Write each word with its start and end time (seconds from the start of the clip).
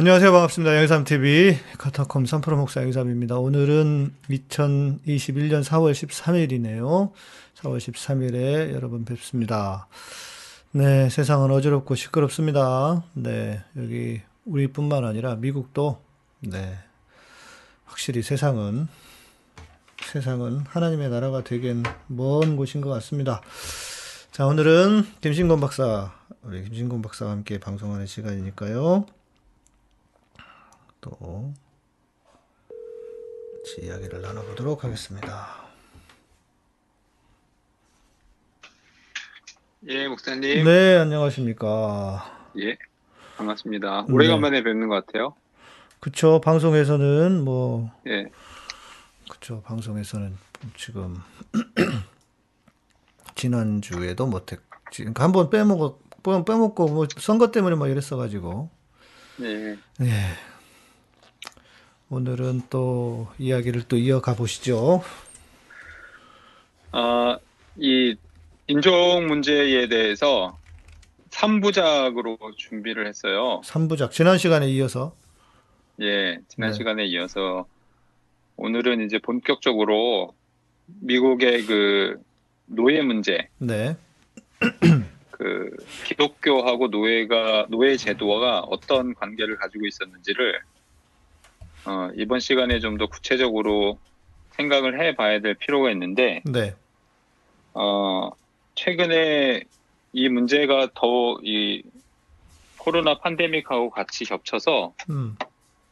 안녕하세요. 0.00 0.32
반갑습니다. 0.32 0.78
영삼TV 0.78 1.58
카타콤 1.76 2.24
3프로 2.24 2.56
목사 2.56 2.82
영삼입니다. 2.82 3.36
오늘은 3.36 4.14
2021년 4.30 5.62
4월 5.62 5.92
13일이네요. 5.92 7.12
4월 7.56 7.76
13일에 7.76 8.72
여러분 8.72 9.04
뵙습니다. 9.04 9.88
네, 10.72 11.10
세상은 11.10 11.50
어지럽고 11.50 11.96
시끄럽습니다. 11.96 13.04
네, 13.12 13.62
여기 13.76 14.22
우리뿐만 14.46 15.04
아니라 15.04 15.34
미국도 15.34 16.00
네, 16.48 16.78
확실히 17.84 18.22
세상은 18.22 18.88
세상은 20.00 20.60
하나님의 20.66 21.10
나라가 21.10 21.44
되긴 21.44 21.82
먼 22.06 22.56
곳인 22.56 22.80
것 22.80 22.88
같습니다. 22.88 23.42
자, 24.32 24.46
오늘은 24.46 25.04
김신곤 25.20 25.60
박사, 25.60 26.10
우리 26.40 26.64
김신곤 26.64 27.02
박사와 27.02 27.32
함께 27.32 27.60
방송하는 27.60 28.06
시간이니까요. 28.06 29.19
또 31.00 31.54
같이 33.64 33.86
이야기를 33.86 34.20
나눠보도록 34.20 34.84
하겠습니다. 34.84 35.48
예, 39.88 40.08
목사님. 40.08 40.64
네, 40.64 40.96
안녕하십니까. 40.98 42.50
예, 42.58 42.76
반갑습니다. 43.38 44.04
네. 44.08 44.12
오래간만에 44.12 44.62
뵙는 44.62 44.88
것 44.88 45.06
같아요. 45.06 45.34
그쵸, 46.00 46.40
방송에서는 46.42 47.44
뭐, 47.44 47.90
예, 48.06 48.30
그쵸, 49.30 49.62
방송에서는 49.62 50.36
지금, 50.76 51.16
지난주에도 53.34 54.26
못했, 54.26 54.60
지금 54.90 55.14
한번 55.16 55.48
빼먹어, 55.48 55.98
빼- 56.22 56.44
빼먹고, 56.44 56.88
뭐, 56.88 57.06
선거 57.18 57.50
때문에 57.50 57.76
막 57.76 57.88
이랬어가지고, 57.88 58.68
네. 59.38 59.78
예. 60.02 60.49
오늘은 62.20 62.62
또 62.70 63.28
이야기를 63.38 63.84
또 63.86 63.96
이어가 63.96 64.34
보시죠. 64.34 65.00
아, 66.90 67.38
이 67.76 68.16
인종 68.66 69.28
문제에 69.28 69.86
대해서 69.86 70.58
3부작으로 71.30 72.56
준비를 72.56 73.06
했어요. 73.06 73.60
3부작, 73.64 74.10
지난 74.10 74.38
시간에 74.38 74.68
이어서, 74.70 75.14
예, 76.00 76.40
지난 76.48 76.70
네. 76.70 76.76
시간에 76.76 77.04
이어서 77.06 77.66
오늘은 78.56 79.06
이제 79.06 79.20
본격적으로 79.20 80.34
미국의 81.00 81.64
그 81.66 82.20
노예 82.66 83.02
문제, 83.02 83.48
네, 83.58 83.96
그 85.30 85.70
기독교하고 86.06 86.88
노예가 86.88 87.66
노예 87.70 87.96
제도가 87.96 88.62
어떤 88.62 89.14
관계를 89.14 89.56
가지고 89.56 89.86
있었는지를 89.86 90.60
어, 91.86 92.10
이번 92.16 92.40
시간에 92.40 92.78
좀 92.80 92.98
더 92.98 93.06
구체적으로 93.06 93.98
생각을 94.56 95.00
해봐야 95.00 95.40
될 95.40 95.54
필요가 95.54 95.90
있는데 95.90 96.42
네, 96.44 96.74
어, 97.74 98.30
최근에 98.74 99.62
이 100.12 100.28
문제가 100.28 100.88
더 100.94 101.38
이 101.42 101.82
코로나 102.76 103.18
팬데믹하고 103.18 103.90
같이 103.90 104.24
겹쳐서 104.24 104.94
음. 105.10 105.36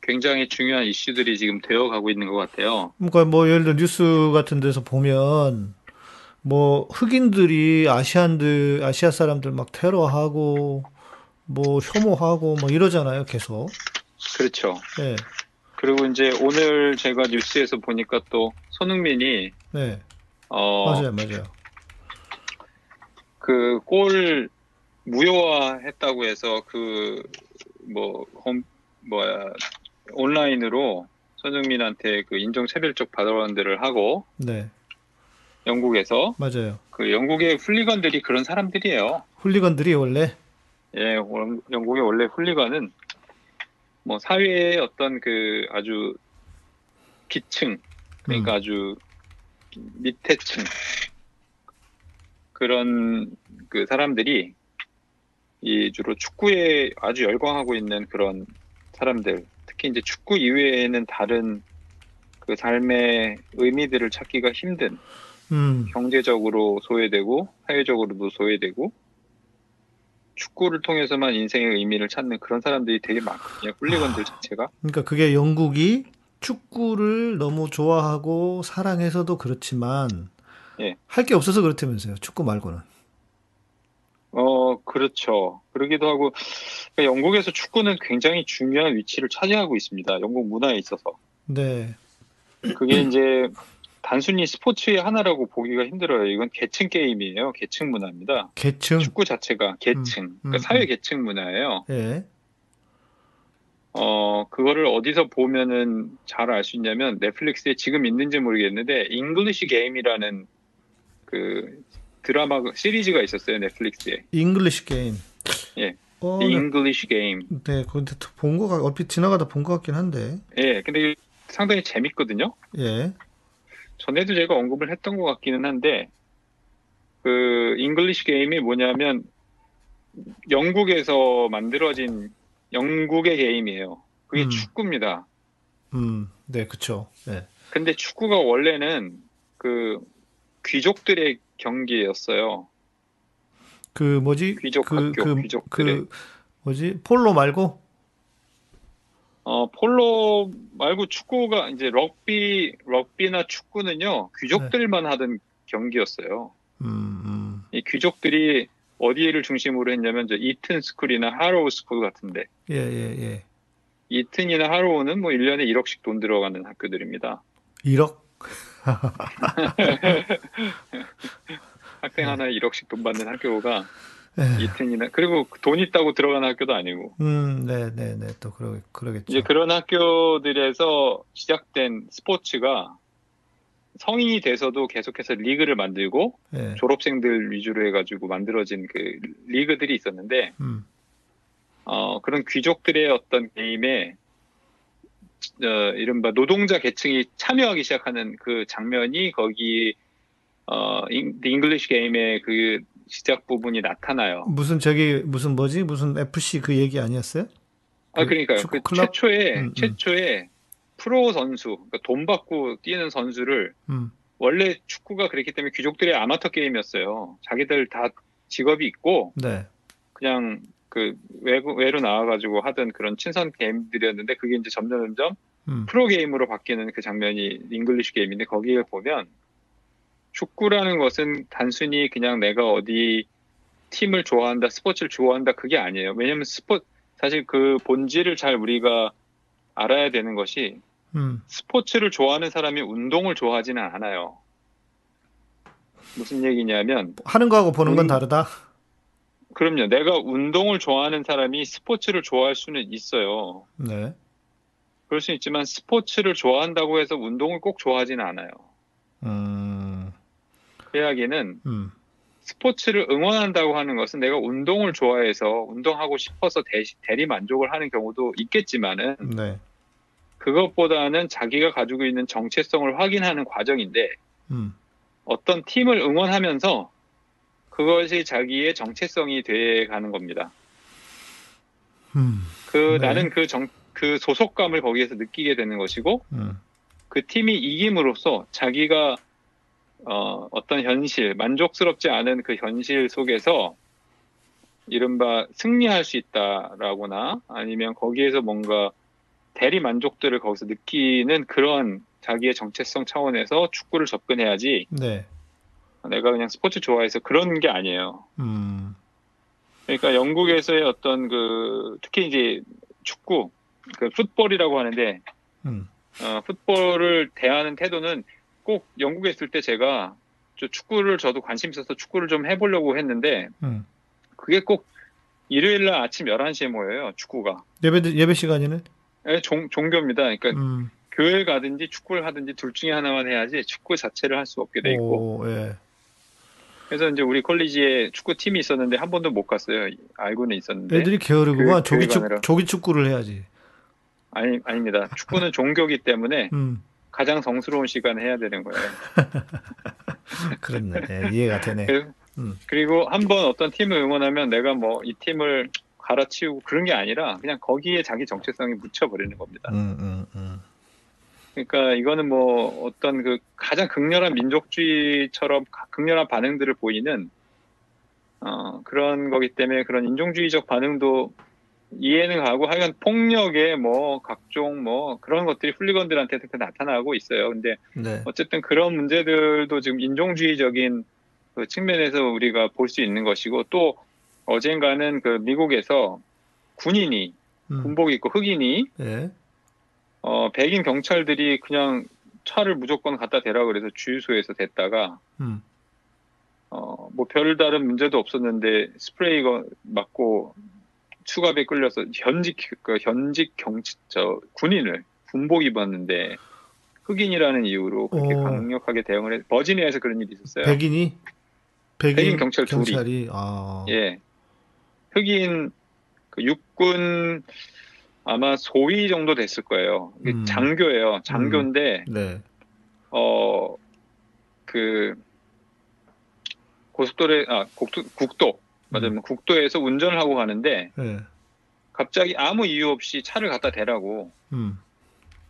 굉장히 0.03 0.49
중요한 0.49 0.85
이슈들이 0.85 1.37
지금 1.37 1.61
되어가고 1.61 2.09
있는 2.09 2.29
것 2.29 2.37
같아요. 2.37 2.95
그러니까 2.97 3.27
뭐 3.27 3.47
예를 3.47 3.65
들어 3.65 3.77
뉴스 3.77 4.31
같은 4.33 4.59
데서 4.61 4.83
보면 4.83 5.75
뭐 6.41 6.87
흑인들이 6.91 7.87
아시안들 7.91 8.81
아시아 8.83 9.11
사람들 9.11 9.51
막 9.51 9.71
테러하고 9.71 10.83
뭐 11.45 11.79
혐오하고 11.81 12.57
뭐 12.59 12.71
이러잖아요 12.71 13.25
계속 13.27 13.69
그렇죠. 14.37 14.75
네, 14.99 15.15
그리고 15.81 16.07
이제 16.07 16.33
오늘 16.43 16.97
제가 16.97 17.23
뉴스에서 17.31 17.77
보니까 17.77 18.21
또 18.31 18.53
손흥민이 18.71 19.53
네. 19.73 20.01
어, 20.49 20.91
맞아요 20.91 21.13
맞아요. 21.13 21.45
그 23.39 23.79
골 23.85 24.49
무효화했다고 25.05 26.25
해서 26.25 26.63
그뭐 26.67 28.27
뭐야 29.09 29.45
온라인으로 30.13 31.07
손흥민한테 31.37 32.23
그 32.23 32.37
인종 32.39 32.67
차별적 32.67 33.13
발언들을 33.13 33.81
하고 33.81 34.25
네. 34.37 34.69
영국에서 35.67 36.35
맞아요. 36.39 36.79
그 36.91 37.13
영국의 37.13 37.57
훌리건들이 37.57 38.21
그런 38.23 38.43
사람들이에요. 38.43 39.23
훌리건들이 39.37 39.95
원래? 39.95 40.35
예, 40.97 41.15
원- 41.17 41.63
영국의 41.71 42.03
원래 42.03 42.25
훌리건은 42.25 42.93
뭐 44.05 44.19
사회의 44.19 44.79
어떤 44.79 45.21
그 45.21 45.67
아주 45.71 46.17
기층 47.29 47.79
그러니까 48.23 48.53
음, 48.53 48.57
아주 48.57 48.97
밑에층 49.77 50.65
그런 52.53 53.31
그 53.69 53.87
사람들이 53.87 54.55
이 55.61 55.93
주로 55.93 56.15
축구에 56.15 56.91
아주 56.97 57.25
열광하고 57.25 57.75
있는 57.75 58.07
그런 58.07 58.47
사람들 58.93 59.47
특히 59.67 59.89
이제 59.89 60.01
축구 60.05 60.39
이외에는 60.39 61.07
다른 61.07 61.63
그 62.39 62.57
삶의 62.57 63.43
의미들을 63.53 64.11
찾기가 64.11 64.53
힘든 64.53 64.99
음. 65.53 65.87
경제적으로 65.93 66.81
소외되고 66.83 67.49
사회적으로도 67.67 68.31
소외되고 68.31 68.93
축구를 70.39 70.81
통해서만 70.83 71.35
인생의 71.35 71.77
의미를 71.77 72.09
찾는 72.09 72.39
그런 72.39 72.61
사람들이 72.61 73.01
되게 73.03 73.21
많거든요. 73.21 73.73
훌리건들 73.79 74.25
자체가. 74.25 74.69
그러니까 74.81 75.03
그게 75.05 75.35
영국이 75.35 76.05
축구를 76.41 77.39
너무 77.39 77.69
좋아하고 77.69 78.63
사랑해서도 78.63 79.37
그렇지만 79.39 80.31
예. 80.81 80.95
할 81.09 81.25
게 81.27 81.35
없어서 81.35 81.61
그렇다면서요 81.63 82.15
축구 82.21 82.45
말고는 82.45 82.79
어, 84.31 84.77
그렇죠. 84.85 85.63
그러기도 85.73 86.07
하고, 86.07 86.33
그러니까 86.95 87.17
영국에서 87.17 87.51
축구는 87.51 87.97
굉장히 88.03 88.45
중요한 88.45 88.95
위치를 88.95 89.29
차지하고 89.31 89.75
있습니다. 89.75 90.21
영국 90.21 90.47
문화에 90.47 90.77
있어서. 90.77 91.03
네 91.47 91.95
그게 92.77 93.01
이제 93.01 93.49
단순히 94.03 94.47
스포츠의 94.47 94.99
하나라고 94.99 95.47
보기가 95.47 95.85
힘들어요. 95.87 96.27
이건 96.27 96.51
계층 96.53 96.89
게임이에요. 96.89 97.53
계층 97.53 97.91
문화입니다. 97.91 98.51
계층 98.55 98.99
축구 99.01 99.25
자체가 99.25 99.77
계층, 99.81 100.25
음, 100.25 100.39
그러니까 100.43 100.57
음, 100.57 100.59
사회 100.59 100.81
음. 100.83 100.87
계층 100.87 101.23
문화예요. 101.25 101.85
예 101.91 102.25
어, 103.93 104.47
그거를 104.51 104.87
어디서 104.87 105.29
보면은 105.29 106.11
잘 106.27 106.51
알 106.51 106.63
수 106.63 106.77
있냐면 106.77 107.19
넷플릭스에 107.21 107.75
지금 107.75 108.07
있는지 108.07 108.39
모르겠는데, 108.39 109.07
English 109.11 109.67
Game이라는 109.67 110.47
그 111.25 111.83
드라마 112.23 112.61
시리즈가 112.75 113.23
있었어요. 113.23 113.59
넷플릭스에. 113.59 114.25
잉글리시 114.33 114.85
게임 114.85 115.15
예. 115.79 115.97
어, 116.21 116.39
The 116.41 116.53
네. 116.53 116.61
English 116.61 117.07
Game. 117.09 117.47
네, 117.65 117.85
근데 117.91 118.13
본 118.37 118.59
거가 118.59 118.83
얼핏 118.83 119.09
지나가다 119.09 119.49
본 119.49 119.63
것 119.63 119.73
같긴 119.75 119.95
한데. 119.95 120.39
예, 120.59 120.83
근데 120.83 121.15
상당히 121.49 121.83
재밌거든요. 121.83 122.55
예. 122.79 123.13
전에도 123.99 124.35
제가 124.35 124.55
언급을 124.55 124.91
했던 124.91 125.17
것 125.17 125.25
같기는 125.25 125.65
한데, 125.65 126.09
그, 127.23 127.77
English 127.79 128.25
Game이 128.25 128.61
뭐냐면, 128.61 129.25
영국에서 130.51 131.49
만들어진 131.49 132.33
영국의 132.73 133.37
게임이에요. 133.37 134.03
그게 134.27 134.45
음. 134.45 134.51
축구입니다. 134.51 135.27
음, 135.95 136.29
네, 136.47 136.67
그쵸. 136.67 137.09
네. 137.27 137.47
근데 137.71 137.95
축구가 137.95 138.37
원래는 138.39 139.23
그, 139.57 139.99
귀족들의 140.65 141.39
경기였어요. 141.57 142.69
그 143.93 144.21
뭐지? 144.21 144.57
귀족 144.61 144.87
그, 144.87 144.97
학교, 144.97 145.25
그, 145.25 145.43
귀족들의. 145.43 145.97
그 145.97 146.09
뭐지? 146.63 147.01
폴로 147.03 147.35
말고? 147.35 147.81
어, 149.51 149.71
폴로 149.71 150.53
말고 150.77 151.07
축구가, 151.07 151.71
이제 151.71 151.89
럭비, 151.89 152.75
럭비나 152.85 153.47
축구는요, 153.47 154.29
귀족들만 154.39 155.07
하던 155.07 155.39
경기였어요. 155.65 156.53
음, 156.83 157.23
음. 157.25 157.63
이 157.73 157.83
귀족들이 157.87 158.69
어디를 158.99 159.43
중심으로 159.43 159.91
했냐면 159.91 160.29
저 160.29 160.35
이튼 160.35 160.83
스쿨이나 160.83 161.31
하로우 161.31 161.71
스쿨 161.71 162.03
같은데 162.03 162.45
예, 162.71 162.77
예, 162.77 163.23
예. 163.23 163.45
이튼이나 164.11 164.69
하로우는 164.69 165.23
뭐 165.23 165.31
1년에 165.31 165.67
1억씩 165.73 166.03
돈 166.03 166.21
들어가는 166.21 166.67
학교들입니다. 166.67 167.43
1억? 167.87 168.19
학생 172.03 172.29
하나에 172.29 172.51
1억씩 172.51 172.89
돈 172.89 173.03
받는 173.03 173.27
학교가 173.27 173.79
예. 173.79 173.83
이튼이나 174.61 175.09
그리고 175.13 175.47
돈 175.63 175.79
있다고 175.79 176.15
들어가는 176.15 176.49
학교도 176.49 176.75
아니고 176.75 177.15
음, 177.21 177.67
네, 177.67 177.91
네, 177.95 178.17
네. 178.17 178.29
또 178.41 178.53
그러, 178.53 178.77
그러겠죠. 178.93 179.25
이제 179.29 179.43
그런 179.43 179.71
학교들에서 179.71 181.25
시작된 181.35 182.07
스포츠가 182.11 182.97
성인이 183.99 184.41
돼서도 184.41 184.87
계속해서 184.87 185.35
리그를 185.35 185.75
만들고 185.75 186.39
예. 186.55 186.75
졸업생들 186.77 187.51
위주로 187.51 187.85
해가지고 187.89 188.29
만들어진 188.29 188.87
그 188.87 189.19
리그들이 189.49 189.97
있었는데 189.97 190.53
음. 190.61 190.85
어, 191.85 192.21
그런 192.21 192.45
귀족들의 192.49 193.09
어떤 193.11 193.51
게임에 193.55 194.15
어, 195.65 195.67
이른바 195.97 196.31
노동자 196.33 196.79
계층이 196.79 197.25
참여하기 197.37 197.83
시작하는 197.83 198.37
그 198.39 198.65
장면이 198.69 199.33
거기 199.33 199.95
어, 200.67 201.01
잉- 201.11 201.41
The 201.41 201.53
English 201.55 201.89
Game의 201.89 202.43
그 202.43 202.79
시작 203.09 203.47
부분이 203.47 203.81
나타나요. 203.81 204.45
무슨 204.49 204.79
저기 204.79 205.23
무슨 205.25 205.57
뭐지? 205.57 205.85
무슨 205.85 206.17
FC 206.17 206.61
그 206.61 206.77
얘기 206.77 207.01
아니었어요? 207.01 207.47
아, 208.13 208.25
그러니까요. 208.25 208.59
축구 208.59 208.81
그? 208.83 208.95
최초에, 208.97 209.61
음, 209.61 209.65
음. 209.67 209.75
최초에 209.75 210.49
프로 210.97 211.33
선수, 211.33 211.77
그러니까 211.77 211.99
돈 212.03 212.27
받고 212.27 212.77
뛰는 212.83 213.11
선수를 213.11 213.73
음. 213.91 214.11
원래 214.39 214.77
축구가 214.87 215.29
그랬기 215.29 215.53
때문에 215.53 215.73
귀족들의 215.75 216.15
아마터 216.15 216.49
게임이었어요. 216.49 217.39
자기들 217.43 217.89
다 217.89 218.09
직업이 218.49 218.87
있고 218.87 219.33
네. 219.37 219.67
그냥 220.13 220.61
그 220.89 221.15
외국 221.43 221.79
외로 221.79 222.01
나와가지고 222.01 222.61
하던 222.63 222.93
그런 222.93 223.17
친선 223.17 223.53
게임들이었는데 223.53 224.35
그게 224.35 224.57
이제 224.57 224.71
점점 224.71 225.07
점점 225.07 225.35
음. 225.69 225.87
프로 225.87 226.07
게임으로 226.07 226.49
바뀌는 226.49 226.93
그 226.93 227.03
장면이 227.03 227.61
English 227.71 228.15
Game인데 228.15 228.45
거기에 228.45 228.83
보면 228.91 229.27
축구라는 230.39 230.99
것은 230.99 231.47
단순히 231.51 232.09
그냥 232.09 232.39
내가 232.39 232.71
어디 232.71 233.27
팀을 233.91 234.23
좋아한다, 234.23 234.69
스포츠를 234.69 235.09
좋아한다 235.09 235.53
그게 235.53 235.77
아니에요. 235.77 236.15
왜냐면 236.17 236.45
스포 236.45 236.79
사실 237.17 237.45
그 237.45 237.79
본질을 237.85 238.37
잘 238.37 238.55
우리가 238.55 239.11
알아야 239.75 240.11
되는 240.11 240.37
것이 240.37 240.81
음. 241.17 241.43
스포츠를 241.49 242.13
좋아하는 242.13 242.51
사람이 242.51 242.81
운동을 242.83 243.35
좋아하지는 243.35 243.83
않아요. 243.83 244.39
무슨 246.17 246.45
얘기냐면 246.45 247.17
하는 247.25 247.49
거하고 247.49 247.73
보는 247.73 247.97
건 247.97 248.05
음. 248.05 248.09
다르다. 248.09 248.47
그럼요. 249.55 249.89
내가 249.89 250.19
운동을 250.19 250.79
좋아하는 250.79 251.25
사람이 251.25 251.65
스포츠를 251.65 252.23
좋아할 252.23 252.55
수는 252.55 252.93
있어요. 252.93 253.65
네. 253.77 254.15
그럴 255.09 255.21
수 255.21 255.33
있지만 255.33 255.65
스포츠를 255.65 256.35
좋아한다고 256.35 257.01
해서 257.01 257.17
운동을 257.17 257.61
꼭 257.61 257.79
좋아하지는 257.79 258.25
않아요. 258.25 258.51
음. 259.25 259.78
그 260.91 260.99
이야기는 260.99 261.61
음. 261.67 261.93
스포츠를 262.41 263.07
응원한다고 263.11 263.77
하는 263.77 263.97
것은 263.97 264.21
내가 264.21 264.37
운동을 264.37 264.95
좋아해서 264.95 265.67
운동하고 265.69 266.17
싶어서 266.17 266.63
대, 266.63 266.83
대리 267.03 267.27
만족을 267.27 267.73
하는 267.73 267.91
경우도 267.91 268.33
있겠지만은 268.39 269.17
네. 269.37 269.59
그것보다는 270.39 271.29
자기가 271.29 271.73
가지고 271.73 272.07
있는 272.07 272.27
정체성을 272.27 272.99
확인하는 272.99 273.45
과정인데 273.45 274.11
음. 274.51 274.75
어떤 275.25 275.63
팀을 275.65 275.99
응원하면서 275.99 276.91
그것이 277.69 278.25
자기의 278.25 278.75
정체성이 278.75 279.43
돼 279.43 279.87
가는 279.87 280.11
겁니다. 280.11 280.51
음. 282.17 282.41
그 282.67 282.99
네. 283.01 283.07
나는 283.07 283.31
그 283.31 283.47
정, 283.47 283.69
그 283.93 284.17
소속감을 284.19 284.81
거기에서 284.81 285.17
느끼게 285.17 285.55
되는 285.55 285.77
것이고 285.77 286.25
음. 286.33 286.59
그 287.09 287.27
팀이 287.27 287.55
이김으로써 287.57 288.47
자기가 288.53 289.17
어, 290.07 290.49
어떤 290.51 290.83
현실, 290.83 291.35
만족스럽지 291.35 292.09
않은 292.09 292.43
그 292.43 292.57
현실 292.57 293.09
속에서 293.09 293.75
이른바 294.87 295.47
승리할 295.53 296.05
수 296.05 296.17
있다라거나 296.17 297.41
아니면 297.49 297.95
거기에서 297.95 298.41
뭔가 298.41 298.91
대리 299.55 299.81
만족들을 299.81 300.39
거기서 300.41 300.67
느끼는 300.67 301.45
그런 301.47 302.05
자기의 302.21 302.55
정체성 302.55 303.05
차원에서 303.05 303.71
축구를 303.73 304.07
접근해야지 304.07 304.87
네. 304.91 305.27
내가 306.09 306.31
그냥 306.31 306.49
스포츠 306.49 306.81
좋아해서 306.81 307.19
그런 307.19 307.59
게 307.61 307.69
아니에요. 307.69 308.25
음. 308.39 308.95
그러니까 309.87 310.15
영국에서의 310.15 310.83
어떤 310.83 311.29
그 311.29 311.99
특히 312.03 312.27
이제 312.27 312.61
축구, 313.03 313.51
그 313.99 314.11
풋볼이라고 314.11 314.79
하는데 314.79 315.21
음. 315.67 315.89
어, 316.23 316.41
풋볼을 316.47 317.31
대하는 317.35 317.75
태도는 317.75 318.25
꼭 318.69 318.87
영국에 319.01 319.31
있을 319.31 319.49
때 319.49 319.63
제가 319.63 320.15
저 320.59 320.67
축구를 320.69 321.17
저도 321.17 321.41
관심 321.41 321.71
있어서 321.71 321.95
축구를 321.95 322.29
좀 322.29 322.45
해보려고 322.45 322.99
했는데 322.99 323.49
음. 323.63 323.87
그게 324.37 324.61
꼭 324.61 324.85
일요일 325.49 325.87
날 325.87 326.03
아침 326.03 326.27
11시에 326.27 326.69
모여요, 326.69 327.13
축구가. 327.17 327.63
예배 327.83 328.03
예배 328.13 328.35
시간에는 328.35 328.83
예, 329.29 329.41
종, 329.41 329.71
종교입니다. 329.71 330.25
그러니까 330.25 330.51
음. 330.51 330.91
교회를 331.13 331.47
가든지 331.47 331.89
축구를 331.89 332.27
하든지 332.27 332.53
둘 332.57 332.75
중에 332.75 332.93
하나만 332.93 333.27
해야지 333.27 333.65
축구 333.65 333.97
자체를 333.97 334.37
할 334.37 334.45
수 334.45 334.61
없게 334.61 334.83
돼 334.83 334.93
있고. 334.93 335.39
오, 335.39 335.49
예. 335.49 335.75
그래서 336.91 337.09
이제 337.09 337.23
우리 337.23 337.41
콜리지에 337.41 338.11
축구 338.13 338.35
팀이 338.37 338.59
있었는데 338.61 338.99
한 338.99 339.11
번도 339.11 339.31
못 339.31 339.47
갔어요. 339.47 339.89
알고는 340.19 340.59
있었는데. 340.59 340.95
애들이 340.99 341.19
게으르구만. 341.19 341.83
그- 341.83 341.89
조기 341.89 342.07
교회. 342.07 342.29
축 342.37 342.43
조기 342.43 342.65
축구를 342.67 343.07
해야지. 343.07 343.45
아니, 344.31 344.59
아닙니다. 344.65 345.09
축구는 345.17 345.53
종교기 345.53 345.99
때문에 346.05 346.51
음. 346.53 346.83
가장 347.19 347.43
성스러운 347.43 347.89
시간에 347.89 348.23
해야 348.23 348.37
되는 348.37 348.63
거예요. 348.63 348.81
그렇네. 350.61 351.01
예, 351.11 351.29
이해가 351.33 351.61
되네. 351.61 351.87
그- 351.87 352.13
음. 352.39 352.57
그리고 352.69 353.09
한번 353.09 353.45
어떤 353.47 353.73
팀을 353.73 353.97
응원하면 353.97 354.51
내가 354.51 354.75
뭐 354.75 355.01
이 355.05 355.15
팀을 355.19 355.69
갈아치우고 355.99 356.61
그런 356.65 356.85
게 356.85 356.93
아니라 356.93 357.37
그냥 357.39 357.59
거기에 357.61 358.03
자기 358.05 358.25
정체성이 358.25 358.75
묻혀버리는 358.75 359.37
겁니다. 359.37 359.69
음, 359.73 359.97
음, 359.99 360.27
음. 360.37 360.61
그러니까 361.55 361.95
이거는 361.95 362.29
뭐 362.29 362.87
어떤 362.87 363.25
그 363.25 363.39
가장 363.57 363.89
극렬한 363.89 364.35
민족주의처럼 364.35 365.65
가- 365.73 365.87
극렬한 365.91 366.29
반응들을 366.29 366.75
보이는 366.75 367.29
어, 368.41 368.81
그런 368.85 369.31
거기 369.31 369.49
때문에 369.49 369.83
그런 369.83 370.07
인종주의적 370.07 370.69
반응도 370.69 371.33
이해는 371.91 372.45
가고 372.45 372.67
하여간 372.67 372.95
폭력에 373.01 373.77
뭐 373.77 374.21
각종 374.21 374.83
뭐 374.83 375.19
그런 375.21 375.47
것들이 375.47 375.73
훌리건들한테 375.73 376.39
도 376.39 376.59
나타나고 376.59 377.15
있어요. 377.15 377.51
근데 377.51 377.77
네. 377.95 378.23
어쨌든 378.27 378.61
그런 378.61 378.95
문제들도 378.95 379.81
지금 379.81 380.01
인종주의적인 380.01 381.05
그 381.55 381.67
측면에서 381.67 382.23
우리가 382.23 382.69
볼 382.69 382.89
수 382.89 383.03
있는 383.03 383.25
것이고 383.25 383.65
또 383.71 383.97
어젠가는 384.47 385.21
그 385.23 385.39
미국에서 385.41 386.21
군인이 386.77 387.35
음. 387.71 387.83
군복 387.83 388.13
입고 388.13 388.29
흑인이 388.29 388.85
예. 389.01 389.31
어 390.23 390.51
백인 390.53 390.83
경찰들이 390.83 391.61
그냥 391.61 392.05
차를 392.45 392.77
무조건 392.77 393.17
갖다 393.17 393.43
대라 393.43 393.65
그래서 393.65 393.89
주유소에서 393.95 394.55
댔다가 394.55 395.19
음. 395.41 395.63
어뭐 396.71 397.27
별다른 397.31 397.87
문제도 397.87 398.19
없었는데 398.19 398.93
스프레이 398.99 399.43
거 399.43 399.65
맞고 399.83 400.55
추가배 401.29 401.67
끌려서 401.67 402.07
현직 402.15 402.57
그 402.81 402.97
현직 403.03 403.53
경저 403.59 404.41
군인을 404.55 405.05
군복 405.31 405.63
입었는데 405.63 406.37
흑인이라는 407.05 407.67
이유로 407.67 408.09
그렇게 408.09 408.35
오. 408.35 408.45
강력하게 408.45 409.03
대응을 409.03 409.35
해 409.35 409.43
버지니아에서 409.47 409.99
그런 409.99 410.23
일이 410.23 410.31
있었어요. 410.33 410.65
백인이 410.65 411.13
백인, 411.99 412.17
백인 412.17 412.37
경찰 412.39 412.65
둘이. 412.65 412.85
경찰이 412.85 413.29
아. 413.31 413.85
예. 413.91 414.19
흑인 415.11 415.71
그 416.31 416.43
육군 416.43 417.43
아마 418.25 418.57
소위 418.57 419.09
정도 419.09 419.35
됐을 419.35 419.65
거예요. 419.65 420.15
음. 420.27 420.47
장교예요. 420.47 421.21
장교인데 421.25 422.05
네. 422.09 422.41
어그 423.11 423.79
고속도로에 426.93 427.45
아 427.49 427.67
국도, 427.75 428.05
국도 428.15 428.59
맞아요. 428.89 429.21
국도에서 429.23 429.79
운전을 429.81 430.19
하고 430.19 430.35
가는데 430.35 430.93
예. 430.99 431.21
갑자기 431.93 432.35
아무 432.37 432.67
이유 432.67 432.89
없이 432.89 433.23
차를 433.23 433.51
갖다 433.51 433.71
대라고. 433.71 434.31
음. 434.53 434.79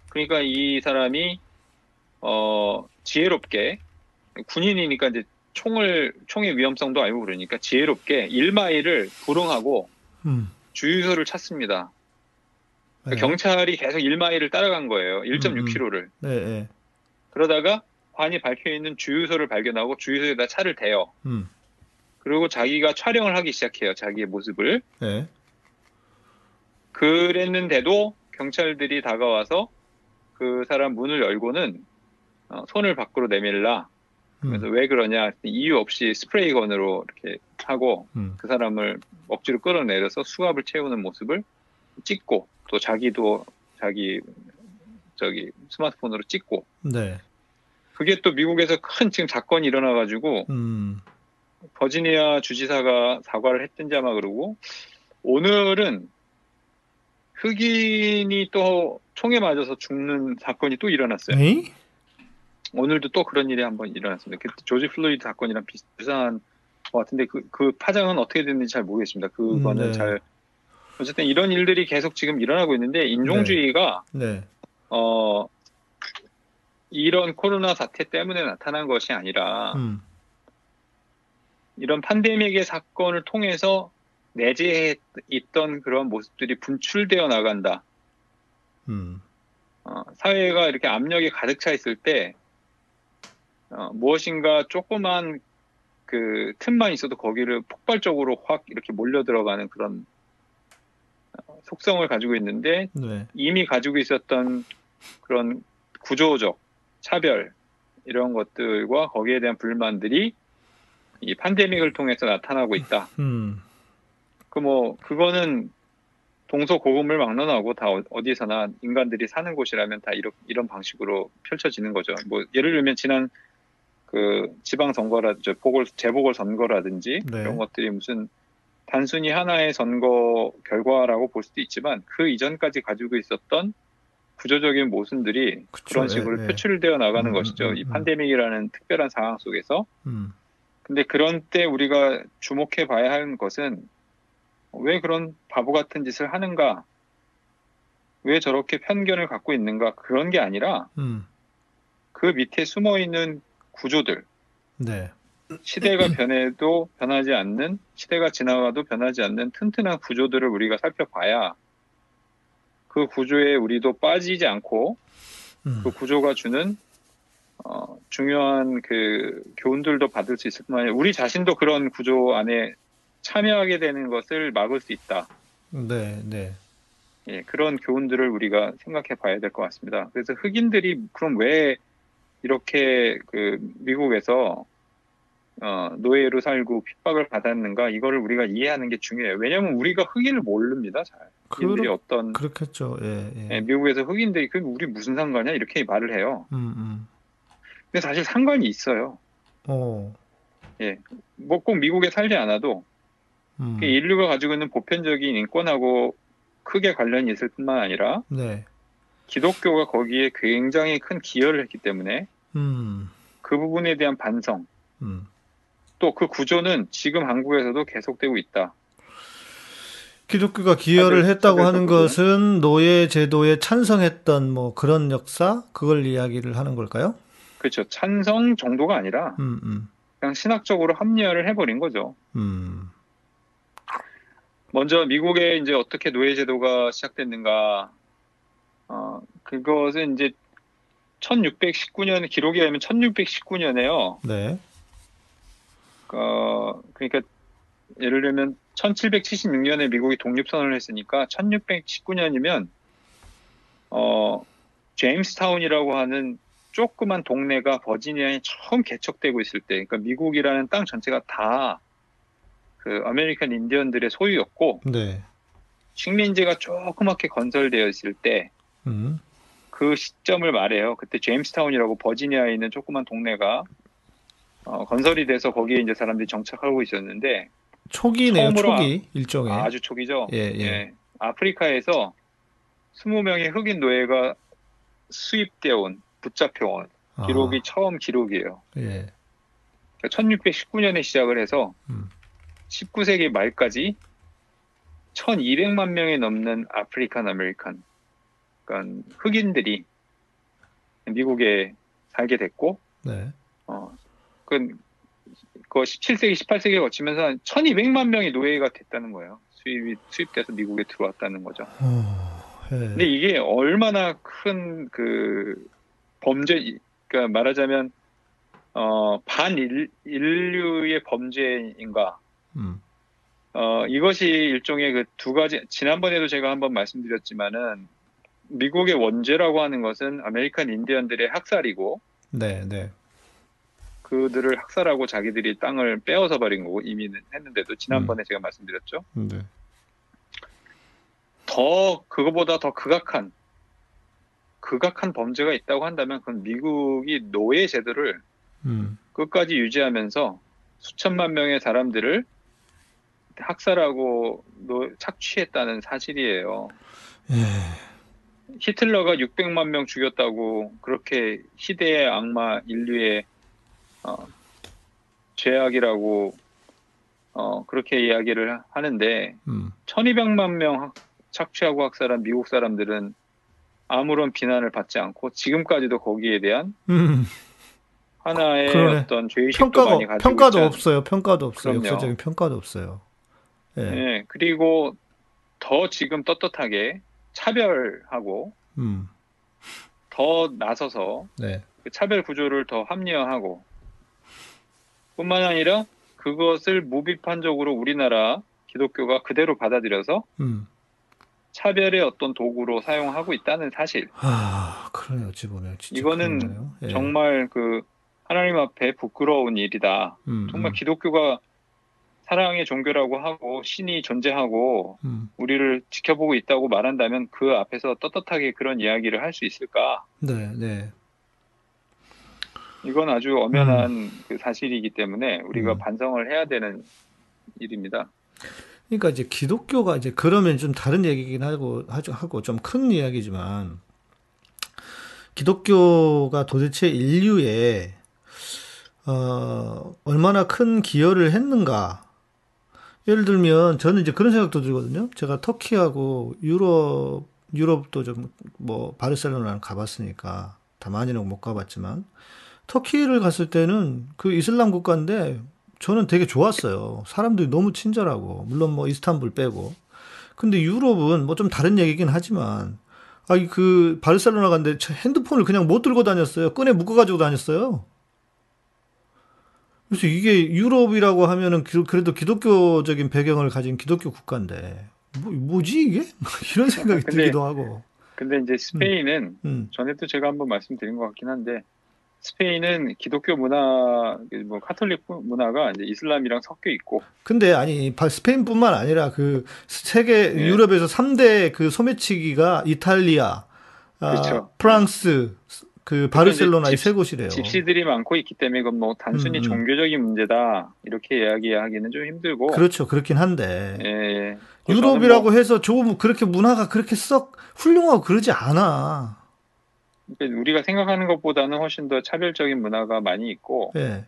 그러니까 0.09 0.41
이 0.41 0.81
사람이 0.83 1.39
어 2.21 2.89
지혜롭게 3.05 3.79
군인이니까 4.47 5.09
이제 5.09 5.23
총을 5.53 6.13
총의 6.27 6.57
위험성도 6.57 7.03
알고 7.03 7.21
그러니까 7.21 7.59
지혜롭게 7.59 8.29
1마일을 8.29 9.11
불응하고 9.25 9.89
음. 10.27 10.51
주유소를 10.73 11.25
찾습니다. 11.25 11.91
네. 13.05 13.17
경찰이 13.17 13.77
계속 13.77 13.99
1마일을 13.99 14.51
따라간 14.51 14.89
거예요. 14.89 15.23
1.6km를. 15.23 16.09
네, 16.21 16.29
네. 16.29 16.69
그러다가 17.31 17.83
관이 18.13 18.41
박혀 18.41 18.71
있는 18.71 18.97
주유소를 18.97 19.49
발견하고 19.49 19.97
주유소에다 19.97 20.47
차를 20.47 20.75
대요. 20.75 21.13
음. 21.27 21.49
그리고 22.19 22.49
자기가 22.49 22.95
촬영을 22.95 23.37
하기 23.37 23.53
시작해요. 23.53 23.95
자기의 23.95 24.27
모습을. 24.27 24.83
네. 25.01 25.29
그랬는데도 26.93 28.15
경찰들이 28.33 29.03
다가와서 29.03 29.69
그 30.35 30.65
사람 30.69 30.95
문을 30.95 31.21
열고는 31.21 31.85
어, 32.51 32.65
손을 32.69 32.95
밖으로 32.95 33.27
내밀라. 33.27 33.89
그래서 34.41 34.67
음. 34.67 34.73
왜 34.73 34.87
그러냐 34.87 35.33
이유 35.43 35.77
없이 35.77 36.15
스프레이건으로 36.15 37.05
이렇게 37.05 37.39
하고 37.65 38.07
음. 38.15 38.35
그 38.39 38.47
사람을 38.47 39.01
억지로 39.27 39.59
끌어내려서 39.59 40.23
수갑을 40.23 40.63
채우는 40.63 41.03
모습을 41.03 41.43
찍고 42.05 42.47
또 42.69 42.79
자기도 42.79 43.45
자기 43.81 44.21
저기 45.17 45.51
스마트폰으로 45.71 46.23
찍고 46.23 46.65
네. 46.83 47.19
그게 47.95 48.21
또 48.23 48.33
미국에서 48.33 48.77
큰 48.81 49.11
지금 49.11 49.27
사건이 49.27 49.67
일어나가지고 49.67 50.47
음. 50.51 51.01
버지니아 51.75 52.41
주지사가 52.41 53.21
사과를 53.25 53.63
했든지 53.63 53.95
아마 53.97 54.13
그러고 54.15 54.57
오늘은 55.23 56.09
흑인이 57.35 58.51
또 58.53 59.01
총에 59.15 59.41
맞아서 59.41 59.77
죽는 59.77 60.37
사건이 60.41 60.77
또 60.79 60.89
일어났어요. 60.89 61.39
에이? 61.41 61.73
오늘도 62.73 63.09
또 63.11 63.25
그런 63.25 63.51
일이 63.51 63.63
한번 63.63 63.89
일어났습니다. 63.95 64.41
그 64.41 64.65
조지 64.65 64.89
플로이드 64.89 65.23
사건이랑 65.23 65.65
비슷한 65.65 66.41
것 66.93 66.99
같은데 66.99 67.27
그, 67.27 67.43
그 67.51 67.73
파장은 67.73 68.19
어떻게 68.19 68.45
됐는지 68.45 68.73
잘 68.73 68.83
모르겠습니다. 68.83 69.29
그거는 69.29 69.85
음, 69.85 69.91
네. 69.91 69.93
잘 69.93 70.21
어쨌든 71.01 71.25
이런 71.25 71.53
일들이 71.53 71.87
계속 71.87 72.15
지금 72.15 72.41
일어나고 72.41 72.75
있는데 72.75 73.07
인종주의가 73.07 74.03
네. 74.13 74.43
어 74.91 75.47
이런 76.91 77.35
코로나 77.35 77.75
사태 77.75 78.05
때문에 78.05 78.43
나타난 78.43 78.89
것이 78.89 79.13
아니라 79.13 79.75
음. 79.75 80.03
이런 81.81 82.01
팬데믹의 82.01 82.65
사건을 82.65 83.23
통해서 83.25 83.91
내재해 84.33 84.97
있던 85.29 85.81
그런 85.83 86.09
모습들이 86.09 86.57
분출되어 86.61 87.29
나간다. 87.29 87.83
음. 88.89 89.21
어, 89.85 90.03
사회가 90.15 90.69
이렇게 90.69 90.87
압력이 90.87 91.31
가득 91.31 91.61
차 91.61 91.73
있을 91.73 91.97
때 91.97 92.35
어, 93.71 93.91
무엇인가 93.93 94.65
조그만 94.69 95.41
그 96.05 96.53
틈만 96.59 96.93
있어도 96.93 97.17
거기를 97.17 97.61
폭발적으로 97.63 98.43
확 98.45 98.65
이렇게 98.69 98.93
몰려 98.93 99.25
들어가는 99.25 99.69
그런 99.69 100.07
어, 101.47 101.59
속성을 101.65 102.07
가지고 102.09 102.35
있는데 102.37 102.89
네. 102.93 103.27
이미 103.35 103.67
가지고 103.67 103.99
있었던 103.99 104.65
그런 105.21 105.63
구조적 106.01 106.59
차별 107.01 107.53
이런 108.05 108.33
것들과 108.33 109.09
거기에 109.09 109.41
대한 109.41 109.57
불만들이 109.57 110.33
이 111.21 111.35
팬데믹을 111.35 111.93
통해서 111.93 112.27
나타나고 112.27 112.77
있다. 112.77 113.09
음. 113.19 113.61
그 114.51 114.61
뭐 114.61 114.97
그거는 114.97 115.71
동서고금을 116.49 117.19
막론하고 117.19 117.75
다 117.75 117.89
어- 117.91 118.03
어디서나 118.11 118.69
인간들이 118.83 119.29
사는 119.29 119.55
곳이라면 119.55 120.01
다 120.01 120.13
이런 120.15 120.33
이런 120.47 120.67
방식으로 120.67 121.31
펼쳐지는 121.45 121.93
거죠. 121.93 122.15
뭐 122.27 122.43
예를 122.55 122.73
들면 122.73 122.97
지난 122.97 123.29
그 124.07 124.49
지방 124.63 124.93
선거라든지 124.95 125.53
보궐 125.61 125.85
재보궐 125.95 126.33
선거라든지 126.35 127.21
네. 127.31 127.41
이런 127.43 127.57
것들이 127.59 127.91
무슨 127.91 128.29
단순히 128.87 129.29
하나의 129.31 129.75
선거 129.75 130.51
결과라고 130.65 131.29
볼 131.29 131.43
수도 131.43 131.61
있지만 131.61 132.03
그 132.07 132.29
이전까지 132.31 132.81
가지고 132.81 133.17
있었던 133.17 133.75
구조적인 134.37 134.89
모순들이 134.89 135.67
그쵸, 135.71 135.85
그런 135.91 136.09
식으로 136.09 136.39
예, 136.39 136.43
예. 136.45 136.47
표출되어 136.47 136.97
나가는 136.97 137.31
음, 137.31 137.35
것이죠. 137.35 137.69
음, 137.71 137.77
이 137.77 137.85
음. 137.85 137.93
팬데믹이라는 137.93 138.71
특별한 138.71 139.11
상황 139.11 139.37
속에서 139.39 139.85
음. 140.07 140.33
근데 140.89 141.03
그런 141.03 141.43
때 141.51 141.65
우리가 141.65 142.23
주목해 142.41 142.87
봐야 142.89 143.13
하는 143.13 143.37
것은 143.37 143.87
왜 144.73 145.01
그런 145.01 145.37
바보 145.49 145.73
같은 145.73 146.05
짓을 146.05 146.33
하는가? 146.33 146.83
왜 148.25 148.41
저렇게 148.41 148.79
편견을 148.79 149.29
갖고 149.29 149.53
있는가? 149.53 149.95
그런 149.95 150.31
게 150.31 150.41
아니라 150.41 150.89
음. 150.99 151.27
그 152.13 152.27
밑에 152.27 152.65
숨어 152.65 152.99
있는 152.99 153.43
구조들, 153.71 154.25
네. 154.79 155.13
시대가 155.63 156.09
변해도 156.09 156.89
변하지 156.99 157.33
않는, 157.33 157.79
시대가 157.95 158.31
지나가도 158.31 158.85
변하지 158.85 159.23
않는 159.23 159.53
튼튼한 159.53 159.99
구조들을 160.01 160.49
우리가 160.49 160.79
살펴봐야 160.79 161.55
그 162.89 163.07
구조에 163.07 163.55
우리도 163.55 163.99
빠지지 163.99 164.47
않고 164.47 164.97
음. 165.67 165.81
그 165.85 165.93
구조가 165.93 166.35
주는 166.35 166.77
어, 167.71 167.99
중요한 168.09 168.81
그 168.81 169.43
교훈들도 169.59 170.09
받을 170.09 170.39
수 170.39 170.49
있을 170.49 170.65
뿐만 170.65 170.85
아니라 170.85 170.97
우리 170.97 171.13
자신도 171.13 171.57
그런 171.57 171.91
구조 171.91 172.35
안에 172.35 172.73
참여하게 173.21 173.79
되는 173.79 174.09
것을 174.09 174.53
막을 174.53 174.81
수 174.81 174.95
있다. 174.95 175.29
네, 175.71 176.23
네. 176.25 176.53
예, 177.29 177.43
그런 177.43 177.77
교훈들을 177.77 178.27
우리가 178.27 178.73
생각해 178.79 179.21
봐야 179.21 179.39
될 179.39 179.51
것 179.51 179.61
같습니다. 179.65 180.09
그래서 180.15 180.33
흑인들이 180.33 181.09
그럼 181.13 181.37
왜 181.39 181.77
이렇게 182.43 183.19
그 183.27 183.59
미국에서 183.81 184.65
어, 185.61 185.91
노예로 185.99 186.41
살고 186.41 186.85
핍박을 186.85 187.29
받았는가 187.29 187.91
이거를 187.91 188.19
우리가 188.21 188.45
이해하는 188.47 188.89
게 188.89 188.97
중요해요. 188.99 189.37
왜냐하면 189.39 189.75
우리가 189.75 190.05
흑인을 190.05 190.41
모릅니다. 190.41 191.03
잘 191.05 191.19
흑인들이 191.51 191.83
그렇, 191.83 191.93
어떤 191.95 192.33
그렇겠죠. 192.33 192.97
예, 193.03 193.31
예. 193.37 193.49
예, 193.57 193.61
미국에서 193.61 194.05
흑인들이 194.05 194.49
그 194.49 194.59
우리 194.61 194.87
무슨 194.87 195.17
상관이야 195.17 195.53
이렇게 195.53 195.85
말을 195.85 196.15
해요. 196.17 196.47
음, 196.53 196.75
음. 196.79 197.09
근데 197.91 198.01
사실 198.01 198.25
상관이 198.25 198.67
있어요. 198.67 199.19
어. 199.67 200.15
뭐꼭 201.37 201.79
미국에 201.79 202.11
살지 202.11 202.37
않아도 202.37 202.85
음. 203.61 203.77
그 203.81 203.87
인류가 203.87 204.27
가지고 204.27 204.53
있는 204.55 204.69
보편적인 204.71 205.37
인권하고 205.37 206.15
크게 206.63 206.95
관련이 206.95 207.33
있을 207.33 207.49
뿐만 207.49 207.79
아니라 207.79 208.23
네. 208.29 208.65
기독교가 209.27 209.87
거기에 209.87 210.31
굉장히 210.35 210.99
큰 210.99 211.21
기여를 211.21 211.61
했기 211.63 211.79
때문에 211.79 212.27
음. 212.57 213.11
그 213.43 213.57
부분에 213.57 213.97
대한 213.97 214.17
반성 214.17 214.67
음. 215.03 215.27
또그 215.99 216.29
구조는 216.29 216.89
지금 216.91 217.29
한국에서도 217.29 217.85
계속되고 217.85 218.37
있다. 218.37 218.75
기독교가 220.29 220.77
기여를 220.77 221.25
했다고 221.25 221.61
하는 221.63 221.87
것은 221.87 222.61
노예 222.61 223.09
제도에 223.09 223.59
찬성했던 223.59 224.51
뭐 224.51 224.75
그런 224.75 225.11
역사 225.11 225.63
그걸 225.73 226.05
이야기를 226.05 226.57
하는 226.57 226.75
걸까요? 226.75 227.15
그렇죠. 227.59 227.85
찬성 227.85 228.57
정도가 228.57 228.97
아니라 228.97 229.35
음, 229.39 229.61
음. 229.63 229.89
그냥 230.19 230.35
신학적으로 230.35 230.95
합리화를 230.95 231.49
해버린 231.49 231.79
거죠. 231.79 232.15
음. 232.37 232.91
먼저 234.73 235.05
미국에 235.07 235.57
이제 235.57 235.73
어떻게 235.73 236.11
노예 236.11 236.35
제도가 236.35 236.91
시작됐는가? 236.93 237.91
어, 238.89 239.21
그것은 239.43 240.15
이제 240.15 240.33
1619년 241.21 242.29
기록에 242.29 242.61
의하면 242.61 242.81
1619년에요. 242.81 244.19
네. 244.27 244.59
어, 246.13 246.81
그러니까 246.93 247.21
예를 248.01 248.21
들면 248.21 248.57
1776년에 248.75 249.91
미국이 249.91 250.17
독립선언을 250.17 250.75
했으니까 250.75 251.27
1619년이면 251.27 252.69
어, 253.91 254.45
제임스타운이라고 254.97 255.97
하는 255.97 256.39
조그만 256.73 257.23
동네가 257.25 257.79
버지니아에 257.79 258.41
처음 258.43 258.83
개척되고 258.83 259.41
있을 259.41 259.61
때, 259.61 259.85
그러니까 259.85 259.99
미국이라는 259.99 260.69
땅 260.69 260.85
전체가 260.85 261.23
다 261.27 261.81
그 262.79 263.03
아메리칸 263.05 263.53
인디언들의 263.53 264.09
소유였고 264.09 264.81
네. 264.87 265.21
식민지가 265.95 266.55
조그맣게 266.59 267.29
건설되어 267.29 267.87
있을 267.89 268.15
때 268.15 268.51
음. 268.87 269.19
그 269.69 269.95
시점을 269.95 270.51
말해요. 270.51 270.97
그때 270.97 271.19
제임스타운이라고 271.19 271.97
버지니아에 271.99 272.55
있는 272.55 272.71
조그만 272.71 273.05
동네가 273.05 273.65
어, 274.65 274.85
건설이 274.87 275.27
돼서 275.27 275.53
거기에 275.53 275.79
이제 275.81 275.93
사람들이 275.93 276.27
정착하고 276.29 276.81
있었는데 276.83 277.49
초기네요, 277.91 278.55
초기. 278.55 279.09
일종의. 279.13 279.53
아 279.53 279.69
주 279.69 279.81
초기죠. 279.81 280.29
예, 280.33 280.39
예. 280.59 280.93
아프리카에서 281.19 282.15
20명의 282.97 283.55
흑인 283.55 283.81
노예가 283.81 284.35
수입되어 285.11 285.77
온, 285.79 286.01
붙잡혀 286.21 286.67
온 286.67 286.89
아, 287.17 287.27
기록이 287.27 287.61
처음 287.65 287.99
기록이에요. 287.99 288.63
예. 288.79 289.07
1619년에 290.05 291.03
시작을 291.03 291.41
해서 291.41 291.75
음. 291.91 292.09
19세기 292.69 293.31
말까지 293.31 293.97
1200만 295.15 295.91
명이 295.91 296.19
넘는 296.19 296.67
African 296.73 297.27
American, 297.27 297.83
그러니까 298.65 299.03
흑인들이 299.17 299.85
미국에 301.07 301.75
살게 302.11 302.37
됐고, 302.37 302.79
네. 303.05 303.33
어, 303.67 303.97
그, 304.45 304.69
그 305.69 305.81
17세기, 305.81 306.35
18세기에 306.35 306.81
거치면서 306.81 307.23
한 307.23 307.39
1200만 307.41 308.09
명이 308.09 308.31
노예가 308.31 308.69
됐다는 308.69 309.11
거예요. 309.11 309.41
수입이, 309.51 309.97
수입돼서 310.11 310.53
미국에 310.53 310.85
들어왔다는 310.85 311.43
거죠. 311.43 311.65
어, 311.65 312.69
예. 312.71 312.79
근데 312.79 313.05
이게 313.05 313.39
얼마나 313.39 314.13
큰 314.19 314.89
그 314.93 315.67
범죄, 316.21 316.79
그러니까 317.07 317.33
말하자면, 317.33 317.93
어, 318.75 319.19
반인류의 319.25 321.03
범죄인가. 321.05 322.19
음. 322.57 322.81
어, 323.55 323.87
이것이 323.87 324.27
일종의 324.27 324.93
그 324.93 325.05
두 325.17 325.33
가지, 325.33 325.63
지난번에도 325.69 326.29
제가 326.29 326.51
한번 326.51 326.73
말씀드렸지만은, 326.73 327.89
미국의 328.49 328.95
원죄라고 328.95 329.61
하는 329.61 329.83
것은 329.83 330.21
아메리칸 330.25 330.71
인디언들의 330.71 331.29
학살이고, 331.29 332.01
네, 332.31 332.67
네. 332.69 332.91
그들을 334.03 334.59
학살하고 334.59 335.07
자기들이 335.07 335.59
땅을 335.59 336.01
빼앗아 336.01 336.39
버린 336.39 336.65
거고, 336.65 336.81
이민은 336.81 337.21
했는데도, 337.35 337.75
지난번에 337.77 338.23
제가 338.29 338.41
말씀드렸죠. 338.41 339.05
네. 339.15 339.41
더, 341.47 342.05
그거보다 342.09 342.59
더 342.59 342.73
극악한, 342.73 343.33
극악한 344.61 345.13
범죄가 345.13 345.53
있다고 345.53 345.85
한다면, 345.85 346.21
그건 346.21 346.43
미국이 346.43 347.21
노예 347.31 347.67
제도를 347.67 348.21
음. 348.67 348.99
끝까지 349.13 349.57
유지하면서 349.59 350.41
수천만 350.79 351.33
명의 351.35 351.61
사람들을 351.61 352.25
학살하고 353.37 354.45
노- 354.67 354.95
착취했다는 354.99 355.81
사실이에요. 355.81 356.69
예. 357.31 358.59
히틀러가 358.61 359.17
600만 359.17 359.69
명 359.71 359.87
죽였다고 359.87 360.73
그렇게 360.81 361.41
시대의 361.57 362.09
악마 362.09 362.61
인류의 362.67 363.25
어, 364.05 364.17
죄악이라고 365.37 366.37
어, 367.35 367.65
그렇게 367.67 368.01
이야기를 368.07 368.59
하는데 368.71 369.37
음. 369.47 369.71
1200만 369.87 370.57
명 370.57 370.83
학- 370.83 370.95
착취하고 371.31 371.85
학살한 371.85 372.23
미국 372.23 372.49
사람들은 372.49 373.15
아무런 373.89 374.33
비난을 374.33 374.71
받지 374.71 374.99
않고 374.99 375.31
지금까지도 375.31 375.99
거기에 375.99 376.41
대한 376.41 376.75
음. 376.91 377.25
하나의 378.19 378.69
그러네. 378.69 379.01
어떤 379.01 379.29
죄의식도 379.29 379.85
많이 379.85 380.07
평가가 380.07 380.15
가지고 380.15 380.29
평가도 380.29 380.65
없어요. 380.65 381.05
평가도 381.05 381.47
없어요. 381.47 381.73
그럼요. 381.73 381.89
역사적인 381.89 382.17
평가도 382.17 382.55
없어요. 382.55 383.01
예. 383.79 383.83
예, 383.83 384.25
그리고 384.29 384.97
더 385.59 385.89
지금 385.89 386.23
떳떳하게 386.25 387.01
차별하고 387.33 388.53
음. 388.79 389.09
더 390.11 390.53
나서서 390.59 391.27
네. 391.39 391.63
그 391.83 391.91
차별 391.91 392.23
구조를 392.23 392.67
더 392.67 392.83
합리화하고 392.83 393.63
뿐만 395.17 395.45
아니라 395.45 395.85
그것을 396.17 396.83
무비판적으로 396.83 397.73
우리나라 397.73 398.43
기독교가 398.67 399.23
그대로 399.23 399.57
받아들여서 399.57 400.25
음. 400.41 400.67
차별의 401.53 402.01
어떤 402.03 402.35
도구로 402.35 402.81
사용하고 402.83 403.33
있다는 403.33 403.71
사실. 403.75 404.09
아, 404.15 404.89
그러네 404.93 405.27
어찌 405.27 405.49
보면 405.49 405.77
이거는. 405.93 406.71
예. 406.83 406.89
정말 406.89 407.49
그 407.51 407.83
하나님 408.25 408.57
앞에 408.59 408.93
부끄러운 408.93 409.57
일이다. 409.57 410.17
음, 410.29 410.49
정말 410.51 410.73
음, 410.73 410.75
기독교가 410.75 411.39
사랑의 412.23 412.67
종교라고 412.67 413.19
하고 413.19 413.63
신이 413.63 414.03
존재하고 414.03 414.99
음. 415.05 415.31
우리를 415.39 415.83
지켜보고 415.89 416.35
있다고 416.35 416.69
말한다면 416.69 417.29
그 417.31 417.53
앞에서 417.53 417.95
떳떳하게 417.95 418.53
그런 418.53 418.81
이야기를 418.81 419.23
할 419.23 419.33
수 419.33 419.47
있을까? 419.47 420.05
네, 420.21 420.53
네. 420.55 420.91
이건 422.85 423.09
아주 423.09 423.37
엄연한 423.37 424.11
그 424.29 424.37
사실이기 424.39 424.91
때문에 424.91 425.41
우리가 425.41 425.73
음. 425.73 425.79
반성을 425.79 426.31
해야 426.31 426.45
되는 426.45 426.83
일입니다. 427.59 428.11
그러니까 428.89 429.11
이제 429.11 429.25
기독교가 429.25 429.97
이제 429.97 430.13
그러면 430.15 430.57
좀 430.59 430.73
다른 430.73 431.05
얘기긴 431.05 431.43
하고 431.43 431.85
하고 431.89 432.43
좀 432.43 432.59
큰 432.63 432.91
이야기지만 432.91 433.81
기독교가 435.35 436.47
도대체 436.47 436.89
인류에 436.89 437.95
어 439.07 439.95
얼마나 440.05 440.47
큰 440.47 440.83
기여를 440.83 441.33
했는가? 441.33 442.05
예를 443.07 443.25
들면 443.25 443.79
저는 443.79 444.03
이제 444.03 444.13
그런 444.13 444.33
생각도 444.33 444.61
들거든요. 444.63 445.09
제가 445.15 445.41
터키하고 445.41 446.35
유럽 446.43 447.27
유럽도 447.55 448.05
좀 448.05 448.31
뭐 448.61 448.95
바르셀로나를 448.97 449.61
가봤으니까 449.61 450.57
다 450.81 450.91
많이는 450.91 451.27
못 451.29 451.41
가봤지만 451.41 452.05
터키를 452.67 453.21
갔을 453.21 453.51
때는 453.51 454.09
그 454.17 454.33
이슬람 454.33 454.71
국가인데 454.73 455.41
저는 455.79 456.07
되게 456.07 456.27
좋았어요. 456.27 457.05
사람들이 457.07 457.49
너무 457.49 457.73
친절하고, 457.73 458.45
물론 458.49 458.73
뭐 458.73 458.89
이스탄불 458.89 459.31
빼고. 459.31 459.75
근데 460.37 460.61
유럽은 460.63 461.27
뭐 461.27 461.35
좀 461.35 461.49
다른 461.49 461.79
얘기긴 461.79 462.09
하지만, 462.09 462.79
아이 463.29 463.47
그 463.47 463.99
바르셀로나 464.01 464.49
갔는데 464.49 464.79
저 464.79 464.93
핸드폰을 464.95 465.45
그냥 465.45 465.67
못 465.67 465.83
들고 465.83 466.03
다녔어요. 466.03 466.55
끈에 466.55 466.73
묶어 466.73 466.95
가지고 466.95 467.19
다녔어요. 467.19 467.85
그래서 469.89 470.07
이게 470.07 470.51
유럽이라고 470.51 471.27
하면은 471.27 471.65
기- 471.65 471.83
그래도 471.85 472.13
기독교적인 472.13 473.09
배경을 473.11 473.49
가진 473.49 473.77
기독교 473.77 474.11
국가인데, 474.11 474.87
뭐, 475.23 475.33
뭐지 475.33 475.81
이게? 475.83 476.03
이런 476.57 476.71
생각이 476.71 477.03
근데- 477.03 477.17
들기도 477.17 477.45
하고. 477.45 477.83
근데 478.17 478.41
이제 478.43 478.57
스페인은 478.59 479.39
음, 479.45 479.69
전에도 479.71 480.07
제가 480.09 480.27
한번 480.27 480.49
말씀드린 480.49 480.97
것 480.97 481.05
같긴 481.07 481.29
한데 481.29 481.63
스페인은 482.21 482.97
기독교 482.99 483.37
문화, 483.37 484.19
뭐 484.47 484.59
카톨릭 484.61 485.03
문화가 485.07 485.71
이제 485.71 485.85
이슬람이랑 485.85 486.41
섞여 486.43 486.71
있고 486.71 487.03
근데 487.23 487.53
아니 487.53 487.95
바- 487.95 488.09
스페인뿐만 488.09 488.75
아니라 488.75 489.11
그 489.13 489.45
세계 489.67 490.35
예. 490.37 490.47
유럽에서 490.47 490.87
3대 490.87 491.53
그 491.53 491.71
소매치기가 491.71 492.65
이탈리아, 492.67 493.45
아, 494.01 494.11
그렇죠. 494.11 494.51
프랑스, 494.59 495.37
그 495.85 496.11
바르셀로나 496.11 496.69
이 496.69 496.77
집- 496.77 496.85
세 496.85 496.93
곳이래요. 496.93 497.29
집시들이 497.29 497.85
많고 497.85 498.17
있기 498.17 498.35
때문에 498.35 498.61
이건 498.61 498.79
뭐 498.79 498.95
단순히 498.99 499.39
음, 499.39 499.41
음. 499.41 499.43
종교적인 499.43 500.03
문제다 500.05 500.75
이렇게 500.85 501.21
이야기하기는 501.25 501.91
좀 501.93 502.05
힘들고 502.05 502.49
그렇죠. 502.49 502.87
그렇긴 502.87 503.17
한데 503.17 503.79
예, 503.83 503.89
예. 503.89 504.39
또 504.67 504.75
유럽이라고 504.75 505.23
뭐 505.23 505.33
해서 505.33 505.61
좀 505.61 505.97
그렇게 505.97 506.25
문화가 506.27 506.69
그렇게 506.69 506.95
썩 506.95 507.37
훌륭하고 507.57 508.03
그러지 508.03 508.33
않아. 508.33 509.18
우리가 510.21 510.63
생각하는 510.63 511.07
것보다는 511.07 511.59
훨씬 511.59 511.89
더 511.89 512.01
차별적인 512.01 512.61
문화가 512.61 513.01
많이 513.01 513.31
있고 513.31 513.73
예. 513.77 514.05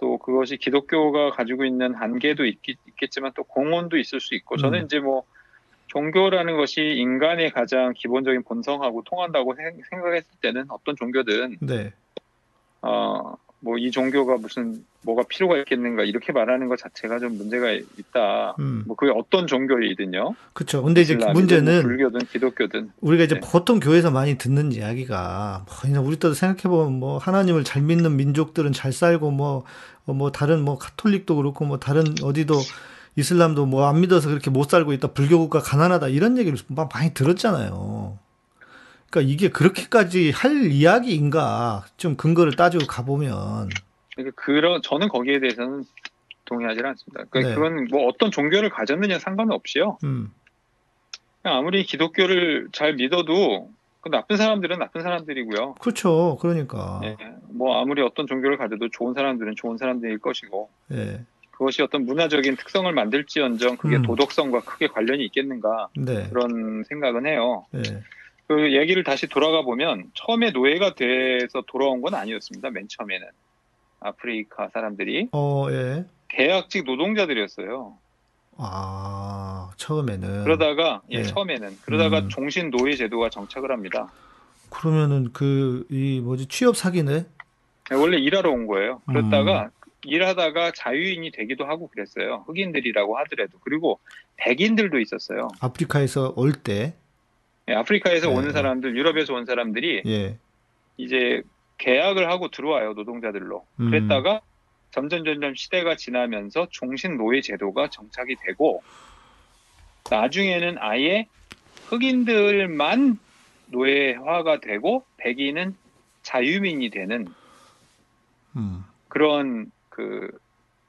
또 0.00 0.18
그것이 0.18 0.56
기독교가 0.56 1.30
가지고 1.30 1.64
있는 1.64 1.94
한계도 1.94 2.44
있겠, 2.44 2.76
있겠지만 2.88 3.32
또 3.34 3.44
공헌도 3.44 3.98
있을 3.98 4.20
수 4.20 4.34
있고 4.34 4.56
저는 4.56 4.80
음. 4.80 4.84
이제 4.84 4.98
뭐 4.98 5.24
종교라는 5.88 6.56
것이 6.56 6.80
인간의 6.80 7.50
가장 7.50 7.92
기본적인 7.94 8.44
본성하고 8.44 9.02
통한다고 9.04 9.54
생- 9.54 9.80
생각했을 9.90 10.30
때는 10.40 10.64
어떤 10.70 10.96
종교든 10.96 11.58
네. 11.60 11.92
어 12.80 13.34
뭐 13.62 13.76
이 13.78 13.90
종교가 13.90 14.36
무슨 14.36 14.84
뭐가 15.02 15.24
필요가 15.28 15.56
있겠는가 15.58 16.04
이렇게 16.04 16.32
말하는 16.32 16.68
것 16.68 16.78
자체가 16.78 17.18
좀 17.18 17.36
문제가 17.36 17.70
있다. 17.72 18.56
음. 18.58 18.84
뭐 18.86 18.96
그게 18.96 19.12
어떤 19.14 19.46
종교이든요. 19.46 20.34
그렇죠. 20.52 20.82
근데 20.82 21.00
이제 21.00 21.14
문제는 21.16 21.72
뭐 21.74 21.82
불교든 21.82 22.20
기독교든 22.26 22.90
우리가 23.00 23.24
이제 23.24 23.34
네. 23.36 23.40
보통 23.42 23.80
교회에서 23.80 24.10
많이 24.10 24.36
듣는 24.36 24.72
이야기가 24.72 25.64
뭐 25.66 25.76
그냥 25.80 26.06
우리 26.06 26.16
때도 26.16 26.34
생각해 26.34 26.62
보면 26.62 26.98
뭐 26.98 27.18
하나님을 27.18 27.64
잘 27.64 27.82
믿는 27.82 28.16
민족들은 28.16 28.72
잘 28.72 28.92
살고 28.92 29.30
뭐뭐 29.30 30.32
다른 30.32 30.62
뭐 30.64 30.78
카톨릭도 30.78 31.36
그렇고 31.36 31.64
뭐 31.64 31.78
다른 31.78 32.04
어디도 32.22 32.54
이슬람도 33.16 33.66
뭐 33.66 33.86
안 33.86 34.00
믿어서 34.00 34.28
그렇게 34.28 34.50
못 34.50 34.70
살고 34.70 34.92
있다 34.94 35.08
불교국가 35.08 35.60
가난하다 35.60 36.08
이런 36.08 36.38
얘기를 36.38 36.58
막 36.68 36.88
많이 36.92 37.12
들었잖아요. 37.14 38.18
그러니까 39.12 39.30
이게 39.30 39.50
그렇게까지 39.50 40.30
할 40.30 40.72
이야기인가 40.72 41.84
좀 41.98 42.16
근거를 42.16 42.56
따지고 42.56 42.86
가보면 42.86 43.68
그러니까 44.16 44.42
그런 44.42 44.80
저는 44.82 45.08
거기에 45.08 45.38
대해서는 45.38 45.84
동의하지 46.46 46.80
않습니다. 46.82 47.24
그러니까 47.28 47.40
네. 47.40 47.54
그건 47.54 47.88
뭐 47.90 48.06
어떤 48.08 48.30
종교를 48.30 48.70
가졌느냐 48.70 49.18
상관없이요. 49.18 49.98
음, 50.04 50.32
아무리 51.42 51.84
기독교를 51.84 52.68
잘 52.72 52.94
믿어도 52.94 53.70
그 54.00 54.08
나쁜 54.08 54.38
사람들은 54.38 54.78
나쁜 54.78 55.02
사람들이고요. 55.02 55.74
그렇죠. 55.74 56.38
그러니까 56.40 57.00
예, 57.04 57.16
뭐 57.50 57.80
아무리 57.80 58.00
어떤 58.02 58.26
종교를 58.26 58.56
가져도 58.56 58.88
좋은 58.88 59.12
사람들은 59.12 59.54
좋은 59.56 59.76
사람들일 59.76 60.18
것이고 60.20 60.70
예, 60.92 61.20
그것이 61.50 61.82
어떤 61.82 62.06
문화적인 62.06 62.56
특성을 62.56 62.90
만들지언정 62.90 63.76
그게 63.76 63.96
음. 63.96 64.02
도덕성과 64.02 64.60
크게 64.60 64.86
관련이 64.88 65.22
있겠는가 65.26 65.88
네, 65.96 66.28
그런 66.30 66.82
생각은 66.84 67.26
해요. 67.26 67.66
예, 67.74 68.02
그 68.48 68.74
얘기를 68.76 69.02
다시 69.04 69.26
돌아가 69.28 69.62
보면 69.62 70.10
처음에 70.14 70.50
노예가 70.50 70.94
돼서 70.94 71.62
돌아온 71.66 72.00
건 72.00 72.14
아니었습니다. 72.14 72.70
맨 72.70 72.86
처음에는 72.88 73.26
아프리카 74.00 74.68
사람들이 74.68 75.28
어, 75.32 75.66
예, 75.70 76.04
계약직 76.28 76.84
노동자들이었어요. 76.84 77.96
아 78.58 79.70
처음에는 79.76 80.44
그러다가 80.44 81.02
예, 81.10 81.18
네. 81.18 81.22
처음에는 81.24 81.78
그러다가 81.84 82.20
음. 82.20 82.28
종신 82.28 82.70
노예 82.70 82.94
제도가 82.96 83.30
정착을 83.30 83.70
합니다. 83.70 84.12
그러면은 84.70 85.32
그 85.32 85.86
이 85.90 86.20
뭐지 86.20 86.46
취업 86.46 86.76
사기네. 86.76 87.26
원래 87.92 88.18
일하러 88.18 88.50
온 88.50 88.66
거예요. 88.66 89.00
음. 89.08 89.14
그랬다가 89.14 89.70
일하다가 90.04 90.72
자유인이 90.72 91.30
되기도 91.30 91.64
하고 91.64 91.88
그랬어요. 91.88 92.44
흑인들이라고 92.46 93.18
하더라도 93.18 93.58
그리고 93.60 94.00
백인들도 94.36 94.98
있었어요. 94.98 95.48
아프리카에서 95.60 96.32
올 96.36 96.52
때, 96.52 96.72
예, 96.82 96.94
아프리카에서 97.68 98.28
네. 98.28 98.34
오는 98.34 98.52
사람들, 98.52 98.96
유럽에서 98.96 99.34
온 99.34 99.44
사람들이 99.44 100.02
예, 100.06 100.38
이제 100.96 101.42
계약을 101.78 102.28
하고 102.28 102.50
들어와요 102.50 102.92
노동자들로. 102.94 103.64
음. 103.80 103.90
그랬다가 103.90 104.40
점점 104.90 105.24
점점 105.24 105.54
시대가 105.54 105.96
지나면서 105.96 106.68
종신 106.70 107.16
노예 107.16 107.40
제도가 107.40 107.88
정착이 107.88 108.36
되고 108.44 108.82
나중에는 110.10 110.76
아예 110.78 111.26
흑인들만 111.88 113.18
노예화가 113.68 114.60
되고 114.60 115.04
백인은 115.16 115.74
자유민이 116.22 116.90
되는 116.90 117.26
음, 118.56 118.84
그런 119.08 119.70
그 119.88 120.30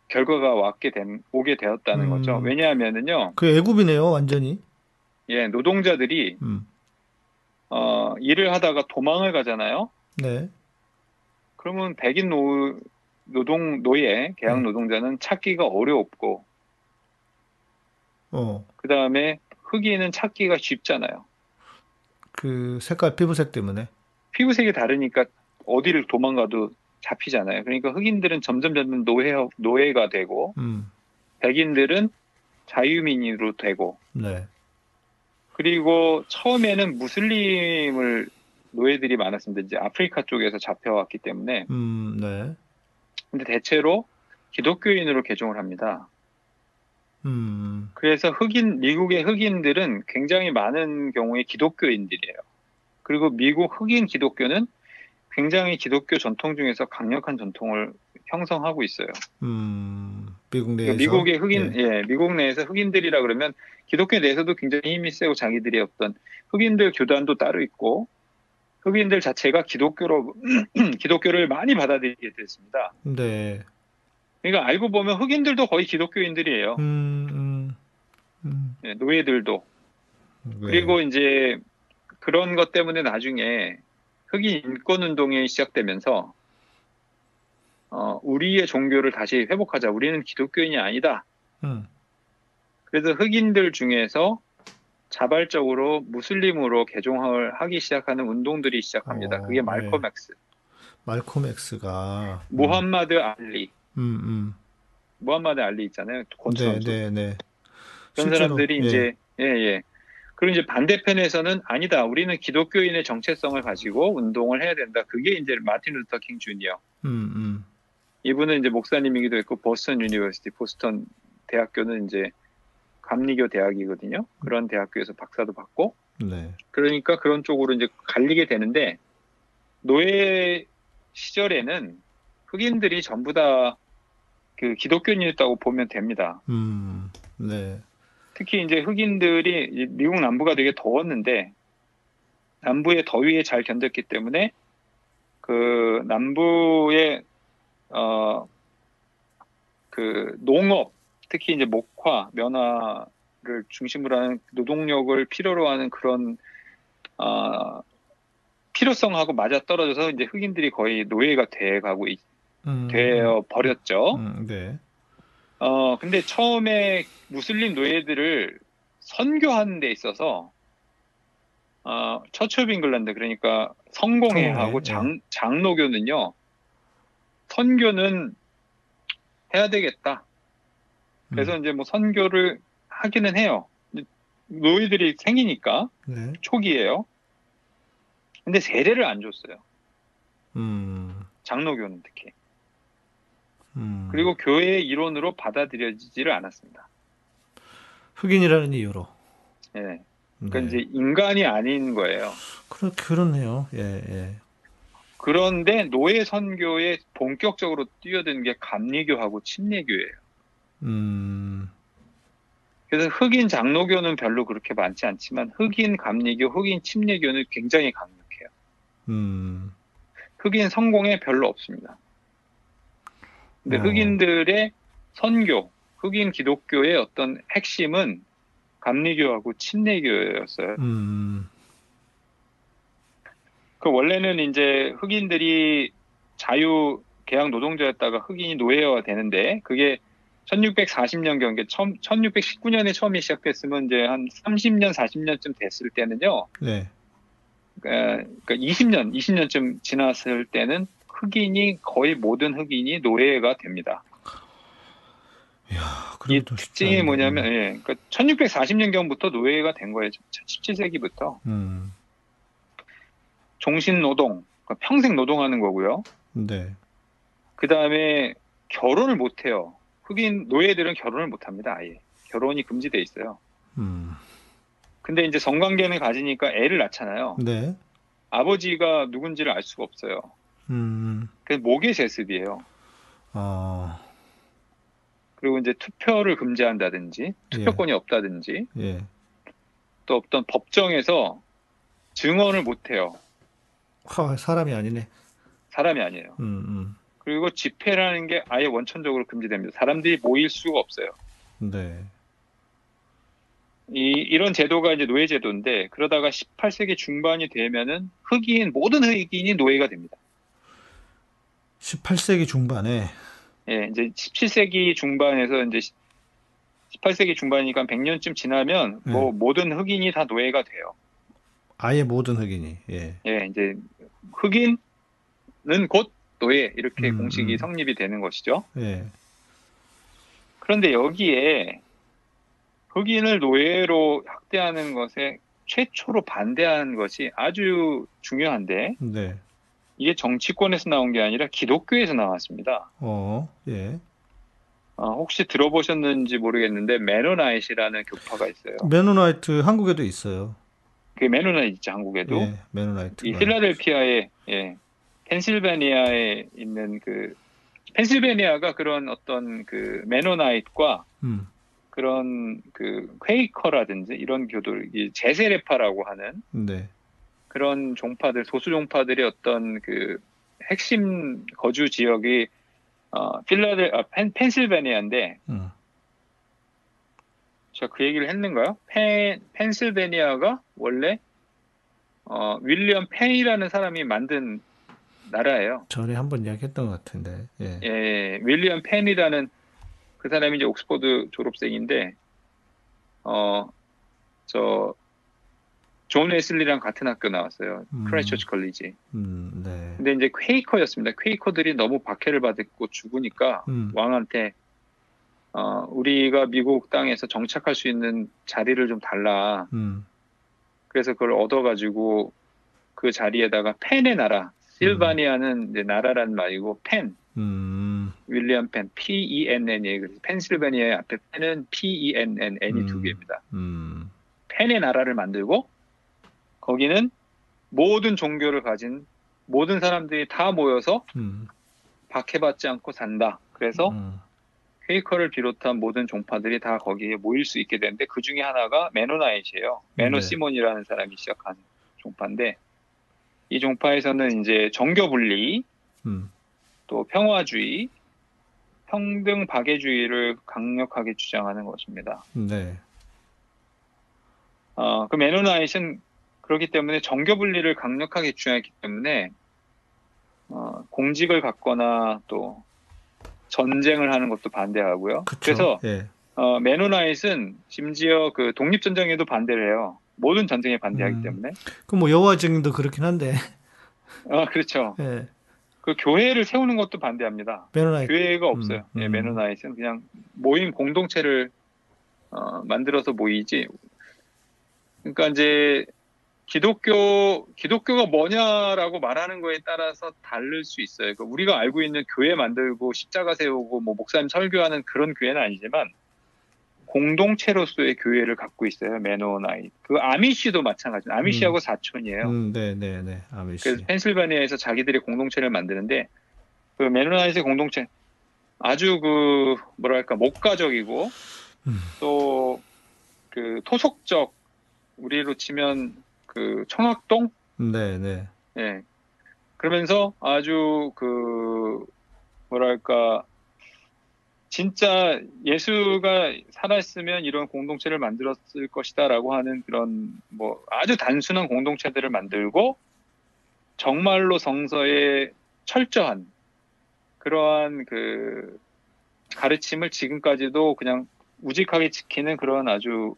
결과가 0.09 0.53
왔게 0.53 0.91
된 0.91 1.23
오게 1.31 1.55
되었다는 1.57 2.05
음. 2.05 2.09
거죠. 2.09 2.37
왜냐하면은요, 2.37 3.33
그 3.35 3.47
애굽이네요, 3.47 4.11
완전히. 4.11 4.59
예 5.29 5.47
노동자들이 5.47 6.37
음, 6.41 6.67
어 7.69 8.15
일을 8.19 8.53
하다가 8.53 8.85
도망을 8.89 9.31
가잖아요. 9.31 9.89
네, 10.17 10.49
그러면 11.55 11.95
백인 11.95 12.29
노 12.29 12.79
노동 13.25 13.83
노예 13.83 14.33
계약 14.37 14.57
네. 14.57 14.63
노동자는 14.63 15.19
찾기가 15.19 15.65
어렵고 15.65 16.45
어, 18.31 18.67
그 18.75 18.87
다음에 18.87 19.39
흑인은 19.63 20.11
찾기가 20.11 20.57
쉽잖아요. 20.57 21.25
그 22.33 22.79
색깔 22.81 23.15
피부색 23.15 23.51
때문에. 23.51 23.87
피부색이 24.31 24.73
다르니까 24.73 25.25
어디를 25.65 26.07
도망가도 26.07 26.71
잡히잖아요. 27.01 27.63
그러니까 27.63 27.91
흑인들은 27.91 28.41
점점 28.41 28.73
점점 28.73 29.05
노예 29.05 29.33
노예가 29.57 30.09
되고 30.09 30.53
음, 30.57 30.91
백인들은 31.39 32.09
자유민으로 32.65 33.53
되고 33.57 33.97
네. 34.13 34.47
그리고 35.53 36.23
처음에는 36.27 36.97
무슬림을 36.97 38.27
노예들이 38.71 39.17
많았습니다. 39.17 39.65
이제 39.65 39.77
아프리카 39.77 40.23
쪽에서 40.23 40.57
잡혀왔기 40.57 41.19
때문에 41.19 41.67
음, 41.69 42.17
네. 42.19 42.53
근데 43.31 43.45
대체로 43.45 44.05
기독교인으로 44.51 45.23
개종을 45.23 45.57
합니다. 45.57 46.07
음, 47.25 47.89
그래서 47.93 48.29
흑인 48.31 48.79
미국의 48.79 49.23
흑인들은 49.23 50.03
굉장히 50.07 50.51
많은 50.51 51.11
경우에 51.11 51.43
기독교인들이에요. 51.43 52.35
그리고 53.03 53.29
미국 53.29 53.79
흑인 53.79 54.07
기독교는 54.07 54.67
굉장히 55.35 55.77
기독교 55.77 56.17
전통 56.17 56.55
중에서 56.55 56.85
강력한 56.85 57.37
전통을 57.37 57.93
형성하고 58.27 58.83
있어요. 58.83 59.07
음, 59.41 60.27
미국 60.51 60.75
그러니까 60.75 60.93
내에서. 60.93 60.97
미국의 60.97 61.37
흑인, 61.37 61.73
예. 61.75 61.81
예, 61.81 62.03
미국 62.07 62.33
내에서 62.35 62.63
흑인들이라 62.63 63.21
그러면 63.21 63.53
기독교 63.87 64.19
내에서도 64.19 64.53
굉장히 64.55 64.95
힘이 64.95 65.11
세고 65.11 65.33
자기들이 65.33 65.79
어떤 65.79 66.13
흑인들 66.49 66.91
교단도 66.95 67.35
따로 67.35 67.61
있고 67.61 68.07
흑인들 68.81 69.21
자체가 69.21 69.63
기독교로 69.63 70.33
기독교를 70.99 71.47
많이 71.47 71.73
받아들이게 71.73 72.31
됐습니다. 72.37 72.93
네. 73.03 73.61
그러니까 74.41 74.67
알고 74.67 74.89
보면 74.91 75.21
흑인들도 75.21 75.67
거의 75.67 75.85
기독교인들이에요. 75.85 76.75
음, 76.79 77.27
음, 77.31 77.75
음. 78.45 78.77
예, 78.83 78.93
노예들도. 78.93 79.63
네. 80.43 80.55
그리고 80.61 80.99
이제 80.99 81.57
그런 82.19 82.55
것 82.55 82.71
때문에 82.71 83.01
나중에 83.01 83.77
흑인 84.33 84.63
인권 84.65 85.03
운동이 85.03 85.47
시작되면서 85.47 86.33
어, 87.91 88.19
우리의 88.23 88.65
종교를 88.65 89.11
다시 89.11 89.45
회복하자. 89.49 89.91
우리는 89.91 90.23
기독교인이 90.23 90.75
아니다. 90.77 91.23
음, 91.63 91.87
그래서 92.85 93.13
흑인들 93.13 93.71
중에서 93.71 94.39
자발적으로 95.09 96.01
무슬림으로 96.01 96.85
개종을 96.85 97.53
하기 97.61 97.79
시작하는 97.79 98.27
운동들이 98.27 98.81
시작합니다. 98.81 99.37
어, 99.37 99.41
그게 99.43 99.61
말콤 99.61 100.01
네. 100.01 100.07
X, 100.07 100.33
말콤 101.03 101.45
X가. 101.45 102.41
음, 102.49 102.55
무함마드 102.57 103.13
알리, 103.19 103.69
음, 103.99 104.01
음. 104.23 104.55
무함마드 105.19 105.59
알리 105.59 105.85
있잖아요. 105.85 106.23
권투 106.39 106.63
네, 106.63 106.71
선수. 106.71 106.89
네, 106.89 107.09
네. 107.11 107.37
그런 108.13 108.29
실제로, 108.29 108.37
사람들이 108.37 108.81
예. 108.81 108.87
이제 108.87 109.15
예, 109.39 109.43
예. 109.43 109.83
그리고 110.43 110.59
이제 110.59 110.65
반대편에서는 110.65 111.61
아니다. 111.63 112.03
우리는 112.03 112.35
기독교인의 112.37 113.05
정체성을 113.05 113.61
가지고 113.61 114.13
운동을 114.17 114.61
해야 114.61 114.75
된다. 114.75 115.01
그게 115.07 115.35
이제 115.35 115.55
마틴 115.61 115.93
루터 115.93 116.17
킹 116.19 116.37
주니어. 116.37 116.79
음, 117.05 117.31
음. 117.33 117.65
이분은 118.23 118.59
이제 118.59 118.67
목사님이기도 118.67 119.37
했고 119.37 119.55
Boston 119.55 120.01
University 120.01 120.49
보스턴 120.49 121.05
대학교는 121.47 122.07
이제 122.07 122.31
감리교 123.03 123.47
대학이거든요. 123.47 124.25
그런 124.39 124.67
대학교에서 124.67 125.13
박사도 125.13 125.53
받고 125.53 125.95
네. 126.19 126.53
그러니까 126.71 127.19
그런 127.19 127.45
쪽으로 127.45 127.73
이제 127.73 127.87
갈리게 128.07 128.47
되는데 128.47 128.97
노예 129.79 130.65
시절에는 131.13 131.97
흑인들이 132.47 133.01
전부 133.01 133.31
다 133.31 133.77
그 134.63 134.75
기독교인이었다고 134.75 135.57
보면 135.57 135.89
됩니다. 135.89 136.41
음, 136.47 137.11
네. 137.37 137.81
특히 138.35 138.63
이제 138.63 138.79
흑인들이 138.79 139.69
이 139.71 139.85
미국 139.89 140.19
남부가 140.19 140.55
되게 140.55 140.73
더웠는데 140.75 141.51
남부의 142.61 143.03
더위에 143.05 143.43
잘 143.43 143.63
견뎠기 143.63 144.07
때문에 144.07 144.51
그 145.41 146.03
남부의 146.05 147.23
어 147.89 148.47
그 149.93 150.35
농업 150.39 150.91
특히 151.29 151.53
이제 151.53 151.65
목화 151.65 152.29
면화를 152.33 153.63
중심으로 153.69 154.17
하는 154.17 154.39
노동력을 154.51 155.23
필요로 155.25 155.69
하는 155.69 155.91
그런 155.91 156.37
어 157.19 157.81
필요성하고 158.73 159.33
맞아 159.33 159.59
떨어져서 159.59 160.09
이제 160.09 160.23
흑인들이 160.23 160.71
거의 160.71 161.05
노예가 161.05 161.45
돼 161.51 161.79
가고 161.79 162.07
음, 162.65 162.87
되어 162.91 163.43
버렸죠. 163.49 164.15
음, 164.15 164.47
네. 164.47 164.79
어, 165.63 165.97
근데 165.97 166.21
처음에 166.21 167.05
무슬림 167.29 167.73
노예들을 167.73 168.59
선교하는 168.99 169.79
데 169.79 169.91
있어서, 169.91 170.51
어, 171.85 172.21
Church 172.33 172.61
of 172.61 172.73
England, 172.73 173.13
그러니까 173.13 173.73
성공회하고 173.93 174.83
성공회, 174.83 174.83
장, 174.83 175.19
장로교는요, 175.29 176.33
선교는 177.47 178.35
해야 179.55 179.69
되겠다. 179.69 180.25
그래서 181.29 181.55
음, 181.55 181.61
이제 181.61 181.71
뭐 181.71 181.85
선교를 181.85 182.59
하기는 182.89 183.37
해요. 183.37 183.69
노예들이 184.47 185.15
생기니까, 185.23 185.89
네. 186.07 186.33
초기에요. 186.41 187.05
근데 188.43 188.59
세례를 188.59 189.05
안 189.05 189.21
줬어요. 189.21 189.63
음, 190.57 191.23
장로교는 191.43 192.01
특히. 192.03 192.33
음. 193.77 194.07
그리고 194.11 194.35
교회의 194.35 194.85
일원으로 194.85 195.35
받아들여지지를 195.35 196.31
않았습니다. 196.31 196.87
흑인이라는 198.15 198.73
이유로. 198.73 199.07
예. 199.75 200.01
그러니까 200.39 200.59
네. 200.59 200.65
이제 200.65 200.89
인간이 200.91 201.45
아닌 201.45 201.93
거예요. 201.93 202.31
그렇, 202.69 202.91
그렇네요. 202.95 203.67
예, 203.73 203.79
예. 203.79 204.35
그런데 205.17 205.85
노예 205.85 206.25
선교에 206.25 206.97
본격적으로 207.13 207.85
뛰어든 208.01 208.43
게 208.43 208.55
감리교하고 208.59 209.41
침례교예요. 209.41 210.11
음, 210.83 211.69
그래서 212.89 213.07
흑인 213.07 213.47
장로교는 213.47 214.17
별로 214.17 214.45
그렇게 214.45 214.73
많지 214.73 215.05
않지만 215.05 215.51
흑인 215.55 215.95
감리교, 215.95 216.49
흑인 216.49 216.83
침례교는 216.83 217.45
굉장히 217.49 217.93
강력해요. 217.93 218.49
음, 219.09 219.71
흑인 220.39 220.67
성공에 220.67 221.21
별로 221.21 221.47
없습니다. 221.47 221.97
근데 223.63 223.77
어. 223.77 223.81
흑인들의 223.81 224.71
선교, 225.13 225.71
흑인 225.97 226.31
기독교의 226.31 226.97
어떤 226.97 227.41
핵심은 227.55 228.21
감리교하고 228.79 229.53
침례교였어요. 229.53 230.75
음, 230.79 231.49
그 233.79 233.89
원래는 233.89 234.39
이제 234.39 234.93
흑인들이 234.97 235.91
자유 236.35 237.01
계약 237.25 237.49
노동자였다가 237.49 238.19
흑인이 238.19 238.55
노예화 238.55 239.01
되는데 239.01 239.61
그게 239.63 239.99
1640년 240.45 241.39
경계 241.39 241.63
1619년에 241.63 242.93
처음에 242.93 243.21
시작됐으면 243.21 243.85
이제 243.85 244.05
한 244.05 244.27
30년 244.27 244.93
40년쯤 244.93 245.57
됐을 245.57 245.89
때는요. 245.89 246.47
네. 246.61 246.89
그러니까 247.81 248.55
20년 248.55 249.13
20년쯤 249.13 249.83
지났을 249.83 250.45
때는 250.45 250.87
흑인이 251.23 251.79
거의 251.81 252.15
모든 252.15 252.53
흑인이 252.53 252.99
노예가 252.99 253.55
됩니다. 253.57 254.03
이야, 255.71 255.79
이 256.29 256.43
특징이. 256.43 257.01
뭐냐면 257.01 257.45
예, 257.45 257.79
그러니까 257.81 257.95
1640년 258.09 258.91
경부터 258.91 259.29
노예가 259.29 259.73
된 259.73 259.93
거예요. 259.93 260.11
17세기부터 260.31 261.39
음, 261.45 261.93
종신 263.59 264.01
노동, 264.01 264.43
그러니까 264.65 264.85
평생 264.85 265.15
노동하는 265.15 265.59
거고요. 265.61 266.03
네. 266.33 266.75
그 267.55 267.67
다음에 267.67 268.33
결혼을 268.67 269.15
못 269.15 269.45
해요. 269.45 269.73
흑인 270.03 270.49
노예들은 270.49 270.95
결혼을 270.95 271.27
못 271.27 271.47
합니다. 271.47 271.75
아예 271.79 271.99
결혼이 272.31 272.63
금지돼 272.63 272.99
있어요. 272.99 273.37
음, 273.77 274.13
근데 275.01 275.23
이제 275.23 275.39
성관계는 275.39 275.99
가지니까 275.99 276.51
애를 276.51 276.77
낳잖아요. 276.79 277.37
네. 277.39 277.75
아버지가 278.29 279.07
누군지를 279.09 279.51
알 279.53 279.63
수가 279.63 279.83
없어요. 279.83 280.19
음, 280.69 281.29
그 281.43 281.53
모계 281.53 281.93
제습이에요. 281.93 282.63
아, 283.33 283.99
그리고 285.35 285.59
이제 285.59 285.73
투표를 285.73 286.35
금지한다든지 286.37 287.33
투표권이 287.49 287.91
없다든지 287.91 288.67
예. 288.79 289.03
또 290.05 290.17
어떤 290.17 290.43
법정에서 290.45 291.41
증언을 292.13 292.63
못 292.63 292.89
해요. 292.89 293.15
하, 294.05 294.35
사람이 294.37 294.73
아니네. 294.73 295.07
사람이 295.69 296.01
아니에요. 296.01 296.35
음, 296.39 296.45
음, 296.67 296.95
그리고 297.19 297.49
집회라는 297.49 298.27
게 298.27 298.43
아예 298.47 298.67
원천적으로 298.67 299.25
금지됩니다. 299.25 299.77
사람들이 299.77 300.19
모일 300.21 300.49
수가 300.49 300.79
없어요. 300.79 301.09
네. 301.57 302.03
이, 303.89 304.11
이런 304.11 304.53
제도가 304.53 304.93
이제 304.93 305.05
노예 305.05 305.27
제도인데 305.27 305.87
그러다가 305.91 306.29
18세기 306.29 306.97
중반이 306.97 307.49
되면은 307.49 308.09
흑인 308.23 308.71
모든 308.73 309.03
흑인이 309.03 309.55
노예가 309.55 309.87
됩니다. 309.87 310.15
18세기 311.83 312.47
중반에, 312.47 313.09
예, 313.69 313.89
이제 313.91 314.09
17세기 314.15 314.95
중반에서 314.95 315.63
이제 315.63 315.91
18세기 316.95 317.35
중반이니까 317.35 317.85
100년쯤 317.85 318.35
지나면 318.35 319.01
뭐 319.03 319.31
모든 319.33 319.77
흑인이 319.77 320.11
다 320.13 320.23
노예가 320.23 320.63
돼요. 320.63 320.93
아예 321.77 322.03
모든 322.03 322.37
흑인이. 322.37 322.77
예. 322.91 323.15
예, 323.25 323.47
이제 323.49 323.75
흑인은 324.33 324.77
곧 325.89 326.11
노예 326.39 326.71
이렇게 326.77 327.09
음, 327.09 327.17
공식이 327.17 327.53
음. 327.53 327.57
성립이 327.57 327.95
되는 327.95 328.21
것이죠. 328.21 328.63
예. 328.77 329.05
그런데 330.59 330.93
여기에 330.93 331.81
흑인을 332.89 333.39
노예로 333.39 334.23
학대하는 334.25 334.93
것에 334.93 335.39
최초로 335.65 336.21
반대한 336.21 336.95
것이 336.95 337.31
아주 337.35 338.05
중요한데 338.21 338.95
네. 338.99 339.35
이게 340.03 340.15
정치권에서 340.15 340.89
나온 340.89 341.13
게 341.13 341.21
아니라 341.21 341.47
기독교에서 341.49 342.13
나왔습니다. 342.13 342.89
어. 342.99 343.47
예. 343.69 343.99
어, 344.97 345.13
혹시 345.13 345.45
들어보셨는지 345.45 346.39
모르겠는데 346.39 346.97
메노나이트라는 346.97 348.03
교파가 348.03 348.47
있어요. 348.47 348.75
메노나이트 348.89 349.61
한국에도 349.61 350.03
있어요. 350.03 350.55
그 351.15 351.23
메노나이트 351.23 351.75
있죠 351.75 351.91
한국에도 351.91 352.35
예. 352.35 352.55
메노나이트. 352.71 353.25
이 353.25 353.31
필라델피아에 353.31 354.29
예 354.49 354.75
펜실베니아에 355.23 356.49
있는 356.57 356.99
그 356.99 357.33
펜실베니아가 357.93 358.73
그런 358.75 359.07
어떤 359.07 359.63
그 359.63 360.03
메노나이트과 360.05 361.05
음. 361.23 361.47
그런 361.91 362.61
그 362.73 363.17
퀘이커라든지 363.25 364.15
이런 364.15 364.49
교들 364.49 364.89
이 364.93 365.11
재세례파라고 365.13 366.03
하는 366.03 366.43
네. 366.51 366.89
그런 367.53 367.95
종파들 367.95 368.45
소수 368.45 368.71
종파들의 368.71 369.23
어떤 369.25 369.79
그 369.81 370.17
핵심 370.71 371.45
거주 371.55 371.89
지역이 371.89 372.47
어 373.11 373.41
필라델 373.41 373.95
아, 373.95 374.03
펜, 374.09 374.31
펜실베니아인데 374.33 375.37
음. 375.49 375.69
제가 377.73 377.93
그 377.93 378.03
얘기를 378.03 378.27
했는가요? 378.27 378.77
펜 378.87 379.39
펜실베니아가 379.53 380.61
원래 380.75 381.19
어 382.25 382.57
윌리엄 382.63 383.05
펜이라는 383.11 383.69
사람이 383.69 384.03
만든 384.03 384.59
나라예요. 385.29 385.85
전에 385.89 386.15
한번 386.15 386.43
이야기했던 386.45 386.87
것 386.87 386.91
같은데. 387.03 387.47
예. 387.61 387.79
예, 387.83 388.39
윌리엄 388.43 388.81
펜이라는 388.83 389.49
그 390.17 390.29
사람이 390.29 390.57
이제 390.57 390.65
옥스퍼드 390.65 391.29
졸업생인데, 391.31 392.13
어, 393.23 393.69
저, 394.45 394.93
존 396.13 396.29
웨슬리랑 396.29 396.79
같은 396.79 397.07
학교 397.07 397.27
나왔어요. 397.27 397.85
음. 397.91 398.05
Christ 398.05 398.45
Church 398.45 398.66
College. 398.66 398.93
음. 399.15 399.63
네. 399.65 399.95
근데 399.97 400.13
이제 400.13 400.29
퀘이커였습니다. 400.39 401.15
퀘이커들이 401.19 401.73
너무 401.73 402.03
박해를 402.03 402.39
받고 402.39 402.85
죽으니까 402.91 403.65
음. 403.67 403.89
왕한테, 403.95 404.53
어, 405.53 405.87
우리가 405.89 406.45
미국 406.45 406.91
땅에서 406.91 407.25
정착할 407.25 407.73
수 407.73 407.87
있는 407.87 408.29
자리를 408.45 408.87
좀 408.89 408.99
달라. 408.99 409.67
음. 409.73 410.05
그래서 410.87 411.13
그걸 411.13 411.31
얻어가지고 411.31 412.31
그 412.93 413.11
자리에다가 413.11 413.73
펜의 413.79 414.15
나라, 414.15 414.51
실바니아는 414.69 415.71
이제 415.71 415.81
나라란 415.81 416.35
말이고 416.35 416.79
펜, 416.83 417.15
음. 417.37 418.13
윌리엄 418.27 418.67
펜, 418.67 418.87
P-E-N-N이에요. 418.93 420.01
그래서 420.01 420.19
펜실베니아의 420.21 420.93
앞에 420.93 421.17
펜은 421.31 421.65
P-E-N-N, 421.71 422.59
N이 422.61 422.81
음. 422.81 422.85
두 422.85 423.01
개입니다. 423.01 423.41
음. 423.53 424.11
펜의 424.49 424.79
나라를 424.79 425.15
만들고 425.15 425.72
거기는 426.63 427.11
모든 427.69 428.15
종교를 428.15 428.61
가진 428.61 429.05
모든 429.45 429.79
사람들이 429.79 430.27
다 430.29 430.51
모여서 430.51 431.03
음. 431.15 431.47
박해받지 432.09 432.67
않고 432.67 432.93
산다. 432.93 433.39
그래서 433.51 433.89
음. 433.89 434.19
퀘이커를 434.87 435.29
비롯한 435.29 435.79
모든 435.79 436.07
종파들이 436.07 436.59
다 436.59 436.77
거기에 436.77 437.15
모일 437.17 437.45
수 437.45 437.59
있게 437.59 437.79
되는데 437.79 438.05
그 438.05 438.21
중에 438.21 438.41
하나가 438.41 438.89
메노나이트예요. 438.93 439.81
메노 439.95 440.19
네. 440.19 440.21
시몬이라는 440.21 440.83
사람이 440.85 441.15
시작한 441.17 441.55
종파인데 441.97 442.57
이 443.49 443.59
종파에서는 443.59 444.41
이제 444.41 444.71
정교 444.73 445.09
분리, 445.09 445.63
음. 446.05 446.31
또 446.87 447.03
평화주의, 447.05 447.89
평등 448.87 449.47
박애주의를 449.47 450.37
강력하게 450.45 451.13
주장하는 451.15 451.65
것입니다. 451.65 452.23
네. 452.33 452.77
어, 454.75 455.07
그 455.07 455.15
메노나이트는 455.15 456.01
그렇기 456.43 456.67
때문에 456.67 456.99
정교 456.99 457.37
분리를 457.37 457.73
강력하게 457.75 458.33
주장했기 458.33 458.71
때문에 458.81 459.31
어, 460.49 460.83
공직을 460.89 461.41
갖거나 461.41 462.19
또 462.27 462.63
전쟁을 463.47 464.13
하는 464.13 464.29
것도 464.29 464.49
반대하고요. 464.49 465.23
그쵸. 465.23 465.51
래서 465.51 465.79
예. 465.85 466.07
어, 466.35 466.59
메노나이트는 466.59 467.55
심지어 467.69 468.31
그 468.33 468.51
독립전쟁에도 468.55 469.25
반대를 469.25 469.69
해요. 469.69 469.97
모든 470.15 470.45
전쟁에 470.47 470.77
반대하기 470.77 471.15
음. 471.15 471.23
때문에. 471.23 471.49
그뭐 471.87 472.09
여호와 472.09 472.35
증인도 472.35 472.71
그렇긴 472.73 473.03
한데. 473.03 473.33
어, 474.29 474.45
그렇죠. 474.45 474.95
예. 474.99 475.27
그 475.81 475.95
교회를 475.97 476.43
세우는 476.45 476.75
것도 476.75 476.99
반대합니다. 476.99 477.67
메노나이트. 477.73 478.11
교회가 478.11 478.47
없어요. 478.47 478.85
음, 478.95 479.01
예, 479.01 479.05
음. 479.05 479.11
메노나이트는 479.11 479.75
그냥 479.75 480.03
모임 480.33 480.71
공동체를 480.71 481.51
어, 482.31 482.63
만들어서 482.65 483.13
모이지. 483.13 483.67
그러니까 485.03 485.27
이제 485.27 485.85
기독교 486.53 487.47
기독교가 487.55 488.05
뭐냐라고 488.05 488.99
말하는 488.99 489.41
거에 489.41 489.57
따라서 489.65 490.11
다를 490.21 490.63
수 490.63 490.81
있어요. 490.81 491.15
그 491.15 491.23
우리가 491.23 491.57
알고 491.57 491.81
있는 491.81 492.03
교회 492.15 492.35
만들고 492.35 492.93
십자가 492.93 493.33
세우고 493.33 493.79
뭐 493.79 493.95
목사님 493.95 494.29
설교하는 494.29 494.83
그런 494.83 495.15
교회는 495.15 495.41
아니지만 495.41 495.89
공동체로서의 496.85 497.95
교회를 497.95 498.35
갖고 498.35 498.67
있어요. 498.67 498.99
메노나이트. 498.99 499.71
그 499.81 499.95
아미시도 499.95 500.61
마찬가지예요. 500.61 501.17
아미시하고 501.17 501.59
사촌이에요. 501.59 502.29
음, 502.29 502.53
네, 502.53 502.75
네, 502.75 503.01
네. 503.01 503.23
아미시. 503.31 503.63
그래서 503.63 503.85
펜실바니아에서 503.87 504.57
자기들의 504.57 505.01
공동체를 505.01 505.49
만드는데 505.49 506.07
그 506.77 506.83
메노나이트의 506.83 507.41
공동체 507.41 507.87
아주 508.59 508.99
그 508.99 509.55
뭐랄까 509.77 510.13
목가적이고 510.17 511.09
음. 511.65 511.79
또그 511.99 513.61
토속적 513.65 514.35
우리로 514.97 515.33
치면 515.33 515.95
그 516.33 516.65
청학동 516.67 517.29
네, 517.57 517.97
네. 517.97 518.27
예 518.57 518.81
그러면서 519.57 520.13
아주 520.19 520.91
그 520.95 521.85
뭐랄까 522.49 523.23
진짜 524.49 525.19
예수가 525.45 526.33
살았으면 526.51 527.25
이런 527.25 527.47
공동체를 527.47 527.97
만들었을 527.97 528.67
것이다라고 528.71 529.33
하는 529.33 529.63
그런 529.65 530.13
뭐 530.29 530.63
아주 530.69 530.95
단순한 530.95 531.47
공동체들을 531.47 532.09
만들고 532.09 532.77
정말로 533.77 534.37
성서에 534.37 535.31
철저한 535.65 536.27
그러한 537.17 537.85
그 537.85 538.59
가르침을 539.35 539.89
지금까지도 539.89 540.75
그냥 540.75 541.07
우직하게 541.41 541.89
지키는 541.89 542.37
그런 542.37 542.67
아주 542.67 543.15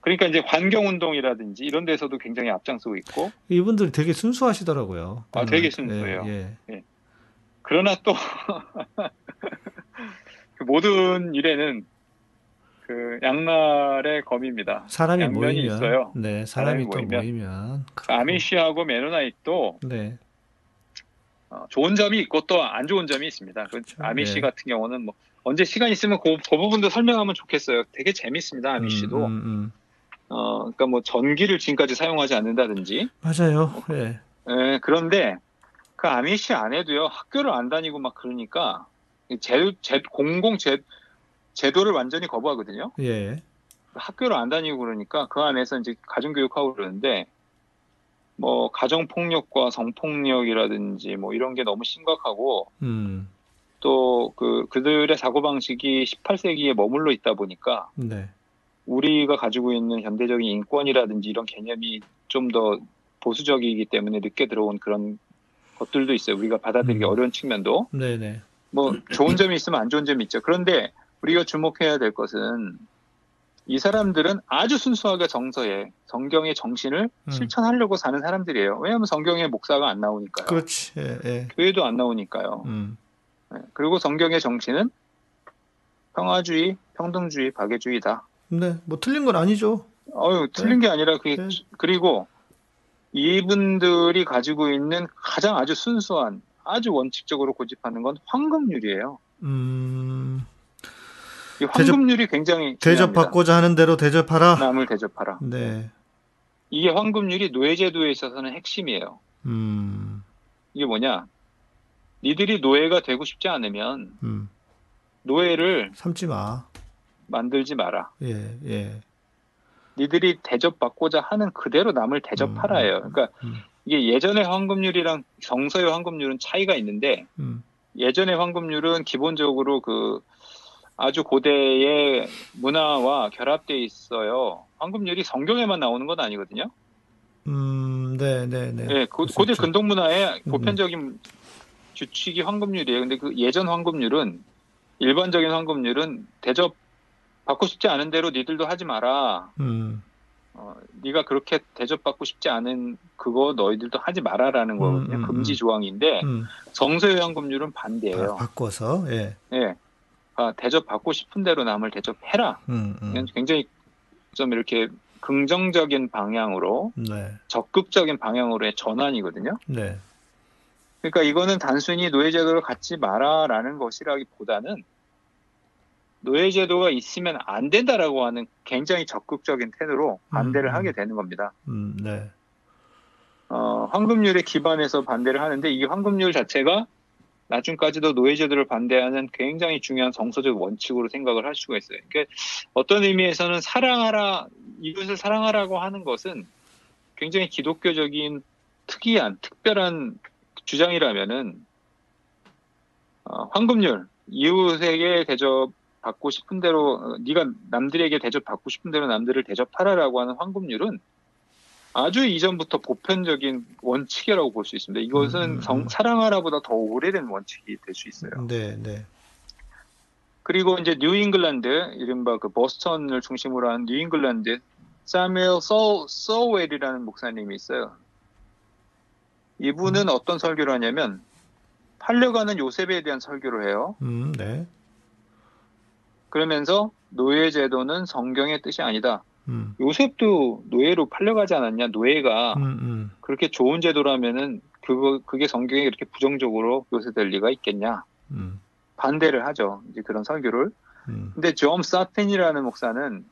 그러니까 0.00 0.26
이제 0.26 0.42
환경 0.44 0.86
운동이라든지 0.86 1.64
이런 1.64 1.84
데서도 1.84 2.18
굉장히 2.18 2.50
앞장서고 2.50 2.96
있고 2.96 3.30
이분들 3.48 3.92
되게 3.92 4.12
순수하시더라고요. 4.12 5.24
아, 5.32 5.44
되게 5.44 5.66
예, 5.66 5.70
순수해요. 5.70 6.24
예. 6.26 6.82
그러나 7.62 7.94
또 8.02 8.14
그 10.56 10.64
모든 10.64 11.34
일에는 11.34 11.84
그 12.86 13.18
양날의 13.22 14.22
검입니다. 14.22 14.84
사람이 14.88 15.28
모이면 15.28 15.56
있어요. 15.64 16.12
네, 16.16 16.44
사람이 16.44 16.46
사람이 16.46 16.84
또 16.84 16.90
모이면. 16.98 17.20
모이면. 17.20 17.86
아미시하고 18.08 18.84
메노나이트도 18.84 19.80
네. 19.84 20.18
어, 21.50 21.66
좋은 21.68 21.94
점이 21.94 22.18
있고 22.20 22.42
또 22.42 22.62
안 22.62 22.86
좋은 22.86 23.06
점이 23.06 23.26
있습니다. 23.26 23.64
그 23.64 23.70
그렇죠. 23.70 23.96
아미시 24.00 24.34
네. 24.34 24.40
같은 24.40 24.64
경우는 24.66 25.02
뭐 25.04 25.14
언제 25.42 25.64
시간 25.64 25.90
있으면 25.90 26.18
그, 26.22 26.36
그 26.48 26.56
부분도 26.56 26.88
설명하면 26.90 27.34
좋겠어요. 27.34 27.84
되게 27.92 28.12
재밌습니다. 28.12 28.72
아미시도. 28.74 29.16
음, 29.18 29.24
음, 29.24 29.42
음. 29.44 29.72
어, 30.30 30.60
그러니까 30.60 30.86
뭐 30.86 31.02
전기를 31.02 31.58
지금까지 31.58 31.94
사용하지 31.94 32.34
않는다든지. 32.34 33.10
맞아요. 33.20 33.82
예. 33.90 34.20
예, 34.48 34.78
그런데 34.80 35.36
그 35.96 36.08
아미시 36.08 36.54
안에도요 36.54 37.06
학교를 37.06 37.50
안 37.52 37.68
다니고 37.68 37.98
막 37.98 38.14
그러니까 38.14 38.86
제, 39.40 39.72
제 39.82 40.00
공공 40.10 40.56
제, 40.56 40.78
제도를 41.52 41.92
완전히 41.92 42.26
거부하거든요. 42.26 42.92
예. 43.00 43.42
학교를 43.94 44.36
안 44.36 44.48
다니고 44.48 44.78
그러니까 44.78 45.26
그 45.26 45.40
안에서 45.40 45.78
이제 45.78 45.94
가정 46.02 46.32
교육하고 46.32 46.74
그러는데 46.74 47.26
뭐 48.36 48.70
가정 48.70 49.08
폭력과 49.08 49.70
성폭력이라든지 49.70 51.16
뭐 51.16 51.34
이런 51.34 51.54
게 51.54 51.64
너무 51.64 51.84
심각하고 51.84 52.70
음. 52.82 53.28
또그 53.80 54.66
그들의 54.70 55.16
사고 55.18 55.42
방식이 55.42 56.04
18세기에 56.04 56.74
머물러 56.74 57.10
있다 57.12 57.34
보니까 57.34 57.90
네. 57.96 58.28
우리가 58.90 59.36
가지고 59.36 59.72
있는 59.72 60.02
현대적인 60.02 60.46
인권이라든지 60.46 61.28
이런 61.28 61.46
개념이 61.46 62.00
좀 62.28 62.50
더 62.50 62.78
보수적이기 63.20 63.86
때문에 63.86 64.20
늦게 64.20 64.46
들어온 64.46 64.78
그런 64.78 65.18
것들도 65.78 66.12
있어요. 66.14 66.36
우리가 66.36 66.58
받아들이기 66.58 67.04
음. 67.04 67.10
어려운 67.10 67.32
측면도 67.32 67.88
네, 67.92 68.16
네. 68.16 68.40
뭐 68.70 68.96
좋은 69.12 69.36
점이 69.36 69.54
있으면 69.54 69.80
안 69.80 69.88
좋은 69.88 70.04
점이 70.04 70.24
있죠. 70.24 70.40
그런데 70.40 70.92
우리가 71.22 71.44
주목해야 71.44 71.98
될 71.98 72.12
것은 72.12 72.78
이 73.66 73.78
사람들은 73.78 74.40
아주 74.46 74.78
순수하게 74.78 75.26
정서에 75.26 75.92
성경의 76.06 76.54
정신을 76.54 77.08
음. 77.24 77.30
실천하려고 77.30 77.96
사는 77.96 78.18
사람들이에요. 78.20 78.78
왜냐하면 78.78 79.06
성경에 79.06 79.46
목사가 79.46 79.88
안 79.88 80.00
나오니까요. 80.00 80.46
그렇지. 80.46 80.92
예, 80.98 81.18
예. 81.24 81.48
교회도 81.56 81.84
안 81.84 81.96
나오니까요. 81.96 82.62
음. 82.66 82.96
네. 83.50 83.58
그리고 83.74 83.98
성경의 83.98 84.40
정신은 84.40 84.90
평화주의, 86.14 86.76
평등주의, 86.94 87.52
박애주의다. 87.52 88.26
네, 88.50 88.76
뭐 88.84 88.98
틀린 89.00 89.24
건 89.24 89.36
아니죠. 89.36 89.86
어유 90.14 90.48
틀린 90.52 90.80
게 90.80 90.88
아니라 90.88 91.18
그게 91.18 91.36
네. 91.36 91.48
그리고 91.78 92.26
이분들이 93.12 94.24
가지고 94.24 94.70
있는 94.70 95.06
가장 95.14 95.56
아주 95.56 95.74
순수한 95.74 96.42
아주 96.64 96.92
원칙적으로 96.92 97.52
고집하는 97.54 98.02
건 98.02 98.16
황금률이에요. 98.26 99.18
음, 99.44 100.44
이 101.60 101.64
황금률이 101.64 102.26
굉장히 102.26 102.76
중요합니다. 102.78 102.90
대접받고자 102.90 103.56
하는 103.56 103.74
대로 103.74 103.96
대접하라. 103.96 104.56
남을 104.56 104.86
대접하라. 104.86 105.38
네. 105.42 105.90
이게 106.70 106.88
황금률이 106.88 107.50
노예제도에 107.50 108.10
있어서는 108.10 108.52
핵심이에요. 108.54 109.18
음, 109.46 110.22
이게 110.74 110.84
뭐냐? 110.86 111.26
니들이 112.22 112.60
노예가 112.60 113.00
되고 113.00 113.24
싶지 113.24 113.48
않으면 113.48 114.12
음. 114.22 114.48
노예를 115.22 115.92
삼지 115.94 116.26
마. 116.26 116.64
만들지 117.30 117.74
마라. 117.74 118.10
예, 118.22 118.58
예. 118.66 119.00
니들이 119.98 120.38
대접받고자 120.42 121.20
하는 121.20 121.50
그대로 121.52 121.92
남을 121.92 122.22
대접하라예요. 122.22 123.00
그러니까 123.00 123.28
음. 123.44 123.54
이게 123.84 124.08
예전의 124.08 124.44
황금률이랑 124.44 125.24
정서의 125.42 125.90
황금률은 125.90 126.38
차이가 126.38 126.74
있는데 126.76 127.26
음, 127.38 127.62
예전의 127.96 128.36
황금률은 128.36 129.04
기본적으로 129.04 129.80
그 129.80 130.20
아주 130.96 131.24
고대의 131.24 132.28
문화와 132.52 133.30
결합돼 133.30 133.78
있어요. 133.78 134.64
황금률이 134.78 135.24
성경에만 135.24 135.80
나오는 135.80 136.06
건 136.06 136.20
아니거든요. 136.20 136.70
음, 137.46 138.16
네, 138.18 138.46
네, 138.46 138.70
네. 138.72 138.86
예, 138.90 139.06
고, 139.06 139.26
고대. 139.34 139.54
근동 139.54 139.86
문화의 139.86 140.42
음. 140.46 140.50
보편적인 140.50 141.18
규칙이 141.96 142.42
황금률이에요. 142.42 143.00
근데 143.00 143.16
그 143.16 143.34
예전 143.36 143.68
황금률은 143.68 144.42
일반적인 144.98 145.50
황금률은 145.50 146.26
대접 146.42 146.74
받고 147.44 147.66
싶지 147.66 147.88
않은 147.88 148.10
대로 148.10 148.30
니들도 148.30 148.66
하지 148.66 148.84
마라. 148.84 149.50
음, 149.60 150.02
어, 150.54 150.74
네가 151.02 151.24
그렇게 151.24 151.60
대접받고 151.74 152.24
싶지 152.24 152.48
않은 152.48 152.98
그거 153.16 153.54
너희들도 153.56 153.98
하지 153.98 154.20
마라라는 154.20 154.78
거거든요. 154.78 155.16
음, 155.16 155.22
음, 155.22 155.26
금지 155.26 155.52
음. 155.52 155.56
조항인데 155.56 156.20
음. 156.22 156.44
정서의 156.72 157.16
황금률은 157.16 157.72
반대예요. 157.72 158.36
바, 158.36 158.46
바꿔서, 158.46 159.04
예. 159.10 159.36
예. 159.52 159.74
아, 160.36 160.52
대접받고 160.56 161.12
싶은 161.12 161.42
대로 161.42 161.64
남을 161.64 161.90
대접해라. 161.90 162.60
굉장히 163.34 163.66
좀 164.34 164.52
이렇게 164.52 164.88
긍정적인 165.20 166.08
방향으로 166.08 166.92
네, 166.94 167.32
적극적인 167.48 168.18
방향으로의 168.18 168.74
전환이거든요. 168.74 169.58
네. 169.66 169.98
그러니까 171.00 171.22
이거는 171.22 171.58
단순히 171.58 172.10
노예제도를 172.10 172.62
갖지 172.62 172.96
마라라는 172.96 173.78
것이라기보다는 173.78 174.82
노예제도가 176.20 176.90
있으면 176.90 177.38
안 177.46 177.70
된다라고 177.70 178.24
하는 178.24 178.46
굉장히 178.64 179.06
적극적인 179.06 179.72
태도로 179.78 180.20
반대를 180.30 180.68
음, 180.68 180.72
음. 180.72 180.74
하게 180.74 180.92
되는 180.92 181.14
겁니다. 181.16 181.52
음, 181.68 181.96
네. 182.02 182.30
어, 183.48 183.88
황금률에 183.90 184.42
기반해서 184.42 185.02
반대를 185.02 185.40
하는데 185.40 185.70
이 185.70 185.84
황금률 185.84 186.32
자체가 186.32 186.86
나중까지도 187.48 188.12
노예제도를 188.12 188.66
반대하는 188.66 189.28
굉장히 189.32 189.80
중요한 189.80 190.12
정서적 190.12 190.60
원칙으로 190.60 191.08
생각을 191.08 191.44
할 191.44 191.56
수가 191.56 191.78
있어요. 191.78 191.98
그러니까 192.08 192.32
어떤 192.74 193.02
의미에서는 193.02 193.60
사랑하라 193.60 194.46
이웃을 194.80 195.16
사랑하라고 195.16 195.78
하는 195.80 196.04
것은 196.04 196.46
굉장히 197.16 197.48
기독교적인 197.48 198.42
특이한 198.86 199.38
특별한 199.42 200.18
주장이라면은 200.64 201.66
어, 203.24 203.44
황금률 203.52 204.06
이웃에게 204.28 205.24
대접 205.26 205.72
받고 206.02 206.30
싶은 206.30 206.60
대로 206.60 206.94
어, 206.94 207.16
네가 207.20 207.46
남들에게 207.70 208.18
대접 208.18 208.44
받고 208.44 208.70
싶은 208.70 208.90
대로 208.90 209.06
남들을 209.06 209.44
대접하라라고 209.44 210.20
하는 210.20 210.34
황금률은 210.38 210.98
아주 211.92 212.24
이전부터 212.24 212.78
보편적인 212.78 213.66
원칙이라고 213.82 214.52
볼 214.52 214.64
수 214.64 214.76
있습니다. 214.76 215.04
이것은 215.04 215.42
음, 215.42 215.50
음, 215.56 215.60
성- 215.60 215.78
음. 215.80 215.88
사랑하라보다 215.88 216.60
더 216.62 216.74
오래된 216.74 217.26
원칙이 217.26 217.76
될 217.84 217.94
수 217.94 218.08
있어요. 218.08 218.46
네, 218.46 218.76
네. 218.76 219.04
그리고 220.42 220.78
이제 220.78 220.96
뉴잉글랜드 220.98 221.94
이른바 221.96 222.38
그 222.38 222.48
버스턴을 222.48 223.20
중심으로 223.20 223.70
한 223.70 223.84
뉴잉글랜드 223.84 224.58
사뮤엘 225.04 225.60
소 225.60 226.06
소웰이라는 226.08 227.04
목사님이 227.04 227.56
있어요. 227.56 227.92
이분은 229.58 230.08
어떤 230.08 230.38
설교를 230.38 230.72
하냐면 230.72 231.20
팔려가는 231.98 232.56
요셉에 232.58 233.02
대한 233.02 233.20
설교를 233.20 233.68
해요. 233.68 233.96
음, 234.02 234.32
네. 234.32 234.66
그러면서 236.30 236.90
노예 237.10 237.50
제도는 237.50 238.06
성경의 238.06 238.62
뜻이 238.62 238.82
아니다. 238.82 239.22
음, 239.48 239.74
요셉도 239.80 240.64
노예로 240.66 241.06
팔려가지 241.06 241.54
않았냐? 241.54 241.88
노예가 241.88 242.54
음, 242.54 242.62
음. 242.62 243.10
그렇게 243.20 243.48
좋은 243.48 243.80
제도라면은 243.80 244.60
그거 244.84 245.20
그게 245.26 245.46
성경에 245.46 245.82
이렇게 245.82 246.04
부정적으로 246.04 246.86
묘사될 246.90 247.28
리가 247.28 247.50
있겠냐? 247.50 248.04
음, 248.30 248.60
반대를 248.96 249.46
하죠. 249.46 249.82
이제 249.90 250.02
그런 250.02 250.24
설교를. 250.24 250.70
음. 251.08 251.32
근데 251.34 251.52
존 251.52 251.82
사틴이라는 251.82 252.62
목사는 252.62 253.24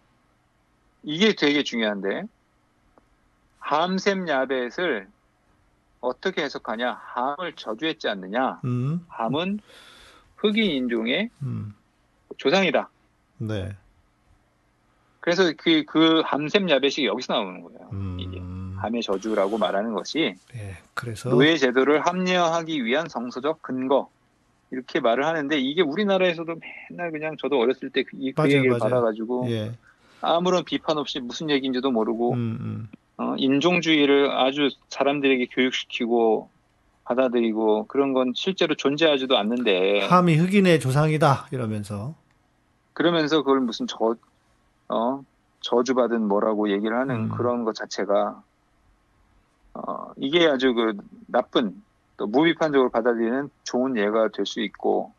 이게 1.04 1.34
되게 1.34 1.62
중요한데 1.62 2.24
함셈 3.60 4.28
야벳을 4.28 5.08
어떻게 6.00 6.42
해석하냐? 6.42 6.98
함을 7.00 7.54
저주했지 7.54 8.08
않느냐? 8.08 8.60
음, 8.64 9.04
함은 9.08 9.60
흑인 10.36 10.70
인종의 10.70 11.30
음. 11.42 11.74
조상이다. 12.38 12.88
네. 13.38 13.76
그래서 15.20 15.52
그, 15.58 15.84
그 15.84 16.22
함셈 16.24 16.70
야벳이 16.70 17.04
여기서 17.04 17.34
나오는 17.34 17.60
거예요. 17.60 17.90
이게 18.18 18.38
음, 18.38 18.76
함의 18.78 19.02
저주라고 19.02 19.58
말하는 19.58 19.92
것이 19.92 20.34
예. 20.54 20.76
그래서 20.94 21.28
노예 21.28 21.56
제도를 21.56 22.06
합리화하기 22.06 22.84
위한 22.84 23.08
정서적 23.08 23.60
근거 23.60 24.08
이렇게 24.70 25.00
말을 25.00 25.26
하는데 25.26 25.58
이게 25.58 25.82
우리나라에서도 25.82 26.54
맨날 26.90 27.10
그냥 27.10 27.36
저도 27.38 27.58
어렸을 27.58 27.90
때이그 27.90 28.16
맞아요, 28.36 28.50
얘기를 28.52 28.70
맞아요. 28.70 28.80
받아가지고 28.80 29.50
예. 29.50 29.72
아무런 30.20 30.64
비판 30.64 30.98
없이 30.98 31.20
무슨 31.20 31.50
얘기인지도 31.50 31.90
모르고 31.90 32.32
음, 32.32 32.58
음. 32.60 32.88
어, 33.18 33.34
인종주의를 33.36 34.30
아주 34.30 34.70
사람들에게 34.88 35.46
교육시키고 35.46 36.48
받아들이고 37.04 37.86
그런 37.86 38.12
건 38.12 38.32
실제로 38.34 38.74
존재하지도 38.74 39.36
않는데 39.36 40.06
함이 40.06 40.36
흑인의 40.36 40.80
조상이다 40.80 41.48
이러면서 41.50 42.14
그러면서 42.98 43.42
그걸 43.42 43.60
무슨 43.60 43.86
저 43.86 44.16
어, 44.88 45.24
저주받은 45.60 46.26
뭐라고 46.26 46.68
얘기를 46.72 46.98
하는 46.98 47.14
음. 47.14 47.28
그런 47.28 47.62
것 47.62 47.76
자체가 47.76 48.42
어, 49.74 50.12
이게 50.16 50.48
아주 50.48 50.74
그 50.74 50.96
나쁜 51.28 51.80
또 52.16 52.26
무비판적으로 52.26 52.90
받아들이는 52.90 53.50
좋은 53.62 53.96
예가 53.96 54.30
될 54.30 54.44
수 54.46 54.60
있고 54.62 55.12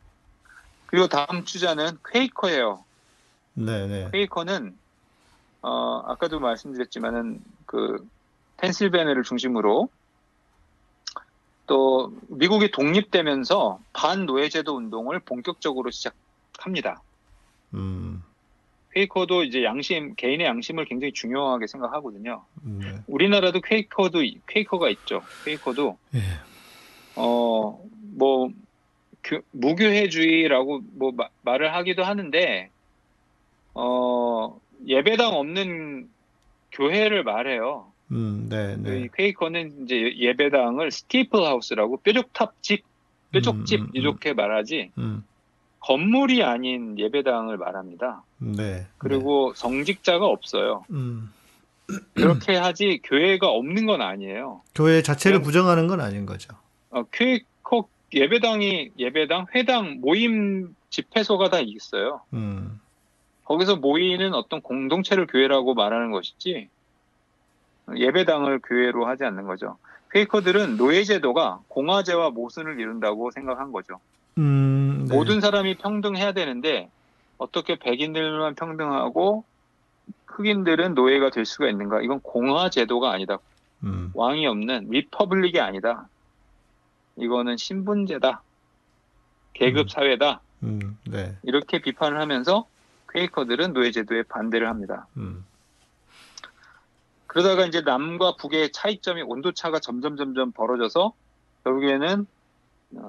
그리고 0.88 1.06
다음 1.08 1.46
주자는 1.46 1.96
퀘이커예요. 2.06 2.84
네, 3.54 3.86
네. 3.86 4.10
퀘이커는 4.12 4.76
어, 5.62 6.02
아까도 6.06 6.38
말씀드렸지만은 6.38 7.42
그 7.64 8.06
펜실베니아를 8.58 9.22
중심으로 9.22 9.88
또 11.66 12.12
미국이 12.28 12.70
독립되면서 12.72 13.80
반노예제도 13.94 14.76
운동을 14.76 15.20
본격적으로 15.20 15.90
시작합니다. 15.90 17.00
음. 17.74 18.22
퀘이커도 18.92 19.44
이제 19.44 19.62
양심 19.62 20.14
개인의 20.16 20.46
양심을 20.46 20.84
굉장히 20.86 21.12
중요하게 21.12 21.66
생각하거든요. 21.68 22.44
네. 22.62 22.98
우리나라도 23.06 23.60
퀘이커도 23.60 24.20
퀘이커가 24.48 24.90
있죠. 24.90 25.22
퀘이커도 25.44 25.96
예. 26.16 26.20
어뭐 27.14 28.50
무교회주의라고 29.52 30.80
뭐 30.94 31.12
마- 31.12 31.28
말을 31.42 31.72
하기도 31.74 32.02
하는데 32.04 32.70
어 33.74 34.58
예배당 34.86 35.34
없는 35.34 36.08
교회를 36.72 37.22
말해요. 37.22 37.92
음, 38.12 38.48
네, 38.48 38.76
네. 38.76 39.02
이 39.02 39.08
퀘이커는 39.16 39.84
이제 39.84 40.16
예배당을 40.16 40.90
스티플 40.90 41.44
하우스라고 41.44 41.98
뾰족탑 41.98 42.60
집, 42.60 42.82
뾰족집 43.32 43.80
음, 43.80 43.84
음, 43.84 43.86
음. 43.86 43.90
이렇게 43.94 44.32
말하지 44.32 44.90
음. 44.98 45.22
건물이 45.80 46.42
아닌 46.42 46.98
예배당을 46.98 47.56
말합니다. 47.56 48.22
네. 48.38 48.86
그리고 48.98 49.52
성직자가 49.54 50.26
없어요. 50.26 50.84
네. 50.88 50.96
음. 50.96 51.32
그렇게 52.14 52.54
하지 52.56 53.00
교회가 53.02 53.48
없는 53.48 53.86
건 53.86 54.00
아니에요. 54.00 54.62
교회 54.74 55.02
자체를 55.02 55.38
그냥- 55.38 55.44
부정하는 55.46 55.86
건 55.88 56.00
아닌 56.00 56.24
거죠. 56.26 56.54
어, 56.90 57.02
퀘이커 57.12 57.88
예배당이 58.14 58.90
예배당, 58.98 59.46
회당, 59.54 60.00
모임 60.00 60.74
집회소가 60.90 61.48
다 61.48 61.58
있어요. 61.60 62.20
음. 62.32 62.80
거기서 63.44 63.76
모이는 63.76 64.34
어떤 64.34 64.60
공동체를 64.60 65.26
교회라고 65.26 65.74
말하는 65.74 66.10
것이지 66.12 66.68
예배당을 67.96 68.60
교회로 68.60 69.06
하지 69.06 69.24
않는 69.24 69.46
거죠. 69.46 69.76
퀘이커들은 70.12 70.76
노예 70.76 71.02
제도가 71.04 71.60
공화제와 71.68 72.30
모순을 72.30 72.78
이룬다고 72.78 73.30
생각한 73.32 73.72
거죠. 73.72 73.98
음, 74.38 75.06
네. 75.08 75.14
모든 75.14 75.40
사람이 75.40 75.76
평등해야 75.78 76.32
되는데 76.32 76.88
어떻게 77.38 77.76
백인들만 77.76 78.54
평등하고 78.54 79.44
흑인들은 80.26 80.94
노예가 80.94 81.30
될 81.30 81.44
수가 81.44 81.68
있는가? 81.68 82.02
이건 82.02 82.20
공화 82.20 82.70
제도가 82.70 83.12
아니다. 83.12 83.38
음, 83.82 84.10
왕이 84.14 84.46
없는 84.46 84.88
republic이 84.90 85.60
아니다. 85.60 86.08
이거는 87.16 87.56
신분제다. 87.56 88.42
계급 89.52 89.86
음. 89.86 89.88
사회다. 89.88 90.40
음, 90.62 90.98
네. 91.04 91.36
이렇게 91.42 91.80
비판을 91.80 92.20
하면서 92.20 92.66
퀘이커들은 93.12 93.72
노예제도에 93.72 94.24
반대를 94.24 94.68
합니다. 94.68 95.06
음, 95.16 95.44
그러다가 97.26 97.66
이제 97.66 97.80
남과 97.80 98.36
북의 98.36 98.72
차이점이 98.72 99.22
온도차가 99.22 99.80
점점 99.80 100.16
점점 100.16 100.52
벌어져서 100.52 101.12
결국에는 101.64 102.20
어, 102.22 102.26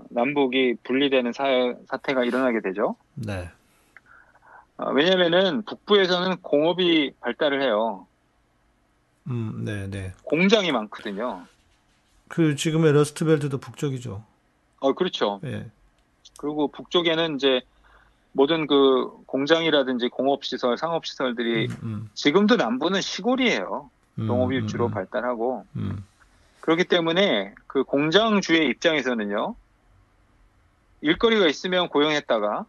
남북이 0.10 0.76
분리되는 0.84 1.34
사, 1.34 1.46
사태가 1.88 2.24
일어나게 2.24 2.62
되죠. 2.62 2.96
네. 3.16 3.50
어, 4.78 4.92
왜냐면은 4.92 5.64
북부에서는 5.64 6.38
공업이 6.42 7.14
발달을 7.20 7.62
해요. 7.62 8.08
음, 9.28 9.64
네, 9.66 9.90
네. 9.90 10.14
공장이 10.24 10.72
많거든요. 10.72 11.46
그 12.28 12.56
지금의 12.56 12.94
러스트벨트도 12.94 13.60
북쪽이죠. 13.60 14.24
어, 14.80 14.94
그렇죠. 14.94 15.40
예. 15.44 15.66
그리고 16.38 16.68
북쪽에는 16.70 17.36
이제 17.36 17.62
모든 18.32 18.66
그 18.66 19.12
공장이라든지 19.26 20.10
공업시설, 20.10 20.78
상업시설들이 20.78 21.68
음, 21.84 22.10
지금도 22.14 22.56
남부는 22.56 23.02
시골이에요. 23.02 23.90
음, 24.20 24.28
농업이 24.28 24.60
음, 24.60 24.68
주로 24.68 24.88
음, 24.88 24.92
발달하고. 24.92 25.66
음, 25.76 26.04
그렇기 26.62 26.86
때문에 26.86 27.54
그 27.68 27.84
공장주의 27.84 28.68
입장에서는요, 28.70 29.56
일거리가 31.02 31.47
있으면 31.47 31.89
고용했다가, 31.89 32.66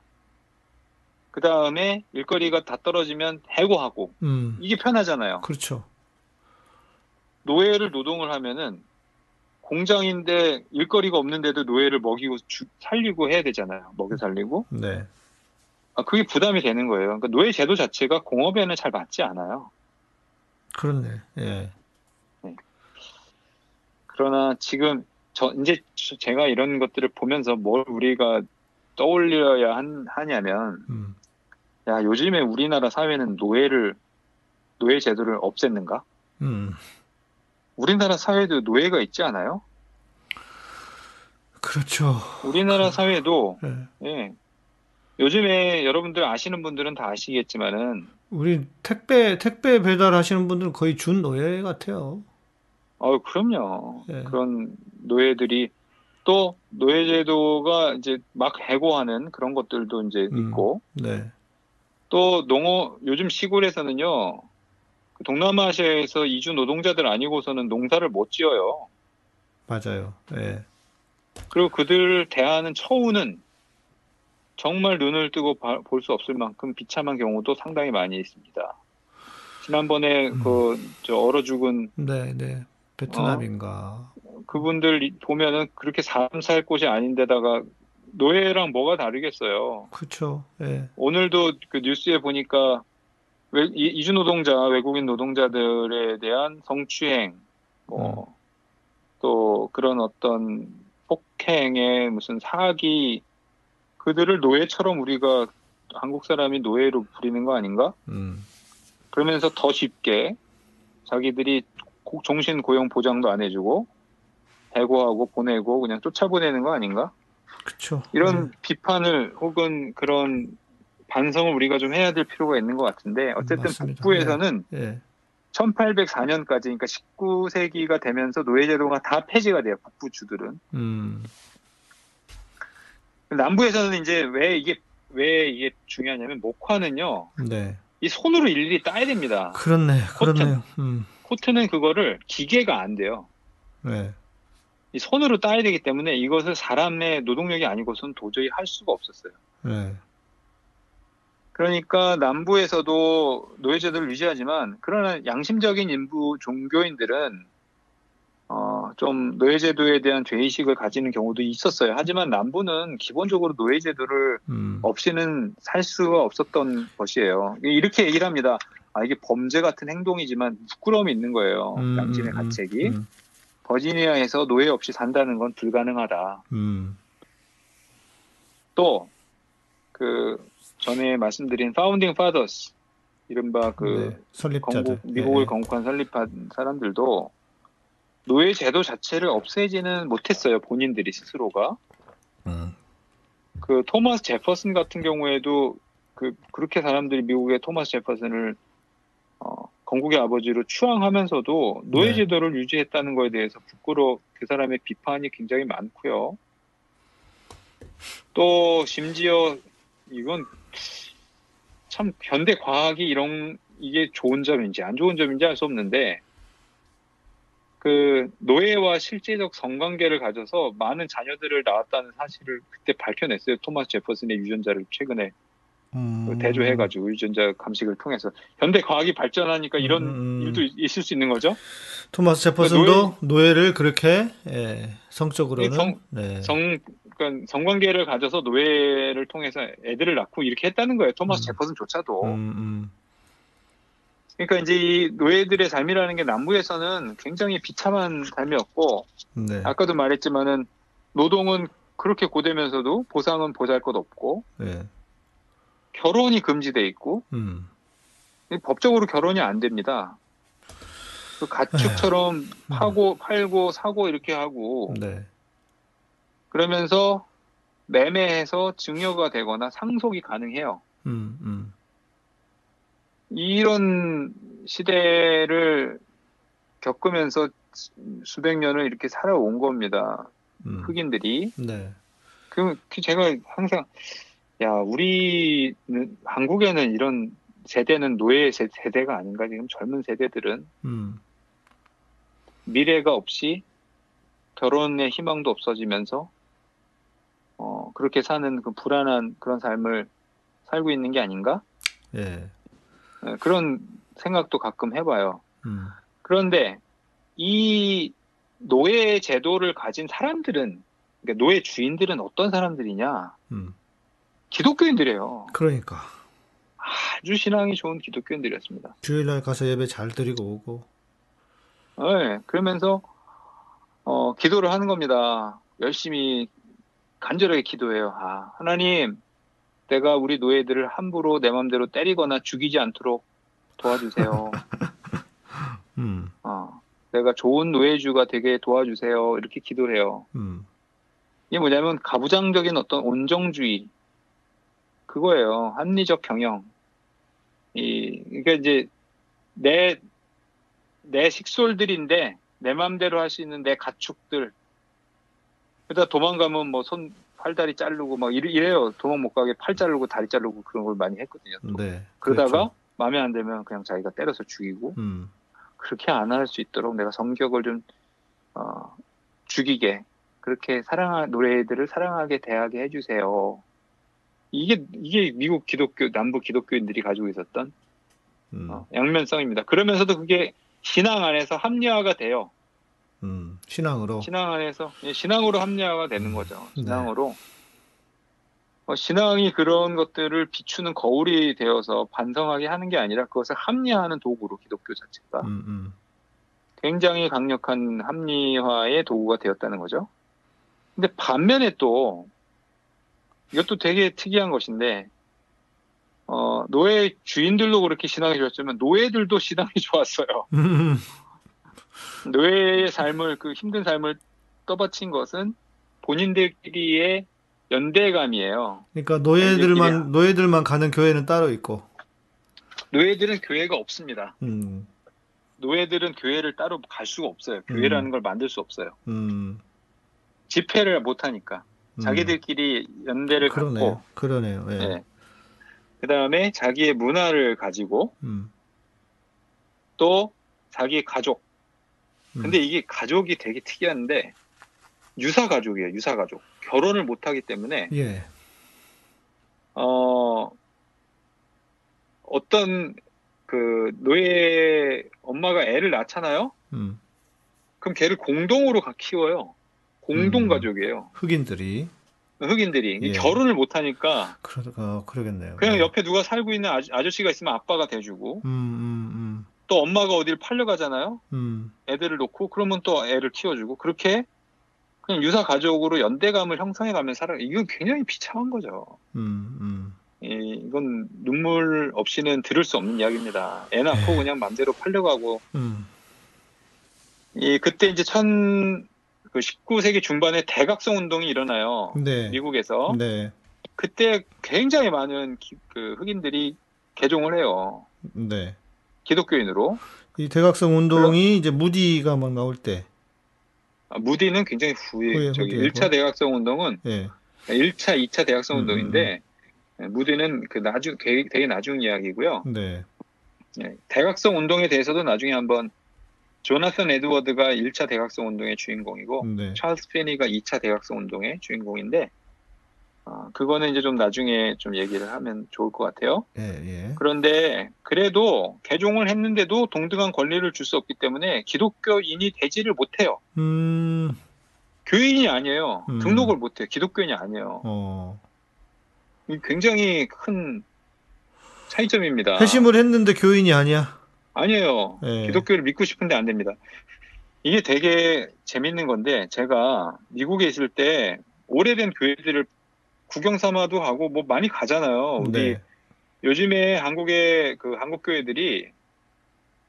그 1.30 1.41
다음에 1.41 2.05
일거리가 2.12 2.64
다 2.64 2.76
떨어지면 2.83 3.43
해고하고, 3.51 4.12
음, 4.22 4.59
이게 4.61 4.76
편하잖아요. 4.76 5.41
그렇죠. 5.43 5.85
노예를 7.45 7.91
노동을 7.91 8.33
하면은, 8.33 8.83
공장인데 9.62 10.64
일거리가 10.70 11.16
없는데도 11.16 11.62
노예를 11.64 12.01
먹이고 12.01 12.37
주- 12.47 12.66
살리고 12.80 13.30
해야 13.30 13.43
되잖아요. 13.43 13.93
먹여 13.97 14.16
살리고. 14.16 14.66
네. 14.70 15.07
아, 15.95 16.03
그게 16.05 16.24
부담이 16.24 16.61
되는 16.62 16.89
거예요. 16.89 17.07
그러니까 17.07 17.28
노예 17.28 17.53
제도 17.53 17.74
자체가 17.74 18.20
공업에는 18.22 18.74
잘 18.76 18.91
맞지 18.91 19.22
않아요. 19.22 19.70
그렇네. 20.76 21.20
예. 21.39 21.70
그러나 24.07 24.55
지금 24.59 25.07
저 25.43 25.53
이제 25.61 25.76
저- 25.97 26.16
제가 26.16 26.47
이런 26.47 26.78
것들을 26.78 27.09
보면서 27.16 27.57
뭘 27.57 27.84
우리가 27.88 28.43
떠올려야 28.95 29.74
한- 29.76 30.07
하냐면 30.09 30.84
음, 30.88 31.16
야 31.88 32.01
요즘에 32.05 32.38
우리나라 32.40 32.90
사회는 32.90 33.34
노예를 33.36 33.95
노예 34.78 35.01
제도를 35.01 35.38
없앴는가? 35.40 36.03
음, 36.43 36.72
우리나라 37.74 38.16
사회도 38.16 38.61
노예가 38.61 39.01
있지 39.01 39.22
않아요? 39.24 39.62
그렇죠. 41.61 42.16
우리나라 42.45 42.90
사회도 42.90 43.59
예. 43.64 44.09
예. 44.09 44.32
요즘에 45.18 45.84
여러분들 45.84 46.24
아시는 46.24 46.62
분들은 46.62 46.95
다 46.95 47.09
아시겠지만은 47.09 48.07
우리 48.30 48.66
택배 48.82 49.38
택배 49.38 49.80
배달하시는 49.82 50.47
분들은 50.49 50.72
거의 50.72 50.97
준 50.97 51.20
노예 51.22 51.62
같아요. 51.62 52.22
어 53.03 53.18
그럼요. 53.18 54.05
예. 54.11 54.22
그런 54.22 54.76
노예들이 55.03 55.70
또 56.24 56.57
노예 56.70 57.05
제도가 57.07 57.94
이제 57.94 58.18
막 58.32 58.61
해고하는 58.61 59.32
그런 59.32 59.55
것들도 59.55 60.03
이제 60.05 60.28
음. 60.30 60.38
있고 60.38 60.80
네. 60.92 61.24
또 62.09 62.46
농업 62.46 62.98
요즘 63.05 63.28
시골에서는요 63.28 64.40
그 65.14 65.24
동남아시아에서 65.24 66.26
이주 66.26 66.53
노동자들 66.53 67.09
아니고서는 67.09 67.68
농사를 67.68 68.09
못 68.09 68.30
지어요. 68.30 68.86
맞아요. 69.66 70.14
예. 70.36 70.64
그리고 71.48 71.68
그들을 71.70 72.28
대하는 72.28 72.72
처우는 72.74 73.42
정말 74.57 74.98
눈을 74.98 75.32
뜨고 75.32 75.55
볼 75.84 76.03
수 76.03 76.12
없을 76.12 76.34
만큼 76.34 76.72
비참한 76.74 77.18
경우도 77.18 77.57
상당히 77.57 77.90
많이 77.90 78.16
있습니다. 78.16 78.76
지난번에 79.64 80.28
음. 80.28 80.40
그저 80.44 81.16
얼어 81.16 81.42
죽은 81.42 81.90
네, 81.96 82.32
네. 82.34 82.64
베트남인가. 83.07 84.12
그분들 84.46 85.03
이- 85.03 85.12
보면은 85.22 85.66
그렇게 85.74 86.03
사람 86.03 86.40
살 86.40 86.62
곳이 86.64 86.86
아닌데다가 86.86 87.62
노예랑 88.12 88.72
뭐가 88.72 88.96
다르겠어요. 88.96 89.88
그렇죠. 89.90 90.44
예. 90.61 90.88
오늘도 90.96 91.53
그 91.70 91.78
뉴스에 91.78 92.18
보니까 92.18 92.82
외- 93.50 93.70
이- 93.74 93.88
이주 93.98 94.12
노동자, 94.12 94.55
외국인 94.66 95.07
노동자들에 95.07 96.18
대한 96.18 96.61
성추행, 96.64 97.34
뭐, 97.86 98.34
또 99.20 99.68
그런 99.72 100.00
어떤 100.00 100.68
폭행의 101.09 102.11
무슨 102.11 102.38
사기, 102.40 103.22
그들을 103.98 104.40
노예처럼 104.40 105.00
우리가 105.00 105.46
한국 105.94 106.24
사람이 106.24 106.61
노예로 106.61 107.05
부리는 107.14 107.44
거 107.44 107.55
아닌가? 107.55 107.92
음. 108.09 108.44
그러면서 109.11 109.50
더 109.50 109.70
쉽게 109.72 110.36
자기들이 111.05 111.62
고- 112.13 112.21
종신 112.23 112.61
고용 112.61 112.89
보장도 112.91 113.31
안 113.31 113.41
해주고 113.43 113.87
해고하고 114.77 115.27
보내고 115.31 115.81
그냥 115.81 116.01
쫓아보내는 116.03 116.63
거 116.63 116.75
아닌가? 116.75 117.11
그렇죠. 117.65 118.03
이런 118.13 118.53
비판을 118.61 119.35
혹은 119.41 119.95
그런 119.95 120.49
반성을 121.09 121.53
우리가 121.55 121.79
좀 121.79 121.95
해야 121.95 122.13
될 122.13 122.25
필요가 122.25 122.59
있는 122.59 122.77
것 122.77 122.85
같은데 122.85 123.33
어쨌든 123.37 123.65
맞습니다. 123.65 124.03
북부에서는 124.03 124.65
예. 124.75 125.01
1804년까지 125.53 126.63
그러니까 126.65 126.87
19세기가 126.87 128.01
되면서 128.01 128.43
노예제도가 128.43 129.01
다 129.03 129.25
폐지가 129.27 129.63
돼요 129.63 129.77
북부 129.83 130.09
주들은 130.11 130.59
음. 130.75 131.23
남부에서는 133.29 133.99
이제 134.01 134.23
왜 134.23 134.57
이게 134.57 134.77
왜 135.11 135.49
이게 135.49 135.71
중요하냐면 135.87 136.41
목화는요 136.41 137.29
네. 137.49 137.77
이 138.01 138.09
손으로 138.09 138.49
일일이 138.49 138.83
따야 138.83 139.05
됩니다 139.05 139.53
그렇네. 139.55 140.01
그렇네요. 140.19 140.63
음. 140.79 141.05
코트는 141.33 141.68
그거를 141.68 142.18
기계가 142.26 142.80
안 142.80 142.95
돼요 142.95 143.26
네. 143.80 144.12
이 144.93 144.99
손으로 144.99 145.39
따야 145.39 145.62
되기 145.62 145.78
때문에 145.78 146.14
이것을 146.16 146.55
사람의 146.55 147.22
노동력이 147.22 147.64
아니고서는 147.64 148.14
도저히 148.14 148.49
할 148.53 148.66
수가 148.66 148.93
없었어요 148.93 149.33
네. 149.62 149.95
그러니까 151.53 152.16
남부에서도 152.16 153.57
노예제도를 153.59 154.11
유지하지만 154.11 154.76
그러나 154.80 155.24
양심적인 155.24 155.89
인부 155.89 156.37
종교인들은 156.41 157.47
어, 158.49 158.93
좀 158.99 159.39
노예제도에 159.39 160.03
대한 160.03 160.24
죄의식을 160.26 160.74
가지는 160.74 161.11
경우도 161.11 161.41
있었어요. 161.41 161.95
하지만 161.97 162.28
남부는 162.28 162.99
기본적으로 162.99 163.55
노예제도를 163.57 164.39
음. 164.51 164.78
없이는 164.83 165.55
살 165.59 165.83
수가 165.83 166.20
없었던 166.22 166.89
것이에요. 166.99 167.57
이렇게 167.62 168.07
얘기를 168.07 168.26
합니다. 168.26 168.59
아, 168.95 169.05
이게 169.05 169.14
범죄 169.14 169.61
같은 169.61 169.88
행동이지만 169.88 170.59
부끄러움이 170.70 171.11
있는 171.12 171.32
거예요. 171.32 171.74
음, 171.78 171.97
양심의 171.99 172.32
음, 172.32 172.38
음, 172.38 172.45
가책이. 172.45 172.88
음. 172.88 173.07
버지니아에서 173.64 174.47
노예 174.47 174.68
없이 174.68 174.93
산다는 174.93 175.38
건 175.38 175.53
불가능하다. 175.55 176.43
음. 176.53 176.99
또, 178.74 179.09
그, 179.93 180.36
전에 180.78 181.16
말씀드린 181.16 181.72
Founding 181.72 182.14
Fathers, 182.14 182.72
이른바 183.28 183.72
그, 183.72 184.16
네. 184.51 184.61
건국, 184.61 184.99
미국을 185.05 185.43
예. 185.43 185.47
건국한 185.47 185.84
설립한 185.84 186.51
사람들도 186.55 187.30
노예 188.24 188.53
제도 188.53 188.82
자체를 188.82 189.28
없애지는 189.28 190.09
못했어요. 190.09 190.61
본인들이 190.61 191.12
스스로가. 191.12 191.76
음. 192.47 192.74
그 193.61 193.82
토마스 193.86 194.22
제퍼슨 194.22 194.74
같은 194.74 195.03
경우에도 195.03 195.76
그 196.14 196.34
그렇게 196.53 196.82
사람들이 196.82 197.22
미국의 197.22 197.61
토마스 197.61 197.93
제퍼슨을 197.93 198.55
어, 198.55 198.72
건국의 199.93 200.18
아버지로 200.20 200.64
추앙하면서도 200.64 201.82
노예 201.84 202.09
네. 202.09 202.14
제도를 202.14 202.57
유지했다는 202.57 203.14
거에 203.14 203.28
대해서 203.28 203.61
부끄러 203.66 204.18
그 204.32 204.47
사람의 204.47 204.78
비판이 204.84 205.28
굉장히 205.28 205.66
많고요. 205.66 206.38
또 208.32 208.86
심지어 208.86 209.55
이건 210.11 210.47
참 211.90 212.12
현대 212.22 212.55
과학이 212.55 213.05
이런 213.07 213.59
이게 213.80 214.09
좋은 214.11 214.43
점인지 214.45 214.82
안 214.82 214.97
좋은 214.97 215.18
점인지 215.18 215.45
알 215.45 215.57
수 215.57 215.66
없는데 215.66 216.20
그 217.78 218.30
노예와 218.38 218.99
실제적 218.99 219.55
성관계를 219.55 220.20
가져서 220.20 220.72
많은 220.78 221.07
자녀들을 221.07 221.64
낳았다는 221.66 222.12
사실을 222.16 222.61
그때 222.70 222.95
밝혀냈어요. 222.95 223.57
토마스 223.57 223.90
제퍼슨의 223.90 224.38
유전자를 224.38 224.86
최근에 224.90 225.32
음. 225.95 226.38
대조해가지고 226.38 227.11
유전자 227.12 227.53
감식을 227.53 227.97
통해서 227.97 228.30
현대 228.59 228.80
과학이 228.80 229.12
발전하니까 229.14 229.78
이런 229.78 230.03
음. 230.05 230.43
일도 230.43 230.62
있을 230.76 231.03
수 231.03 231.12
있는 231.14 231.28
거죠. 231.28 231.57
토마스 232.12 232.43
제퍼슨도 232.43 233.16
노예 233.20 233.53
를 233.53 233.74
그렇게 233.74 234.28
예, 234.49 234.95
성적으로는 235.11 235.70
이 235.70 235.74
성- 235.74 236.01
네. 236.11 236.40
성 236.43 236.78
그러니까 237.16 237.47
성관계를 237.49 238.07
가져서 238.07 238.40
노예를 238.40 239.26
통해서 239.26 239.61
애들을 239.84 240.14
낳고 240.14 240.43
이렇게 240.43 240.68
했다는 240.68 240.97
거예요. 240.97 241.12
토마스 241.12 241.43
음. 241.43 241.53
제퍼슨조차도. 241.53 242.24
음, 242.24 242.30
음. 242.30 242.90
그러니까 244.36 244.59
이제 244.59 244.74
이 244.74 245.11
노예들의 245.12 245.68
삶이라는 245.68 246.16
게 246.16 246.24
남부에서는 246.24 247.16
굉장히 247.18 247.61
비참한 247.61 248.24
삶이었고 248.24 249.07
네. 249.34 249.61
아까도 249.62 249.95
말했지만은 249.95 250.64
노동은 251.12 251.68
그렇게 251.97 252.26
고되면서도 252.26 253.05
보상은 253.11 253.53
보잘 253.53 253.80
것 253.80 253.95
없고 253.95 254.43
네. 254.57 254.82
결혼이 255.93 256.40
금지돼 256.40 256.86
있고 256.88 257.22
음. 257.32 257.68
법적으로 258.62 259.07
결혼이 259.07 259.40
안 259.40 259.61
됩니다. 259.61 260.16
그 261.40 261.47
가축처럼 261.49 262.49
파고 262.68 263.16
팔고 263.16 263.72
사고 263.72 264.09
이렇게 264.09 264.32
하고 264.32 264.95
네. 264.99 265.24
그러면서 266.51 267.26
매매해서 267.86 268.74
증여가 268.76 269.30
되거나 269.30 269.70
상속이 269.70 270.20
가능해요. 270.20 270.80
음, 271.07 271.38
음. 271.43 271.72
이런 273.30 274.32
시대를 274.66 275.99
겪으면서 276.80 277.49
수- 277.72 277.90
수백 278.24 278.59
년을 278.59 278.84
이렇게 278.86 279.09
살아온 279.09 279.59
겁니다. 279.59 280.26
음. 280.66 280.82
흑인들이. 280.84 281.53
네. 281.57 281.90
그, 282.51 282.76
그 282.88 283.01
제가 283.01 283.34
항상, 283.47 283.84
야, 284.63 284.73
우리는, 284.75 285.75
한국에는 286.25 286.93
이런 286.93 287.37
세대는 287.67 288.17
노예 288.17 288.51
세- 288.51 288.69
세대가 288.73 289.17
아닌가. 289.17 289.49
지금 289.49 289.67
젊은 289.69 290.03
세대들은 290.03 290.67
음. 290.85 291.21
미래가 292.65 293.13
없이 293.15 293.63
결혼의 294.55 295.11
희망도 295.11 295.51
없어지면서, 295.51 296.31
어, 297.59 297.91
그렇게 297.95 298.23
사는 298.23 298.63
그 298.63 298.71
불안한 298.73 299.37
그런 299.39 299.59
삶을 299.59 300.09
살고 300.67 300.91
있는 300.91 301.11
게 301.13 301.21
아닌가? 301.21 301.63
예. 302.15 302.49
예, 303.27 303.37
그런 303.41 303.81
생각도 304.17 304.59
가끔 304.59 304.97
해봐요. 304.97 305.41
음. 305.67 305.87
그런데 306.23 306.79
이 307.37 308.13
노예 308.59 309.19
제도를 309.21 309.75
가진 309.75 310.07
사람들은 310.09 310.83
그러니까 311.23 311.45
노예 311.45 311.63
주인들은 311.63 312.21
어떤 312.21 312.51
사람들이냐? 312.51 313.35
음. 313.53 313.75
기독교인들이에요. 314.53 315.46
그러니까 315.53 315.96
아주 316.76 317.34
신앙이 317.36 317.74
좋은 317.74 317.98
기독교인들이었습니다. 317.98 318.96
주일날 319.00 319.42
가서 319.42 319.66
예배 319.66 319.86
잘 319.86 320.09
드리고 320.09 320.44
오고. 320.44 320.84
네, 321.98 322.38
그러면서 322.46 323.03
어, 324.05 324.34
기도를 324.34 324.70
하는 324.70 324.86
겁니다. 324.86 325.59
열심히 325.80 326.48
간절하게 327.20 327.62
기도해요. 327.62 328.12
아, 328.16 328.53
하나님, 328.59 329.20
내가 329.88 330.16
우리 330.16 330.38
노예들을 330.38 330.88
함부로 330.88 331.40
내 331.40 331.50
맘대로 331.50 331.86
때리거나 331.86 332.40
죽이지 332.42 332.78
않도록 332.78 333.24
도와주세요. 333.78 334.50
음. 335.98 336.30
어, 336.42 336.80
내가 337.12 337.32
좋은 337.34 337.72
노예주가 337.72 338.26
되게 338.26 338.59
도와주세요. 338.61 339.38
이렇게 339.38 339.61
기도를 339.61 339.96
해요. 339.96 340.26
음. 340.34 340.66
이게 341.50 341.59
뭐냐면 341.59 341.98
가부장적인 342.03 342.76
어떤 342.76 343.03
온정주의 343.05 343.86
그거예요. 345.13 345.75
합리적 345.77 346.23
경영. 346.23 346.65
이 347.75 348.23
그러니까 348.31 348.53
이제 348.53 348.87
내 349.55 350.01
내 351.05 351.29
식솔들인데 351.31 352.39
내 352.61 352.75
맘대로 352.75 353.21
할 353.21 353.29
수 353.29 353.43
있는 353.43 353.63
내 353.63 353.75
가축들. 353.75 354.53
그러다 355.89 356.09
도망가면 356.09 356.69
뭐 356.69 356.83
손 356.83 357.13
팔다리 357.39 357.75
자르고 357.75 358.17
막 358.17 358.33
이래- 358.33 358.51
이래요. 358.51 358.93
도망 358.99 359.21
못 359.21 359.35
가게 359.35 359.53
팔 359.59 359.75
자르고 359.75 360.07
다리 360.07 360.29
자르고 360.29 360.63
그런 360.63 360.85
걸 360.85 360.95
많이 360.95 361.19
했거든요. 361.19 361.57
또. 361.69 361.77
네. 361.77 362.01
그러다가 362.21 362.51
그렇죠. 362.51 362.75
마음에 362.97 363.19
안 363.19 363.33
들면 363.33 363.65
그냥 363.65 363.83
자기가 363.85 364.11
때려서 364.11 364.45
죽이고 364.45 364.95
음. 364.97 365.29
그렇게 365.77 366.13
안 366.13 366.31
할 366.31 366.47
수 366.47 366.61
있도록 366.61 366.95
내가 366.95 367.11
성격을 367.11 367.65
좀 367.65 367.83
어, 368.55 368.97
죽이게 369.47 370.05
그렇게 370.41 370.83
사랑한 370.83 371.33
노래들을 371.33 371.89
사랑하게 371.89 372.39
대하게 372.39 372.83
해주세요. 372.85 373.61
이게 374.53 374.84
이게 374.94 375.32
미국 375.34 375.66
기독교 375.66 376.12
남부 376.12 376.38
기독교인들이 376.38 377.00
가지고 377.00 377.28
있었던 377.30 377.72
음. 378.53 378.68
어, 378.70 378.86
양면성입니다. 378.94 379.62
그러면서도 379.62 380.18
그게 380.18 380.53
신앙 380.82 381.24
안에서 381.24 381.57
합리화가 381.57 382.14
돼요. 382.14 382.50
음. 383.22 383.59
신앙으로. 383.66 384.20
신앙 384.20 384.53
안에서 384.53 384.92
예, 385.05 385.12
신앙으로 385.12 385.59
합리화가 385.59 386.09
되는 386.09 386.28
음, 386.28 386.34
거죠. 386.34 386.57
네. 386.76 386.82
신앙으로 386.82 387.34
어, 388.86 388.94
신앙이 388.94 389.53
그런 389.53 389.96
것들을 389.96 390.46
비추는 390.46 390.92
거울이 390.94 391.55
되어서 391.55 392.09
반성하게 392.11 392.66
하는 392.66 392.90
게 392.90 392.98
아니라 392.98 393.24
그것을 393.26 393.57
합리화하는 393.57 394.20
도구로 394.20 394.59
기독교 394.59 394.92
자체가 394.94 395.40
음, 395.42 395.64
음. 395.66 395.94
굉장히 396.82 397.28
강력한 397.28 398.00
합리화의 398.03 399.05
도구가 399.05 399.38
되었다는 399.38 399.78
거죠. 399.78 400.09
근데 400.94 401.09
반면에 401.16 401.76
또 401.78 402.28
이것도 403.53 403.76
되게 403.76 404.11
특이한 404.11 404.50
것인데 404.50 405.09
어, 406.26 406.64
노예 406.68 407.14
주인들도 407.24 407.80
그렇게 407.82 408.09
신앙이 408.09 408.38
좋았지만 408.38 408.78
노예들도 408.78 409.38
신앙이 409.38 409.70
좋았어요. 409.80 410.46
음. 410.55 410.96
노예의 412.30 412.90
삶을 412.90 413.38
그 413.38 413.53
힘든 413.53 413.84
삶을 413.84 414.18
떠받친 414.66 415.11
것은 415.11 415.55
본인들끼리의 416.03 417.26
연대감이에요. 417.70 418.84
그러니까 418.92 419.18
노예들만. 419.18 420.12
노예들만 420.12 420.64
가는 420.64 420.90
교회는 420.90 421.26
따로 421.26 421.50
있고. 421.50 421.82
노예들은 422.90 423.40
교회가 423.40 423.76
없습니다. 423.76 424.36
음. 424.42 424.86
노예들은 425.57 426.12
교회를 426.14 426.57
따로 426.57 426.80
갈 426.88 427.07
수가 427.07 427.28
없어요. 427.28 427.62
교회라는 427.68 428.11
걸 428.11 428.20
만들 428.20 428.48
수 428.48 428.61
없어요. 428.61 428.90
음. 429.09 429.59
집회를 430.48 431.00
못 431.00 431.24
하니까 431.24 431.64
음. 431.64 431.72
자기들끼리 432.01 432.86
연대를 433.07 433.49
그러네요. 433.51 433.95
갖고 433.97 434.03
그러네요. 434.14 434.66
예. 434.70 434.74
예. 434.76 435.05
그 436.01 436.07
다음에 436.07 436.51
자기의 436.53 436.95
문화를 436.95 437.57
가지고 437.57 438.14
음. 438.22 438.51
또 439.97 440.32
자기의 440.70 441.05
가족. 441.05 441.43
음. 442.36 442.43
근데 442.43 442.59
이게 442.59 442.82
가족이 442.86 443.36
되게 443.36 443.61
특이한데 443.61 444.32
유사 445.18 445.49
가족이에요. 445.49 445.90
유사 445.90 446.16
가족. 446.16 446.43
결혼을 446.62 447.05
못 447.05 447.26
하기 447.26 447.43
때문에 447.43 447.88
예. 447.93 448.24
어 449.74 450.51
어떤 452.22 452.95
그 453.47 453.93
노예 453.99 455.03
엄마가 455.20 455.62
애를 455.64 455.90
낳잖아요. 455.90 456.53
음. 456.72 456.99
그럼 457.78 457.95
걔를 457.95 458.16
공동으로 458.16 458.80
가- 458.80 458.95
키워요. 458.97 459.55
공동 460.03 460.42
음. 460.42 460.48
가족이에요. 460.48 461.09
흑인들이 461.14 461.88
흑인들이 462.40 462.98
예. 463.03 463.12
결혼을 463.12 463.55
못 463.55 463.76
하니까 463.76 464.36
그러 464.42 464.72
어, 464.76 465.05
그러겠네요. 465.07 465.57
그냥 465.57 465.76
예. 465.76 465.78
옆에 465.80 466.03
누가 466.03 466.22
살고 466.22 466.53
있는 466.53 466.70
아저, 466.70 466.88
아저 466.92 467.09
씨가 467.09 467.30
있으면 467.30 467.55
아빠가 467.55 467.86
돼주고 467.86 468.42
음, 468.44 468.50
음, 468.50 469.46
또 469.68 469.80
엄마가 469.80 470.14
어디를 470.14 470.38
팔려가잖아요. 470.38 471.20
음. 471.32 471.36
음. 471.36 471.72
애들을 471.88 472.16
놓고 472.16 472.48
그러면 472.48 472.80
또 472.82 473.07
애를 473.07 473.30
키워주고 473.30 473.76
그렇게 473.76 474.24
그냥 475.03 475.22
유사 475.22 475.44
가족으로 475.44 476.00
연대감을 476.00 476.59
형성해가면 476.59 477.14
살아. 477.14 477.36
이건 477.38 477.66
굉장히 477.68 478.03
비참한 478.05 478.50
거죠. 478.50 478.86
음, 479.14 479.59
음. 479.61 479.94
이, 480.20 480.62
이건 480.66 481.09
눈물 481.22 481.92
없이는 481.94 482.42
들을 482.42 482.64
수 482.64 482.76
없는 482.76 482.98
이야기입니다. 482.98 483.66
애 483.72 483.82
낳고 483.82 484.16
그냥 484.16 484.38
맘대로 484.40 484.72
팔려가고 484.72 485.40
음. 485.55 485.86
이 487.34 487.59
그때 487.59 487.86
이제 487.86 488.03
천 488.03 488.86
그 489.33 489.39
19세기 489.41 490.03
중반에 490.03 490.43
대각성 490.47 490.97
운동이 490.97 491.26
일어나요. 491.28 491.93
네. 491.97 492.28
미국에서 492.28 492.95
네. 492.99 493.33
그때 493.76 494.24
굉장히 494.43 494.91
많은 494.91 495.37
기- 495.41 495.57
그 495.68 495.95
흑인들이 495.99 496.55
개종을 496.95 497.39
해요. 497.39 497.85
네. 498.12 498.55
기독교인으로 499.05 499.78
이 500.18 500.28
대각성 500.28 500.76
운동이 500.76 501.37
이제 501.39 501.51
무디가 501.51 502.16
막 502.16 502.33
나올 502.33 502.57
때. 502.57 502.85
아, 503.89 503.99
무디는 503.99 504.45
굉장히 504.45 504.74
후에 504.74 505.14
후에, 505.14 505.33
저기 505.33 505.57
후디에 505.57 505.68
1차 505.70 505.91
대각성 505.91 506.35
운동은 506.35 506.78
예. 506.87 507.09
1차, 507.47 507.97
2차 508.09 508.26
대각성 508.26 508.59
음, 508.59 508.61
운동인데 508.62 509.20
무디는 509.78 510.45
그 510.49 510.59
나중 510.59 510.97
되게, 511.01 511.24
되게 511.30 511.47
나중 511.47 511.80
이야기고요. 511.83 512.43
네. 512.47 512.85
예, 513.62 513.74
대각성 513.89 514.37
운동에 514.37 514.68
대해서도 514.68 515.03
나중에 515.03 515.33
한번 515.33 515.70
조나선 516.43 516.90
에드워드가 516.90 517.55
1차 517.55 517.88
대각성 517.88 518.26
운동의 518.28 518.57
주인공이고 518.57 519.26
네. 519.36 519.55
찰스 519.55 519.88
페니가 519.88 520.26
2차 520.26 520.61
대각성 520.61 520.99
운동의 520.99 521.38
주인공인데 521.40 522.11
어, 523.05 523.28
그거는 523.32 523.70
이제 523.70 523.80
좀 523.80 523.97
나중에 523.97 524.55
좀 524.59 524.76
얘기를 524.76 525.09
하면 525.11 525.49
좋을 525.51 525.72
것 525.72 525.84
같아요. 525.84 526.24
예, 526.38 526.43
예. 526.43 526.95
그런데 526.97 527.70
그래도 527.82 528.61
개종을 528.62 529.09
했는데도 529.09 529.66
동등한 529.66 530.12
권리를 530.12 530.53
줄 530.53 530.64
수 530.64 530.76
없기 530.76 530.95
때문에 531.01 531.43
기독교인이 531.43 532.32
되지를 532.40 532.74
못해요. 532.74 533.18
음, 533.38 534.16
교인이 534.86 535.28
아니에요. 535.28 535.84
음. 535.88 535.99
등록을 535.99 536.36
못해요. 536.36 536.68
기독교인이 536.70 537.12
아니에요. 537.12 537.62
어. 537.64 538.20
이 539.28 539.38
굉장히 539.43 540.07
큰 540.07 540.62
차이점입니다. 541.68 542.38
회심을 542.40 542.76
했는데 542.76 543.14
교인이 543.14 543.53
아니야. 543.53 543.99
아니에요. 544.35 545.01
예. 545.05 545.26
기독교를 545.26 545.62
믿고 545.62 545.85
싶은데 545.85 546.14
안 546.14 546.24
됩니다. 546.24 546.53
이게 547.43 547.61
되게 547.61 548.28
재밌는 548.45 548.87
건데 548.87 549.26
제가 549.30 549.97
미국에 550.11 550.47
있을 550.47 550.68
때 550.68 551.18
오래된 551.49 551.91
교회들을 551.91 552.47
구경 553.07 553.37
삼아도 553.37 553.83
하고 553.83 554.09
뭐 554.09 554.22
많이 554.26 554.49
가잖아요. 554.49 555.24
우리 555.26 555.33
네. 555.33 555.61
요즘에 556.24 556.76
한국의 556.76 557.57
그 557.59 557.74
한국 557.74 558.03
교회들이 558.03 558.70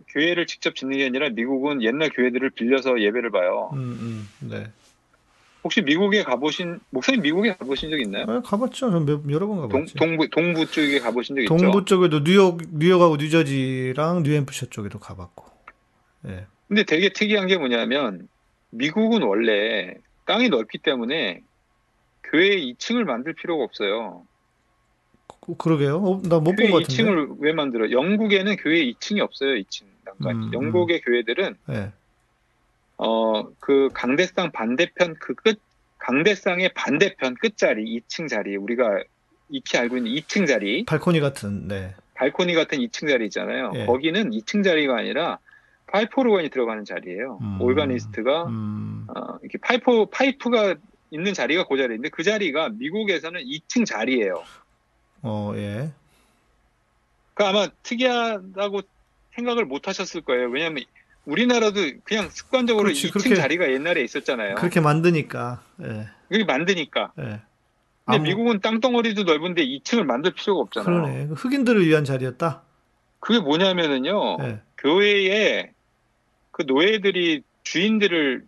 교회를 0.10 0.46
직접 0.46 0.76
짓는 0.76 0.98
게 0.98 1.06
아니라 1.06 1.30
미국은 1.30 1.82
옛날 1.82 2.10
교회들을 2.10 2.52
빌려서 2.52 3.02
예배를 3.02 3.32
봐요. 3.32 3.72
음, 3.74 4.28
음, 4.42 4.50
네. 4.50 4.68
혹시 5.64 5.82
미국에 5.82 6.24
가보신 6.24 6.80
목사님 6.90 7.22
미국에 7.22 7.56
가보신 7.56 7.90
적 7.90 8.00
있나요? 8.00 8.26
아, 8.28 8.42
가봤죠. 8.42 8.92
전 8.92 9.06
몇, 9.06 9.22
여러 9.30 9.48
번 9.48 9.58
동, 9.62 9.70
가봤지. 9.70 9.96
동부 9.96 10.30
동부 10.30 10.66
쪽에 10.70 11.00
가보신 11.00 11.36
적 11.36 11.42
있죠? 11.44 11.56
동부 11.56 11.86
쪽에도 11.86 12.24
뉴욕, 12.24 12.60
뉴욕하고 12.72 13.16
뉴저지랑 13.18 14.24
뉴햄프셔 14.24 14.68
쪽에도 14.68 15.00
가봤고. 15.00 15.46
예. 16.28 16.46
근데 16.68 16.84
되게 16.84 17.10
특이한 17.14 17.48
게 17.48 17.58
뭐냐면 17.58 18.28
미국은 18.72 19.22
원래 19.24 19.94
땅이 20.26 20.50
넓기 20.50 20.80
때문에 20.80 21.42
교회 22.24 22.50
2층을 22.58 23.04
만들 23.04 23.34
필요가 23.34 23.64
없어요. 23.64 24.26
그, 25.42 25.56
그러게요. 25.56 25.98
어, 25.98 26.22
나못 26.24 26.56
교회 26.56 26.70
본것 26.70 26.84
같은데. 26.88 27.04
2층을 27.04 27.38
왜 27.40 27.54
만들어? 27.54 27.92
영국에는 27.92 28.56
교회 28.58 28.84
2층이 28.86 29.20
없어요. 29.20 29.56
2층. 29.56 29.84
난간. 30.06 30.44
음, 30.44 30.54
영국의 30.54 31.02
교회들은 31.02 31.56
예. 31.72 31.92
어 32.98 33.44
그 33.60 33.90
강대상 33.94 34.52
반대편 34.52 35.16
그 35.16 35.34
끝 35.36 35.60
강대상의 36.00 36.74
반대편 36.76 37.36
끝자리 37.36 37.86
2층 38.02 38.28
자리 38.28 38.58
우리가 38.58 39.02
익히 39.50 39.78
알고 39.78 39.98
있는 39.98 40.12
2층 40.12 40.46
자리 40.48 40.84
발코니 40.86 41.20
같은, 41.22 41.68
네. 41.68 41.96
발코니 42.16 42.54
같은 42.56 42.80
2층 42.80 43.08
자리 43.08 43.26
있잖아요. 43.26 43.72
예. 43.76 43.86
거기는 43.86 44.32
2층 44.32 44.64
자리가 44.66 44.98
아니라 44.98 45.40
파이프 45.88 46.20
오르간이 46.20 46.50
들어가는 46.50 46.84
자리예요. 46.86 47.40
음. 47.42 47.62
오르가니스트가 47.62 48.44
음, 48.48 49.08
어, 49.16 49.38
이렇게 49.42 49.58
파이프 49.60 50.08
파이프가 50.08 50.76
있는 51.12 51.34
자리가 51.34 51.68
그 51.68 51.78
자리인데 51.78 52.10
그 52.10 52.24
자리가 52.24 52.70
미국에서는 52.70 53.42
2층 53.42 53.86
자리예요. 53.86 54.44
어, 55.22 55.54
예. 55.56 55.90
그 57.34 57.46
아마 57.46 57.68
특이하다고 57.84 58.82
생각을 59.36 59.66
못 59.66 59.88
하셨을 59.88 60.22
거예요. 60.22 60.50
왜냐하면 60.50 60.84
우리나라도 61.26 61.80
그냥 62.04 62.30
습관적으로 62.30 62.84
그렇지, 62.86 63.08
2층 63.10 63.14
그렇게- 63.14 63.36
자리가 63.36 63.72
옛날에 63.72 64.04
있었잖아요. 64.04 64.56
그렇게 64.56 64.80
만드니까, 64.82 65.62
예. 65.82 66.08
그게 66.30 66.44
만드니까. 66.44 67.14
예. 67.20 67.24
근데 67.24 67.42
아무- 68.06 68.24
미국은 68.24 68.60
땅덩어리도 68.60 69.24
넓은데 69.24 69.66
2층을 69.66 70.04
만들 70.04 70.34
필요가 70.34 70.62
없잖아요. 70.62 70.86
그러네. 71.02 71.28
그 71.28 71.34
흑인들을 71.36 71.86
위한 71.88 72.04
자리였다. 72.04 72.62
그게 73.20 73.40
뭐냐면은요. 73.40 74.38
예. 74.42 74.60
교회에 74.78 75.72
그 76.52 76.64
노예들이 76.68 77.44
주인들을 77.64 78.44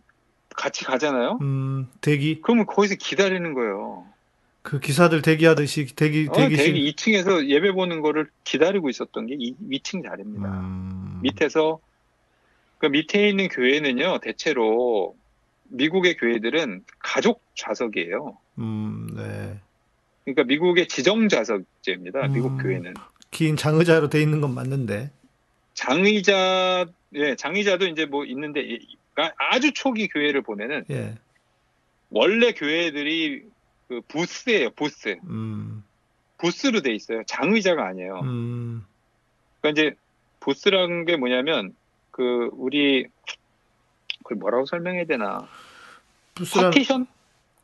같이 0.57 0.83
가잖아요. 0.83 1.39
음, 1.41 1.87
대기. 2.01 2.41
그러면 2.41 2.65
거기서 2.65 2.95
기다리는 2.95 3.53
거예요. 3.53 4.05
그 4.61 4.79
기사들 4.79 5.21
대기하듯이 5.21 5.95
대기, 5.95 6.27
어, 6.29 6.33
대기실. 6.33 6.65
대기 6.73 6.91
2층에서 6.93 7.47
예배 7.47 7.71
보는 7.71 8.01
거를 8.01 8.29
기다리고 8.43 8.89
있었던 8.89 9.27
게 9.27 9.35
이, 9.39 9.55
2층 9.71 10.03
자리입니다. 10.03 10.49
음, 10.49 11.19
밑에서 11.21 11.79
그 12.85 12.89
밑에 12.91 13.27
있는 13.29 13.47
교회는요 13.47 14.19
대체로 14.19 15.15
미국의 15.69 16.17
교회들은 16.17 16.83
가족 16.99 17.41
좌석이에요. 17.55 18.37
음, 18.59 19.07
네. 19.15 19.59
그러니까 20.23 20.43
미국의 20.43 20.87
지정 20.87 21.27
좌석제입니다. 21.27 22.27
미국 22.27 22.51
음. 22.53 22.57
교회는 22.59 22.93
긴 23.31 23.57
장의자로 23.57 24.09
돼 24.09 24.21
있는 24.21 24.39
건 24.39 24.53
맞는데. 24.53 25.09
장의자 25.73 26.85
예 27.15 27.35
장의자도 27.35 27.87
이제 27.87 28.05
뭐 28.05 28.23
있는데 28.25 28.61
이- 28.61 28.97
그러니까 29.15 29.35
아주 29.39 29.73
초기 29.73 30.07
교회를 30.07 30.43
보면은 30.43 30.85
예. 30.91 31.15
원래 32.11 32.51
교회들이 32.53 33.43
그 33.87 34.01
부스예요 34.07 34.69
부스 34.75 35.17
음, 35.27 35.83
부스로 36.37 36.81
돼 36.81 36.93
있어요. 36.93 37.23
장의자가 37.25 37.83
아니에요. 37.87 38.19
음, 38.23 38.85
그러니까 39.59 39.81
이제 39.81 39.95
부스라는 40.39 41.05
게 41.05 41.17
뭐냐면 41.17 41.73
그 42.15 42.47
우리 42.53 43.05
그걸 44.23 44.37
뭐라고 44.37 44.65
설명해야 44.65 45.03
되나 45.03 45.49
부스란, 46.33 46.71
파티션 46.71 47.07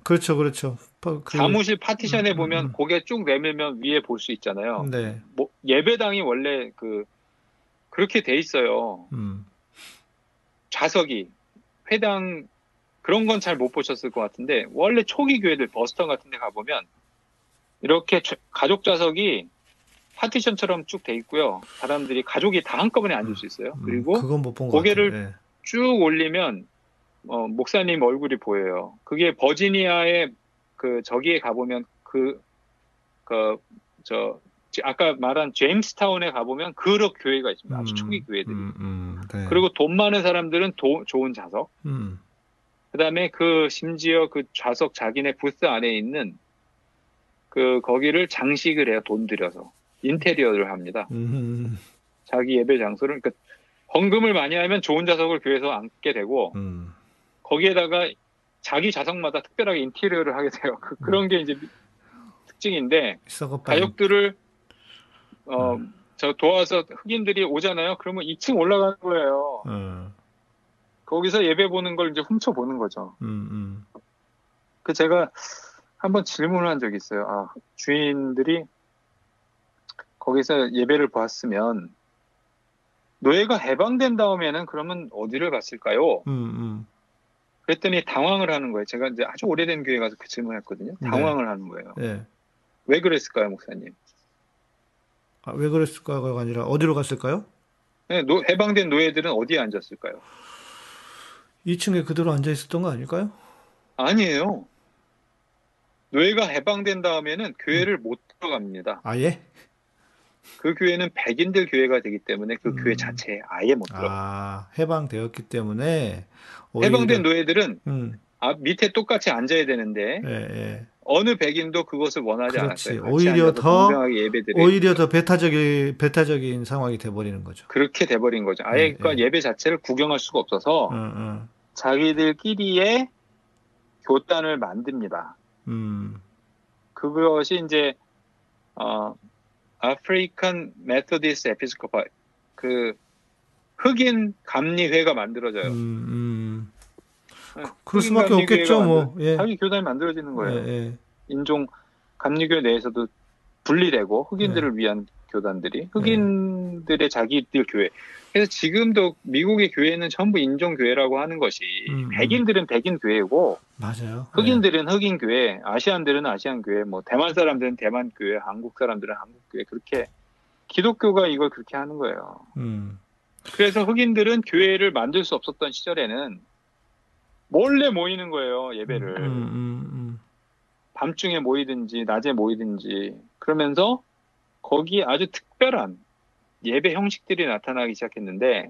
그렇죠, 0.03 0.35
그렇죠. 0.35 0.77
파- 0.99 1.21
그- 1.23 1.37
사무실 1.37 1.77
파티션에 1.77 2.31
음, 2.31 2.33
음, 2.33 2.35
보면 2.35 2.65
음. 2.65 2.71
고개 2.73 3.01
쭉 3.05 3.23
내밀면 3.23 3.81
위에 3.81 4.01
볼 4.01 4.19
수 4.19 4.33
있잖아요. 4.33 4.83
네. 4.91 5.21
뭐 5.37 5.47
예배당이 5.65 6.19
원래 6.19 6.69
그 6.75 7.05
그렇게 7.91 8.21
돼 8.21 8.35
있어요. 8.35 9.07
음, 9.13 9.45
좌석이 10.69 11.29
회당 11.93 12.45
그런 13.01 13.25
건 13.27 13.39
잘 13.39 13.55
못 13.55 13.71
보셨을 13.71 14.11
것 14.11 14.19
같은데 14.19 14.65
원래 14.73 15.03
초기 15.03 15.39
교회들 15.39 15.67
버스턴 15.67 16.09
같은 16.09 16.29
데 16.29 16.37
가보면 16.37 16.85
이렇게 17.83 18.21
좌- 18.21 18.35
가족 18.51 18.83
좌석이 18.83 19.47
파티션처럼 20.21 20.85
쭉 20.85 21.03
돼 21.03 21.15
있고요. 21.15 21.61
사람들이 21.79 22.21
가족이 22.21 22.61
다 22.63 22.77
한꺼번에 22.77 23.15
앉을 23.15 23.35
수 23.35 23.45
있어요. 23.47 23.73
음, 23.77 23.81
그리고 23.85 24.13
고개를. 24.69 25.13
예. 25.13 25.33
쭉 25.63 25.99
올리면 26.01 26.67
어, 27.27 27.47
목사님 27.47 28.01
얼굴이 28.01 28.37
보여요. 28.37 28.93
그게 29.03 29.33
버지니아의 29.35 30.31
그 30.75 31.01
저기에 31.03 31.39
가보면 31.39 31.85
그 32.03 32.39
그저 33.23 34.39
아까 34.83 35.15
말한 35.19 35.53
제임스타운에 35.53 36.31
가보면 36.31 36.73
그런 36.75 37.11
교회가 37.13 37.51
있습니다. 37.51 37.79
아주 37.79 37.93
음, 37.93 37.95
초기 37.95 38.21
교회들이. 38.21 38.53
음, 38.55 38.73
음, 38.79 39.21
네. 39.33 39.45
그리고 39.49 39.69
돈 39.73 39.95
많은 39.95 40.21
사람들은 40.21 40.73
도- 40.77 41.03
좋은 41.07 41.33
좌석. 41.33 41.69
음, 41.85 42.19
그다음에 42.91 43.29
그 43.29 43.67
심지어 43.69 44.29
그 44.29 44.43
좌석 44.53 44.93
자기네 44.93 45.33
부스 45.33 45.65
안에 45.65 45.95
있는 45.97 46.37
그 47.49 47.81
거기를 47.81 48.27
장식을 48.27 48.89
해요. 48.89 49.01
돈 49.05 49.27
들여서 49.27 49.71
인테리어를 50.01 50.69
합니다. 50.71 51.07
음, 51.11 51.77
자기 52.25 52.57
예배 52.57 52.77
장소를 52.77 53.21
그러니까 53.21 53.41
헌금을 53.93 54.33
많이 54.33 54.55
하면 54.55 54.81
좋은 54.81 55.05
좌석을 55.05 55.39
교회에서 55.39 55.69
앉게 55.71 56.13
되고 56.13 56.53
음, 56.55 56.93
거기에다가 57.43 58.09
자기 58.61 58.91
좌석마다 58.91 59.41
특별하게 59.41 59.79
인테리어를 59.79 60.35
하게 60.35 60.49
돼요. 60.49 60.77
그, 60.79 60.95
그런 60.97 61.27
게 61.27 61.39
이제 61.39 61.55
특징인데 62.47 63.17
가족들을 63.63 64.35
어, 65.45 65.75
음. 65.75 65.93
저 66.15 66.33
도와서 66.33 66.83
흑인들이 66.87 67.43
오잖아요. 67.43 67.97
그러면 67.97 68.23
2층 68.25 68.55
올라가는 68.57 68.95
거예요. 68.99 69.63
어, 69.65 70.11
거기서 71.05 71.43
예배 71.43 71.67
보는 71.69 71.95
걸 71.95 72.11
이제 72.11 72.21
훔쳐 72.21 72.51
보는 72.51 72.77
거죠. 72.77 73.15
음, 73.23 73.27
음, 73.51 73.85
그 74.83 74.93
제가 74.93 75.31
한번 75.97 76.23
질문을 76.23 76.67
한 76.67 76.79
적이 76.79 76.97
있어요. 76.97 77.27
아, 77.27 77.53
주인들이 77.75 78.63
거기서 80.25 80.73
예배를 80.73 81.07
봤으면 81.09 81.89
노예가 83.19 83.57
해방된 83.57 84.17
다음에는 84.17 84.65
그러면 84.67 85.09
어디를 85.11 85.49
갔을까요? 85.51 86.19
음, 86.27 86.27
음. 86.27 86.87
그랬더니 87.63 88.03
당황을 88.05 88.51
하는 88.51 88.71
거예요. 88.71 88.85
제가 88.85 89.07
이제 89.09 89.23
아주 89.25 89.45
오래된 89.47 89.83
교회 89.83 89.97
가서 89.99 90.15
그 90.19 90.27
질문을 90.27 90.59
했거든요. 90.59 90.93
네. 90.99 91.09
당황을 91.09 91.47
하는 91.47 91.67
거예요. 91.69 91.93
예. 92.01 92.25
왜 92.85 92.99
그랬을까요, 93.01 93.49
목사님? 93.49 93.93
아, 95.43 95.53
왜 95.53 95.69
그랬을까가 95.69 96.39
아니라 96.39 96.65
어디로 96.65 96.93
갔을까요? 96.95 97.45
네, 98.07 98.21
노- 98.23 98.43
해방된 98.47 98.89
노예들은 98.89 99.31
어디에 99.31 99.59
앉았을까요? 99.59 100.21
2층에 101.65 102.05
그대로 102.05 102.31
앉아 102.31 102.51
있었던 102.51 102.81
거 102.83 102.91
아닐까요? 102.91 103.31
아니에요. 103.97 104.65
노예가 106.09 106.47
해방된 106.47 107.01
다음에는 107.01 107.53
교회를 107.59 107.97
못 107.97 108.19
들어갑니다. 108.39 109.01
아예? 109.03 109.41
그 110.57 110.73
교회는 110.73 111.09
백인들 111.13 111.67
교회가 111.67 112.01
되기 112.01 112.19
때문에 112.19 112.55
그 112.61 112.69
음. 112.69 112.75
교회 112.75 112.95
자체에 112.95 113.41
아예 113.49 113.75
못 113.75 113.85
들어가요. 113.85 114.07
아, 114.11 114.67
해방되었기 114.77 115.43
때문에 115.43 116.25
해방된 116.75 117.21
노예들은 117.23 117.79
음, 117.87 118.19
아, 118.39 118.53
밑에 118.57 118.91
똑같이 118.91 119.29
앉아야 119.29 119.65
되는데 119.65 120.21
예, 120.25 120.29
예. 120.29 120.85
어느 121.03 121.35
백인도 121.35 121.83
그것을 121.85 122.21
원하지 122.21 122.57
그렇지. 122.57 122.89
않았어요. 122.89 123.11
오히려 123.11 123.53
더- 123.53 123.89
오히려 124.55 124.93
더 124.93 125.09
배타적인 125.09 125.97
배타적인 125.97 126.63
상황이 126.65 126.97
돼 126.97 127.09
버리는 127.09 127.43
거죠. 127.43 127.65
그렇게 127.67 128.05
돼버린 128.05 128.43
거죠. 128.45 128.63
아예 128.65 128.89
네, 128.89 128.93
그러니까 128.93 129.15
네. 129.15 129.23
예배 129.25 129.41
자체를 129.41 129.79
구경할 129.79 130.19
수가 130.19 130.39
없어서 130.39 130.89
응, 130.91 130.97
응. 131.15 131.49
자기들끼리의 131.73 133.09
교단을 134.07 134.57
만듭니다. 134.57 135.35
음, 135.67 136.21
그것이 136.93 137.61
이제 137.65 137.93
어 138.75 139.15
African 139.81 140.73
Methodist 140.83 141.49
Episcopal 141.49 142.03
그 142.55 142.93
흑인 143.77 144.33
감리회가 144.43 145.13
만들어져요. 145.13 145.71
음, 145.71 145.73
음. 146.07 146.71
네, 147.57 147.63
그럴 147.83 148.01
흑인 148.01 148.01
수밖에 148.01 148.33
없겠죠, 148.35 148.83
뭐. 148.83 149.15
예. 149.19 149.35
자기 149.35 149.57
교단이 149.57 149.81
만들어지는 149.81 150.35
거예요. 150.35 150.59
예, 150.59 150.67
예. 150.67 150.97
인종 151.27 151.65
감리교 152.19 152.61
내에서도 152.61 153.07
분리되고 153.63 154.27
흑인들을 154.29 154.77
위한 154.77 155.07
교단들이 155.29 155.89
흑인들의 155.91 157.09
자기들 157.09 157.65
교회. 157.67 157.89
그래서 158.31 158.49
지금도 158.49 159.15
미국의 159.23 159.71
교회는 159.71 160.09
전부 160.09 160.39
인종 160.39 160.75
교회라고 160.75 161.19
하는 161.19 161.37
것이 161.37 161.63
음, 161.89 162.05
음. 162.05 162.09
백인들은 162.09 162.65
백인 162.65 162.97
교회고 162.97 163.59
맞아요. 163.75 164.27
흑인들은 164.31 164.89
흑인 164.89 165.17
교회, 165.17 165.59
아시안들은 165.63 166.25
아시안 166.25 166.61
교회, 166.61 166.83
뭐 166.83 167.01
대만 167.05 167.33
사람들은 167.33 167.75
대만 167.75 168.11
교회, 168.17 168.37
한국 168.37 168.77
사람들은 168.77 169.15
한국 169.15 169.41
교회 169.51 169.63
그렇게 169.63 170.05
기독교가 170.67 171.27
이걸 171.27 171.49
그렇게 171.49 171.75
하는 171.75 171.97
거예요. 171.97 172.39
예. 172.57 172.61
음. 172.61 172.99
그래서 173.53 173.83
흑인들은 173.83 174.41
교회를 174.41 174.91
만들 174.91 175.25
수 175.25 175.35
없었던 175.35 175.71
시절에는 175.71 176.39
몰래 177.49 177.89
모이는 177.89 178.29
거예요 178.29 178.75
예배를. 178.75 179.17
음, 179.17 179.23
음, 179.23 179.89
음. 179.91 180.19
밤중에 180.93 181.39
모이든지 181.39 182.05
낮에 182.05 182.31
모이든지 182.31 183.15
그러면서 183.39 184.03
거기에 184.61 185.03
아주 185.03 185.27
특별한 185.31 185.97
예배 186.63 186.93
형식들이 186.93 187.45
나타나기 187.47 187.93
시작했는데 187.95 188.69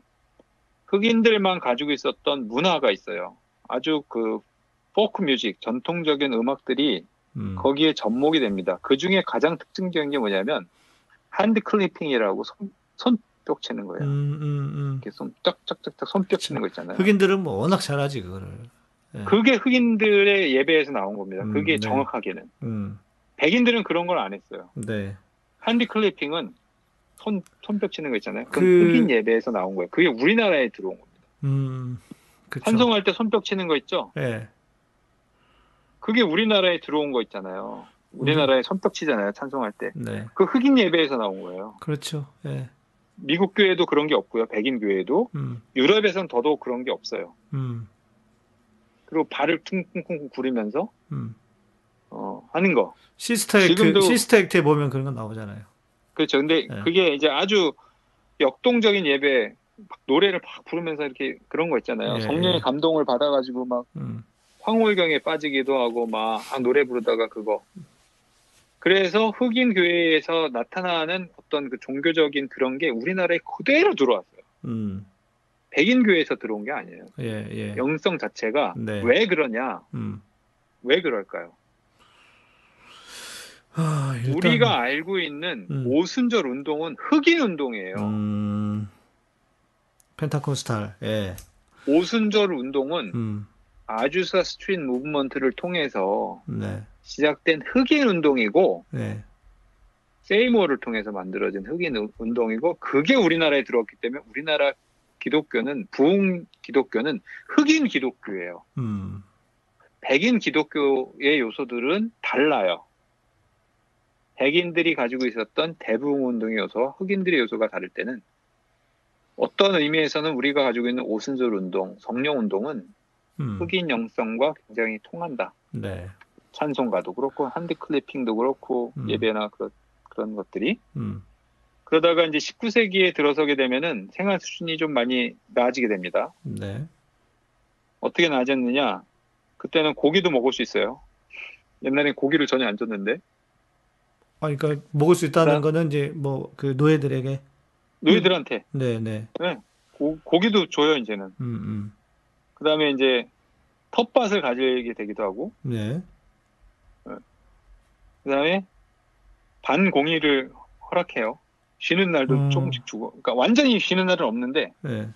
흑인들만 0.88 1.60
가지고 1.60 1.92
있었던 1.92 2.48
문화가 2.48 2.92
있어요. 2.92 3.38
아주 3.68 4.04
그 4.08 4.40
folk 4.94 5.22
music 5.22 5.62
전통적인 5.62 6.34
음악들이 6.34 7.06
음. 7.38 7.56
거기에 7.58 7.94
접목이 7.94 8.40
됩니다. 8.42 8.78
그 8.82 8.98
중에 8.98 9.24
가장 9.26 9.58
특징적인 9.58 10.10
게 10.10 10.18
뭐냐면 10.18 10.68
hand 11.40 11.62
clapping이라고 11.62 12.44
손, 12.44 12.74
손뼉 12.98 13.62
치는 13.62 13.86
거예요. 13.88 14.04
음, 14.04 14.10
음, 14.10 14.42
음. 14.42 14.92
이렇게 15.02 15.12
손 15.12 15.34
짝짝짝짝 15.44 16.10
손뼉 16.10 16.40
치는 16.40 16.60
거 16.62 16.68
있잖아요. 16.68 16.98
흑인들은 16.98 17.42
뭐 17.42 17.54
워낙 17.54 17.80
잘하지 17.80 18.22
그거를. 18.24 18.48
예. 19.16 19.24
그게 19.26 19.56
흑인들의 19.56 20.54
예배에서 20.56 20.92
나온 20.92 21.18
겁니다. 21.18 21.44
음, 21.44 21.54
그게 21.54 21.74
네. 21.74 21.80
정확하게는 21.80 22.50
음. 22.64 23.00
백인들은 23.38 23.84
그런 23.84 24.08
걸 24.08 24.18
안 24.20 24.34
했어요. 24.34 24.70
네. 24.76 25.16
핸디 25.68 25.86
클리핑은 25.86 26.54
손, 27.22 27.42
손뼉 27.62 27.92
치는 27.92 28.10
거 28.12 28.18
있잖아요. 28.18 28.46
그 28.46 28.60
그- 28.60 28.90
흑인 28.90 29.10
예배에서 29.10 29.52
나온 29.52 29.76
거예요. 29.76 29.88
그게 29.90 30.08
우리나라에 30.08 30.70
들어온 30.70 30.98
겁니다. 31.00 31.20
음. 31.44 32.00
그쵸. 32.50 32.66
찬송할 32.66 33.04
때 33.04 33.14
손뼉 33.14 33.44
치는 33.46 33.68
거 33.68 33.76
있죠? 33.78 34.12
예. 34.18 34.48
그게 36.00 36.22
우리나라에 36.22 36.80
들어온 36.80 37.12
거 37.12 37.22
있잖아요. 37.22 37.86
우리나라에 38.14 38.62
손뼉 38.64 38.94
치잖아요. 38.94 39.32
찬송할 39.34 39.72
때. 39.74 39.92
네. 39.96 40.26
그 40.34 40.44
흑인 40.46 40.78
예배에서 40.78 41.16
나온 41.18 41.42
거예요. 41.42 41.76
그렇죠. 41.80 42.28
예. 42.46 42.70
미국 43.16 43.54
교회도 43.56 43.86
그런 43.86 44.08
게 44.08 44.16
없고요. 44.16 44.48
백인 44.48 44.80
교회도. 44.80 45.30
음. 45.36 45.62
유럽에선 45.76 46.28
더더욱 46.28 46.60
그런 46.60 46.84
게 46.84 46.92
없어요. 46.92 47.34
음. 47.54 47.88
그리고 49.06 49.26
발을 49.30 49.62
퉁퉁퉁 49.64 50.30
구르면서 50.30 50.90
음. 51.12 51.36
어, 52.10 52.48
하는 52.52 52.74
거. 52.74 52.94
시스터 53.18 53.60
액트 53.60 53.76
지금도- 53.76 54.02
시스터 54.02 54.38
액트에 54.38 54.64
보면 54.64 54.90
그런 54.90 55.06
거 55.06 55.12
나오잖아요. 55.12 55.62
그렇죠. 56.14 56.38
근데 56.40 56.68
네. 56.68 56.82
그게 56.84 57.14
이제 57.14 57.28
아주 57.28 57.74
역동적인 58.40 59.06
예배, 59.06 59.54
막 59.90 60.00
노래를 60.08 60.40
막 60.44 60.66
부르면서 60.66 61.06
이렇게 61.06 61.38
그런 61.48 61.70
거 61.70 61.78
있잖아요. 61.80 62.16
예, 62.16 62.20
성령의 62.22 62.56
예. 62.56 62.60
감동을 62.60 63.06
받아가지고 63.06 63.66
막 63.66 63.86
음. 63.96 64.24
황홀경에 64.62 65.20
빠지기도 65.20 65.80
하고 65.80 66.08
막 66.08 66.42
아, 66.54 66.60
노래 66.60 66.84
부르다가 66.84 67.28
그거. 67.28 67.64
그래서 68.80 69.30
흑인 69.30 69.74
교회에서 69.74 70.50
나타나는 70.52 71.30
어떤 71.38 71.70
그 71.70 71.78
종교적인 71.80 72.50
그런 72.50 72.78
게 72.78 72.90
우리나라에 72.90 73.40
그대로 73.58 73.94
들어왔어요. 73.96 74.42
음. 74.66 75.06
백인 75.70 76.04
교회에서 76.04 76.36
들어온 76.36 76.66
게 76.66 76.72
아니에요. 76.72 77.06
예, 77.20 77.48
예. 77.52 77.76
영성 77.78 78.18
자체가 78.18 78.74
네. 78.78 79.02
왜 79.04 79.26
그러냐? 79.26 79.82
음. 79.94 80.22
왜 80.84 81.02
그럴까요? 81.02 81.54
아, 83.74 84.16
일단 84.24 84.36
우리가 84.36 84.80
알고 84.82 85.20
있는 85.20 85.68
음. 85.72 85.84
오순절 85.88 86.46
운동은 86.46 86.96
흑인 87.00 87.40
운동이에요. 87.42 87.96
음. 87.98 88.90
Pentecostal. 90.18 90.96
예. 91.04 91.36
오순절 91.88 92.54
운동은 92.54 93.12
음. 93.16 93.48
Azusa 93.88 94.44
Street 94.44 94.80
Movement를 94.82 95.52
통해서 95.54 96.42
네. 96.46 96.84
시작된 97.02 97.62
흑인 97.66 98.08
운동이고 98.08 98.86
네. 98.92 99.24
세이모어를 100.24 100.78
통해서 100.80 101.12
만들어진 101.12 101.66
흑인 101.66 101.96
우- 101.98 102.12
운동이고 102.18 102.76
그게 102.76 103.16
우리나라에 103.16 103.64
들어왔기 103.64 103.96
때문에 104.02 104.22
우리나라 104.30 104.74
기독교는 105.20 105.88
부흥 105.92 106.46
기독교는 106.62 107.22
흑인 107.48 107.88
기독교예요. 107.88 108.64
음. 108.78 109.24
백인 110.02 110.40
기독교의 110.40 111.40
요소들은 111.40 112.12
달라요. 112.22 112.84
백인들이 114.42 114.96
가지고 114.96 115.28
있었던 115.28 115.76
대부흥 115.78 116.26
운동의 116.28 116.58
요소와 116.58 116.96
흑인들의 116.98 117.40
요소가 117.42 117.68
다를 117.70 117.90
때는 117.90 118.22
어떤 119.36 119.76
의미에서는 119.76 120.34
우리가 120.34 120.64
가지고 120.64 120.90
있는 120.90 121.04
오순절 121.04 121.54
운동, 121.54 121.96
성령 122.00 122.40
운동은 122.40 122.88
음. 123.40 123.58
흑인 123.60 123.92
영성과 123.92 124.56
굉장히 124.68 124.98
통한다. 125.04 125.54
네. 125.70 126.08
찬송가도 126.54 127.14
그렇고 127.14 127.50
hand 127.56 127.76
clapping도 127.76 128.36
그렇고 128.36 128.94
음. 128.98 129.12
예배나 129.12 129.50
그런 129.50 129.70
그런 130.10 130.36
것들이 130.36 130.80
음. 130.98 131.24
그러다가 131.84 132.24
이제 132.26 132.40
19세기에 132.40 133.14
들어서게 133.16 133.56
되면은 133.56 134.10
생활 134.12 134.40
수준이 134.40 134.78
좀 134.78 134.92
많이 134.92 135.36
나아지게 135.54 135.88
됩니다. 135.88 136.34
네. 136.42 136.84
어떻게 138.00 138.28
나아졌느냐? 138.28 139.04
그때는 139.58 139.94
고기도 139.94 140.32
먹을 140.32 140.52
수 140.52 140.64
있어요. 140.64 141.00
옛날엔 141.84 142.16
고기를 142.16 142.48
전혀 142.48 142.66
안 142.66 142.78
줬는데 142.78 143.20
아, 144.42 144.48
그러니까 144.56 144.84
먹을 144.92 145.16
수 145.16 145.26
있다는 145.26 145.54
나- 145.54 145.62
거는 145.62 145.88
이제 145.88 146.12
뭐 146.16 146.52
그 146.58 146.74
노예들에게 146.76 147.40
노예들한테 148.02 148.66
네, 148.72 149.00
네. 149.00 149.28
고, 149.94 150.20
고기도 150.24 150.68
줘요 150.68 150.98
이제는. 150.98 151.26
음, 151.26 151.36
음. 151.42 151.94
그 152.56 152.64
다음에 152.66 152.90
이제 152.92 153.30
텃밭을 153.92 154.42
가지게 154.42 154.94
되기도 154.98 155.24
하고 155.24 155.52
네. 155.62 156.02
그 157.04 158.30
다음에 158.30 158.66
반공의를 159.64 160.52
허락해요. 160.90 161.40
쉬는 161.80 162.12
날도 162.12 162.34
음. 162.36 162.50
조금씩 162.52 162.86
주고, 162.86 163.10
그러니까 163.12 163.34
완전히 163.34 163.80
쉬는 163.80 164.06
날은 164.08 164.26
없는데 164.26 164.72
네. 164.82 165.08